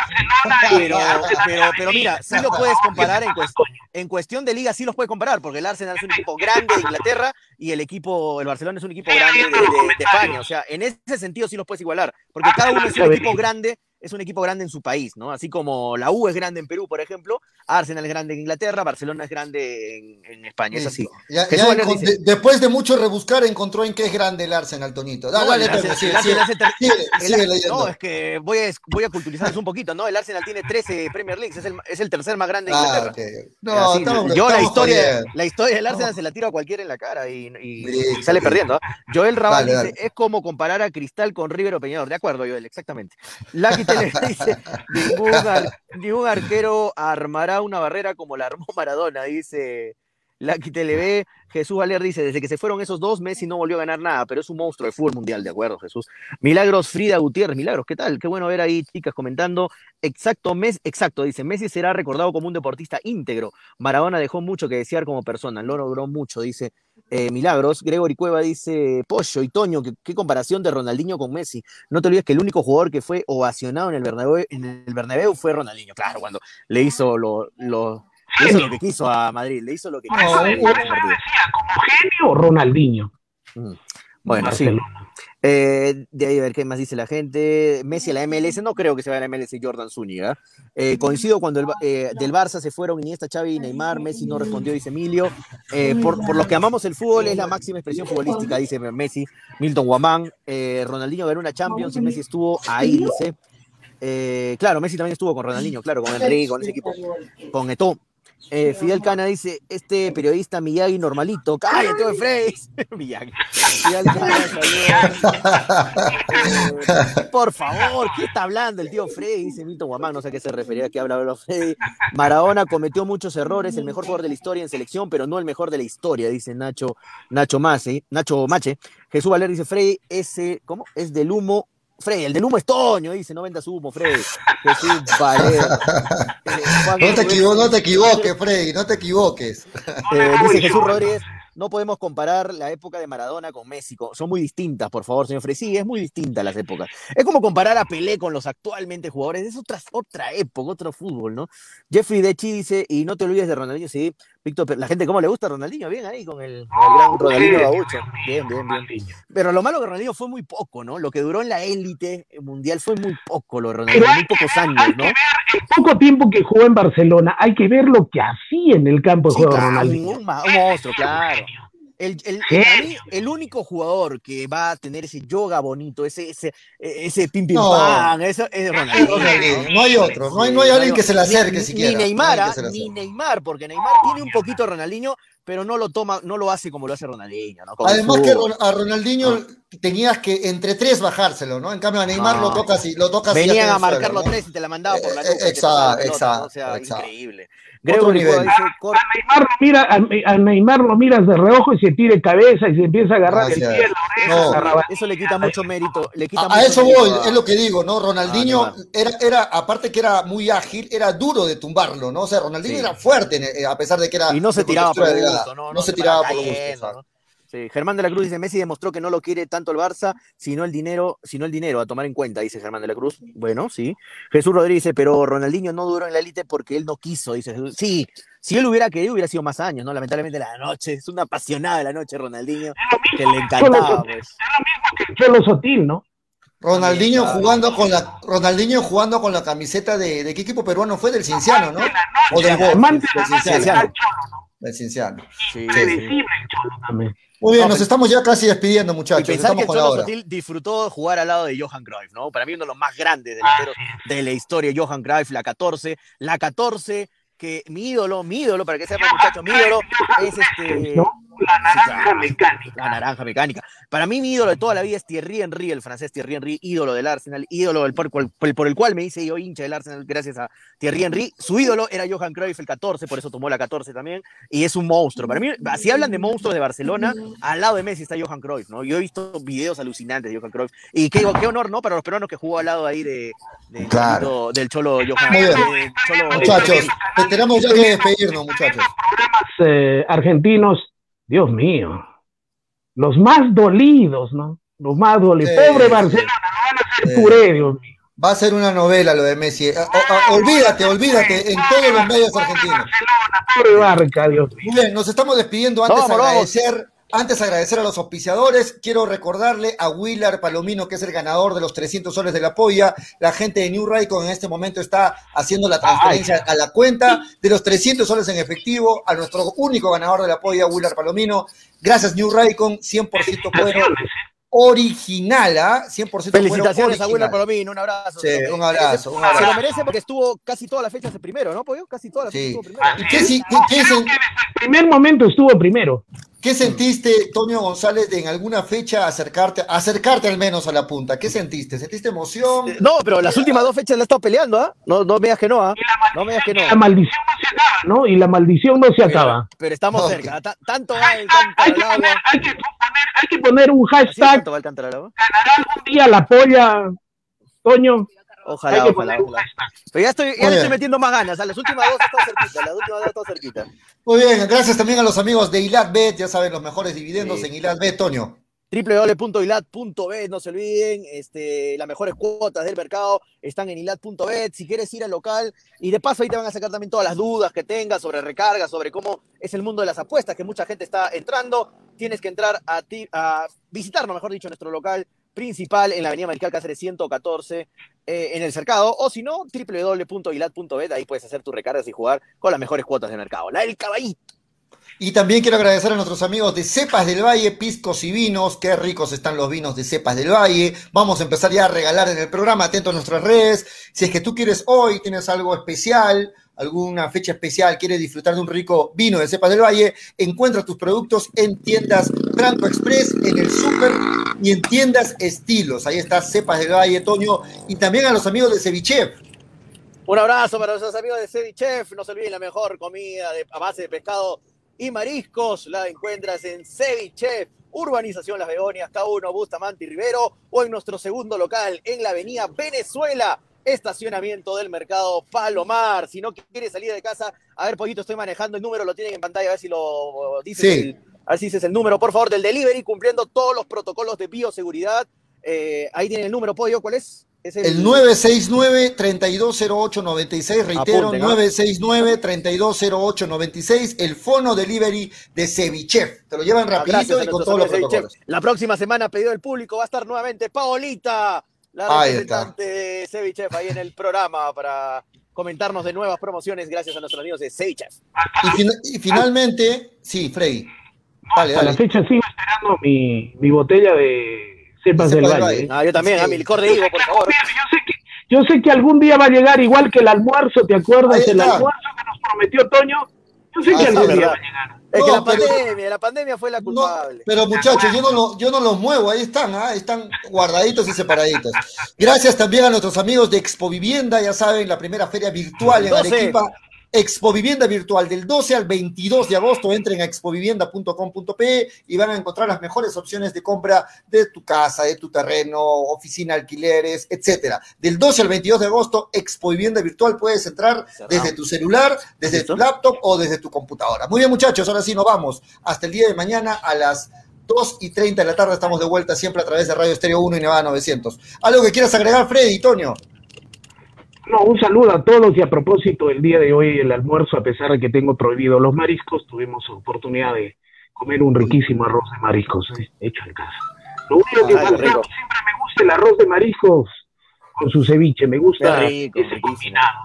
[0.71, 0.97] pero,
[1.45, 3.53] pero, pero mira, sí lo puedes comparar en, cuest-
[3.93, 6.73] en cuestión de liga, sí los puedes comparar, porque el Arsenal es un equipo grande
[6.75, 10.39] de Inglaterra y el equipo, el Barcelona es un equipo grande de, de- de España.
[10.39, 13.33] O sea, en ese sentido sí los puedes igualar, porque cada uno es un equipo
[13.35, 15.31] grande, es un equipo grande en su país, ¿no?
[15.31, 18.83] Así como la U es grande en Perú, por ejemplo, Arsenal es grande en Inglaterra,
[18.83, 21.07] Barcelona es grande en, en España, es así.
[21.29, 25.31] Ya- ya dice- después de mucho rebuscar, encontró en qué es grande el Arsenal, Tonito.
[25.31, 25.67] Da- No, dale,
[27.67, 30.07] no, es que voy a, voy a culturizarles un poquito, ¿no?
[30.07, 32.83] El Arsenal tiene 13 Premier Leagues, es el, es el tercer más grande de Ah,
[32.85, 33.11] Inglaterra.
[33.11, 33.53] ok.
[33.61, 36.81] No, Así, estamos, yo la historia, la historia del Arsenal se la tiro a cualquiera
[36.83, 38.75] en la cara y, y- Listo, y sale perdiendo.
[38.75, 38.79] ¿ah?
[39.13, 42.09] Joel Raval Dale, dice, es como comparar a Cristal con River o Peñarol.
[42.09, 43.15] De acuerdo, Joel, exactamente.
[43.53, 44.57] Lucky Tele dice,
[44.93, 49.95] ningún, ar- ningún arquero armará una barrera como la armó Maradona, dice
[50.71, 51.25] TV.
[51.49, 54.25] Jesús Valer dice, desde que se fueron esos dos, Messi no volvió a ganar nada,
[54.25, 56.07] pero es un monstruo de fútbol mundial, de acuerdo, Jesús.
[56.41, 58.17] Milagros Frida Gutiérrez, Milagros, ¿qué tal?
[58.17, 59.69] Qué bueno ver ahí chicas comentando.
[60.01, 63.51] Exacto, mes, exacto, dice, Messi será recordado como un deportista íntegro.
[63.77, 66.73] Maradona dejó mucho que desear como persona, lo logró mucho, dice
[67.11, 67.83] eh, Milagros.
[67.83, 71.63] Gregory Cueva dice, Pollo y Toño, ¿qué, comparación de Ronaldinho con Messi.
[71.91, 74.93] No te olvides que el único jugador que fue ovacionado en el Bernabéu, en el
[74.93, 78.07] Bernabéu fue Ronaldinho, claro, cuando le hizo lo, lo,
[78.41, 80.45] le hizo lo que quiso a Madrid, le hizo lo que quiso.
[80.45, 81.15] En un- ese partido.
[81.51, 83.11] ¿Como genio o Ronaldinho?
[83.55, 83.73] Mm.
[84.25, 84.65] Bueno, sí.
[84.65, 84.99] Barcelona.
[85.45, 87.81] Eh, de ahí a ver qué más dice la gente.
[87.83, 90.39] Messi a la MLS, no creo que se vaya a la MLS Jordan Zúñiga.
[90.73, 94.39] Eh, coincido cuando el eh, del Barça se fueron Iniesta, Xavi y Neymar, Messi no
[94.39, 95.29] respondió, dice Emilio.
[95.73, 99.25] Eh, por, por lo que amamos el fútbol, es la máxima expresión futbolística, dice Messi.
[99.59, 103.33] Milton Guamán, eh, Ronaldinho ganó una Champions y Messi estuvo ahí, dice.
[103.99, 106.93] Eh, claro, Messi también estuvo con Ronaldinho, claro, con Enrique, con ese equipo,
[107.51, 107.97] con Eto'o.
[108.49, 112.53] Eh, Fidel Cana dice, este periodista Miyagi normalito, cállate, Frey.
[112.97, 113.31] Miyagi.
[113.51, 114.35] Fidel Cana,
[117.31, 119.45] por favor, ¿qué está hablando el tío Frey?
[119.45, 121.75] Dice Milton Guamán, no sé a qué se refería, que habla de Frey.
[122.13, 125.45] Maradona cometió muchos errores, el mejor jugador de la historia en selección, pero no el
[125.45, 126.97] mejor de la historia, dice Nacho,
[127.29, 128.77] Nacho Mace, Nacho Mache.
[129.11, 130.85] Jesús Valer dice, Frey, ese, ¿cómo?
[130.95, 131.67] Es del humo.
[132.03, 134.21] Frey, el del humo es Toño, dice, no vendas humo, Frey.
[134.63, 135.63] Jesús Valer.
[136.45, 139.65] Eh, No te, equivo- no te equivoques, Freddy, no te equivoques.
[140.13, 141.21] eh, dice Jesús Rodríguez,
[141.55, 144.11] no podemos comparar la época de Maradona con México.
[144.13, 145.75] Son muy distintas, por favor, señor Fresí.
[145.77, 146.89] Es muy distinta las épocas.
[147.15, 149.47] Es como comparar a Pelé con los actualmente jugadores.
[149.47, 151.47] Es otra, otra época, otro fútbol, ¿no?
[151.91, 154.15] Jeffrey Dechi dice, y no te olvides de Ronaldinho, sí.
[154.45, 155.87] Víctor, la gente, ¿cómo le gusta a Ronaldinho?
[155.87, 157.97] Bien ahí con el, el gran Ronaldinho Gaucho.
[158.27, 159.05] Bien, bien, bien.
[159.33, 160.99] Pero lo malo que Ronaldinho fue muy poco, ¿no?
[160.99, 164.57] Lo que duró en la élite mundial fue muy poco, lo de Ronaldinho, muy pocos
[164.57, 165.03] años, ¿no?
[165.05, 165.13] ver
[165.53, 169.01] el poco tiempo que jugó en Barcelona, hay que ver lo que hacía en el
[169.01, 170.09] campo de Sí, juego claro, Ronaldinho.
[170.09, 171.45] un, un monstruo, claro.
[172.05, 172.57] El, el- Sí.
[172.57, 177.27] para mí, el único jugador que va a tener ese yoga bonito, ese, ese, ese
[177.29, 177.69] pim pim No.
[177.71, 179.17] pam, eso es Ronaldinho.
[179.17, 181.63] Ronaldinho, No hay otro, no hay, no hay alguien que se le ni- acerque ni,
[181.63, 181.91] siquiera.
[181.91, 182.89] Ni Neymar, ah, se le ni.
[182.89, 185.15] Neymar, porque Neymar tiene un poquito Ronaldinho,
[185.45, 189.45] pero no lo toma, no lo hace como lo hace Ronaldinho, Además que a Ronaldinho
[189.81, 191.73] tenías que entre tres bajárselo, ¿no?
[191.73, 194.29] En cambio a Neymar lo tocas y lo tocas Venían a marcar los ¿no?
[194.31, 195.47] tres y te la mandaba por la Eh, nuca.
[195.49, 196.45] exacto, exacto.
[196.45, 197.05] O sea, exacto.
[197.05, 197.49] increíble.
[197.83, 198.47] Gregory Cueva nivel.
[198.47, 201.91] dice, cor- A Neymar lo mira, a, a Neymar lo miras de reojo y se
[201.91, 204.51] tira de cabeza y se empieza a agarrar el pie, la oreja, No.
[204.53, 204.85] la rabanilla.
[204.89, 206.09] eso le quita mucho mérito.
[206.15, 207.99] Le quita A, mucho eso mérito voy, a- es lo que digo, ¿no?
[207.99, 212.21] Ronaldinho Ah, era, era, aparte que era muy ágil, era duro de tumbarlo, ¿no?
[212.21, 212.79] O sea, Ronaldinho Sí.
[212.85, 214.33] era fuerte, eh, a pesar de que era.
[214.33, 217.03] Y no se tiraba por gusto, no, No se tiraba por gusto.
[217.53, 220.15] Sí, Germán de la Cruz dice, Messi demostró que no lo quiere tanto el Barça,
[220.35, 223.19] sino el dinero, sino el dinero a tomar en cuenta, dice Germán de la Cruz.
[223.35, 223.95] Bueno, sí.
[224.31, 227.51] Jesús Rodríguez dice, pero Ronaldinho no duró en la élite porque él no quiso, dice
[227.51, 227.75] Jesús.
[227.77, 228.07] Sí,
[228.41, 229.93] si él hubiera querido hubiera sido más años, ¿no?
[229.93, 232.73] Lamentablemente la noche, es una apasionada de la noche Ronaldinho,
[233.15, 234.35] que le encantaba, pues.
[234.97, 236.03] Que Cholo Sotil, ¿no?
[236.59, 241.11] Ronaldinho jugando con la Ronaldinho jugando con la camiseta de, de qué equipo peruano fue
[241.11, 241.81] del Cinciano, ¿no?
[242.31, 242.57] O del
[243.27, 243.93] Cinciano.
[244.63, 245.21] Del Cinciano.
[245.51, 245.67] Sí, sí.
[245.67, 247.13] Predecible el Cholo también.
[247.41, 249.27] Muy bien, No, nos estamos ya casi despidiendo, Y muchachos.
[249.27, 250.01] pensar Estamos que con Cholo.
[250.01, 252.31] Sotil disfrutó jugar al lado de Johan Cruyff, ¿no?
[252.31, 253.75] Para mí uno de los más grandes delanteros
[254.07, 258.77] de la historia, Johan Cruyff, la 14, la 14 que mi ídolo, mi ídolo, para
[258.77, 259.81] que sepan muchachos, mi ídolo
[260.21, 260.95] es este...
[260.95, 261.11] ¿No?
[261.39, 262.19] La naranja claro.
[262.19, 262.73] mecánica.
[262.75, 263.61] La naranja mecánica.
[263.89, 266.59] Para mí, mi ídolo de toda la vida es Thierry Henry, el francés Thierry Henry,
[266.61, 269.73] ídolo del Arsenal, ídolo del por, por- por el cual me hice yo hincha del
[269.73, 270.49] Arsenal gracias a
[270.79, 271.33] Thierry Henry.
[271.37, 274.75] Su ídolo era Johan Cruyff, el 14, por eso tomó la 14 también, y es
[274.75, 275.27] un monstruo.
[275.27, 278.69] Para mí, si hablan de monstruos de Barcelona, al lado de Messi está Johan Cruyff,
[278.69, 278.83] ¿no?
[278.83, 281.81] Yo he visto videos alucinantes de Johan Cruyff, y qué, qué honor, ¿no?
[281.81, 283.31] Para los peruanos que jugó al lado ahí de,
[283.69, 284.51] de- Claro.
[284.53, 285.31] del Cholo Johan.
[285.31, 285.53] Muy bien.
[285.53, 288.83] de Cholo- Muchachos, te- tenemos ya que despedirnos, muchachos.
[289.59, 290.92] eh, argentinos,
[291.33, 292.05] Dios mío,
[292.93, 294.59] los más dolidos, ¿no?
[294.77, 295.51] Los más dolidos.
[295.51, 295.87] Sí, Pobre.
[295.87, 297.21] Barcelona, lo van a hacer Sí.
[297.21, 297.93] puré, Dios mío.
[298.23, 299.69] Va a ser una novela lo de Messi.
[299.69, 302.77] Eh, o- o- olvídate, olvídate, en todos los medios argentinos.
[302.77, 304.71] Barcelona, pobre Barca, Dios mío.
[304.71, 305.83] Muy bien, nos estamos despidiendo.
[305.83, 306.11] Antes vamos.
[306.27, 308.79] agradecer, antes agradecer a los auspiciadores.
[308.81, 312.55] Quiero recordarle a Willard Palomino, que es el ganador de los 300 soles de la
[312.55, 312.95] polla.
[313.19, 317.21] La gente de New Raycon en este momento está haciendo la transferencia a la cuenta
[317.39, 321.45] de los 300 soles en efectivo a nuestro único ganador de la polla, Willard Palomino.
[321.79, 323.85] Gracias, New Raycon, 100% cuero
[324.55, 325.83] original, ¿ah?
[325.89, 327.07] 100% cuero Felicitaciones a.
[327.07, 328.19] Wilmer Palomino, un abrazo.
[328.19, 329.53] Sí, un abrazo, un Se lo abrazo.
[329.55, 331.87] merece porque estuvo casi todas las fechas de primero, ¿no, Pollo?
[331.87, 332.39] Casi todas las Sí.
[332.39, 332.95] fechas estuvo primero.
[332.99, 336.05] ¿Y qué, El primer momento estuvo primero.
[336.39, 341.17] qué sentiste, Toño González, de en alguna fecha acercarte, acercarte al menos a la punta?
[341.17, 341.79] ¿Qué sentiste?
[341.79, 342.69] ¿Sentiste emoción?
[342.69, 344.73] Eh, No, pero las últimas dos fechas la he estado peleando, ¿ah?
[344.85, 345.73] No, no me digas que no, ¿ah?
[346.15, 346.61] No me digas que no.
[346.67, 348.05] La maldición no se acaba, ¿no?
[348.07, 349.47] Y la maldición no se acaba.
[349.57, 350.09] Pero estamos Ok.
[350.09, 350.41] cerca.
[350.41, 352.49] Ta- tanto va el cántaro Hay al que, poner, hay, que
[352.93, 355.11] poner, hay que poner un ¿Así hashtag, va el cántaro al agua?
[355.17, 356.91] ganará algún día la polla,
[357.63, 358.07] Toño.
[358.45, 359.43] Ojalá, hay que ojalá, poner un ojalá.
[359.43, 359.67] hashtag.
[359.93, 361.39] Pero ya estoy, ya le estoy metiendo más ganas.
[361.39, 362.61] A las últimas dos están cerquita.
[362.65, 363.65] Las últimas dos están cerquita.
[364.05, 367.47] Muy bien, gracias también a los amigos de Ilatbet, ya saben, los mejores dividendos Sí.
[367.47, 368.37] en Ilatbet, Toño.
[368.73, 374.91] www.ilat.bet, no se olviden, este, las mejores cuotas del mercado están en ilat.bet, si quieres
[374.95, 377.53] ir al local, y de paso ahí te van a sacar también todas las dudas
[377.53, 380.83] que tengas sobre recargas, sobre cómo es el mundo de las apuestas, que mucha gente
[380.83, 385.05] está entrando, tienes que entrar a, ti, a visitarnos, mejor dicho, nuestro local
[385.35, 387.67] principal en la avenida Mariscal Cáceres 114
[388.05, 392.21] eh, en el cercado, o si no, www.ilat.bet, ahí puedes hacer tus recargas y jugar
[392.39, 393.51] con las mejores cuotas del mercado.
[393.51, 394.32] La del caballito.
[394.99, 398.57] Y también quiero agradecer a nuestros amigos de Cepas del Valle, Piscos y Vinos.
[398.57, 400.73] Qué ricos están los vinos de Cepas del Valle.
[400.91, 402.65] Vamos a empezar ya a regalar en el programa.
[402.65, 403.65] Atento a nuestras redes.
[403.91, 408.41] Si es que tú quieres hoy, tienes algo especial, alguna fecha especial, quieres disfrutar de
[408.41, 413.39] un rico vino de Cepas del Valle, encuentra tus productos en tiendas Franco Express, en
[413.39, 413.91] el súper
[414.43, 415.87] y en tiendas Estilos.
[415.87, 417.41] Ahí está Cepas del Valle, Toño.
[417.67, 419.13] Y también a los amigos de Ceviche.
[420.05, 421.93] Un abrazo para nuestros amigos de Cevichef.
[421.93, 424.41] No se olviden la mejor comida a base de pescado
[424.77, 425.67] y mariscos.
[425.67, 430.37] La encuentras en Cevichef, Urbanización Las Begonias, K1, Bustamante y Rivero.
[430.49, 433.39] O en nuestro segundo local en la Avenida Venezuela.
[433.65, 436.07] Estacionamiento del mercado Palomar.
[436.09, 439.13] Si no quieres salir de casa, a ver, poquito, estoy manejando el número, lo tienen
[439.15, 440.79] en pantalla, a ver si lo dices Sí.
[440.89, 445.07] el, Así es el número, por favor, del delivery, cumpliendo todos los protocolos de bioseguridad.
[445.41, 447.25] Eh, ahí tienen el número, Pollo, ¿cuál es?
[447.43, 451.35] Es El 969-3208-96, reitero, Apunten, ¿ah?
[451.35, 456.23] 969-3208-96, el fono delivery de Cevichef.
[456.29, 458.13] Te lo llevan rapidito gracias y con todos los protocolos.
[458.27, 461.43] La próxima semana, pedido del público, va a estar nuevamente Paolita,
[461.73, 462.45] la Ahí está.
[462.45, 465.03] representante de Cevichef, ahí en el programa para
[465.33, 467.93] comentarnos de nuevas promociones gracias a nuestros amigos de Cevichef.
[468.43, 470.67] Y, fina- y finalmente, sí, Freddy.
[471.35, 474.52] Dale, A la fecha sigo esperando mi, mi botella de
[474.83, 475.39] cepas del valle.
[475.41, 475.61] Valle.
[475.63, 475.67] ¿eh?
[475.71, 476.25] Ah, yo también, Sí.
[476.25, 477.27] a mi licor de higo, por favor.
[477.27, 477.33] Yo
[477.71, 477.93] sé, que,
[478.35, 481.27] yo sé que algún día va a llegar igual que el almuerzo, ¿te acuerdas?
[481.27, 482.97] El almuerzo que nos prometió Toño.
[483.55, 484.83] Yo sé Ah, que algún día va a llegar.
[484.93, 487.23] Es No, que la pero- pandemia, la pandemia fue la No, culpable.
[487.25, 489.73] pero muchachos, yo no, lo- yo no los muevo, ahí están, ¿ah?
[489.73, 491.51] están guardaditos y separaditos.
[491.97, 495.89] Gracias también a nuestros amigos de Expo Vivienda, ya saben, la primera feria virtual en
[495.89, 496.07] 12.
[496.15, 496.41] Arequipa.
[496.95, 499.73] Expo Vivienda Virtual del 12 al 22 de agosto.
[499.73, 504.83] Entren a expovivienda.com.pe y van a encontrar las mejores opciones de compra de tu casa,
[504.83, 507.59] de tu terreno, oficina, alquileres, etcétera.
[507.79, 512.43] Del 12 al 22 de agosto, Expo Vivienda Virtual puedes entrar desde tu celular, desde
[512.43, 514.07] tu laptop o desde tu computadora.
[514.07, 515.41] Muy bien, muchachos, ahora sí nos vamos.
[515.63, 517.09] Hasta el día de mañana a las
[517.47, 520.19] 2 y 30 de la tarde estamos de vuelta siempre a través de Radio Estéreo
[520.21, 521.19] 1 y Nevada 900.
[521.41, 522.93] ¿Algo que quieras agregar, Freddy, Toño?
[524.27, 527.43] No, un saludo a todos y a propósito, el día de hoy el almuerzo, a
[527.43, 530.55] pesar de que tengo prohibido los mariscos, tuvimos oportunidad de
[530.93, 533.57] comer un riquísimo arroz de mariscos eh, hecho en casa.
[534.09, 535.01] Lo único que Ay, falta, rico.
[535.03, 536.89] siempre me gusta el arroz de mariscos
[537.53, 539.53] con su ceviche, me gusta rico, ese riquísimo.
[539.55, 539.99] combinado.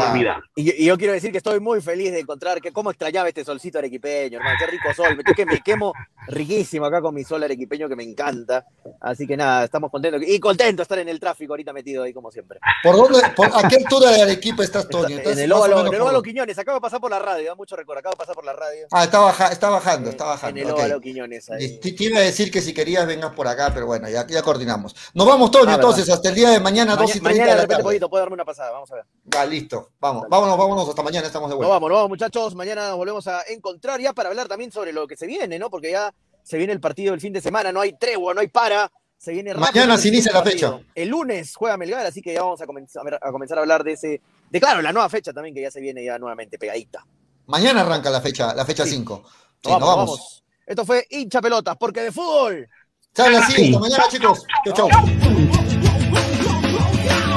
[0.00, 0.44] Inolvidable.
[0.56, 3.28] Y, yo- y yo quiero decir que estoy muy feliz de encontrar que cómo extrañaba
[3.28, 5.92] este solcito arequipeño, hermano, qué rico sol, me, que me quemo
[6.28, 8.66] riquísimo acá con mi sol arequipeño que me encanta.
[9.00, 12.12] Así que nada, estamos contentos y contento de estar en el tráfico ahorita metido ahí
[12.12, 12.58] como siempre.
[12.82, 15.08] ¿Por dónde, por, ¿A qué altura de Arequipa estás, Toño?
[15.08, 17.10] en Estás el más o óvalo, en el por- óvalo Quiñones, acabo de pasar por
[17.10, 18.86] la radio, da mucho recuerdo, acabo de pasar por la radio.
[18.90, 20.60] Ah, está, baja- está bajando, está En- bajando.
[20.60, 21.64] En el óvalo Quiñones ahí.
[21.64, 24.26] Y Te te iba a decir que si querías vengas por acá, pero bueno, ya,
[24.26, 24.94] ya coordinamos.
[25.14, 27.44] Nos vamos, Toño, Ah, entonces, hasta el día de mañana, 2 y 30 Maña- mañana
[27.46, 27.82] de de la repente, tarde.
[27.84, 29.04] poquito, puedo darme una pasada, vamos a ver.
[29.24, 29.90] Ya, listo.
[30.00, 30.88] Vamos, vámonos, vámonos.
[30.88, 31.74] Hasta mañana estamos de Nos vuelta.
[31.74, 35.06] vamos, nos vamos muchachos, mañana nos volvemos a encontrar ya para hablar también sobre lo
[35.06, 35.70] que se viene, ¿no?
[35.70, 36.12] Porque ya
[36.42, 38.90] se viene el partido del fin de semana, no hay tregua, no hay para.
[39.16, 40.80] Se viene Mañana se inicia la fecha.
[40.96, 43.92] El lunes juega Melgar, así que ya vamos a comenzar, a comenzar a hablar de
[43.92, 44.20] ese,
[44.50, 47.06] de claro, la nueva fecha también que ya se viene ya nuevamente pegadita.
[47.46, 48.90] Mañana arranca la fecha, la fecha Sí.
[48.90, 49.22] 5.
[49.62, 49.86] Sí, vamos.
[49.96, 50.44] vamos.
[50.66, 52.68] Esto fue hincha pelotas, porque de fútbol.
[53.14, 54.44] Sale así, hasta mañana, chicos.
[54.64, 54.88] Chau, chau.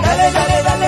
[0.01, 0.74] Dale, dale, dale,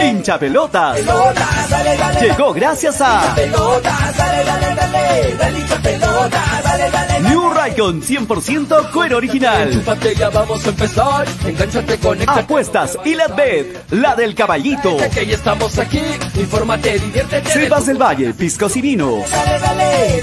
[0.00, 0.98] Hincha pelotas.
[2.20, 3.34] Llegó gracias a
[7.22, 9.82] New Raycon 100% cuero original.
[10.32, 11.26] Vamos a empezar.
[12.26, 14.96] Apuestas y la bet, la del caballito.
[16.34, 17.50] Infórmate, diviértete.
[17.50, 19.30] Cepas del Valle, piscos y vinos.
[19.30, 20.22] Dale,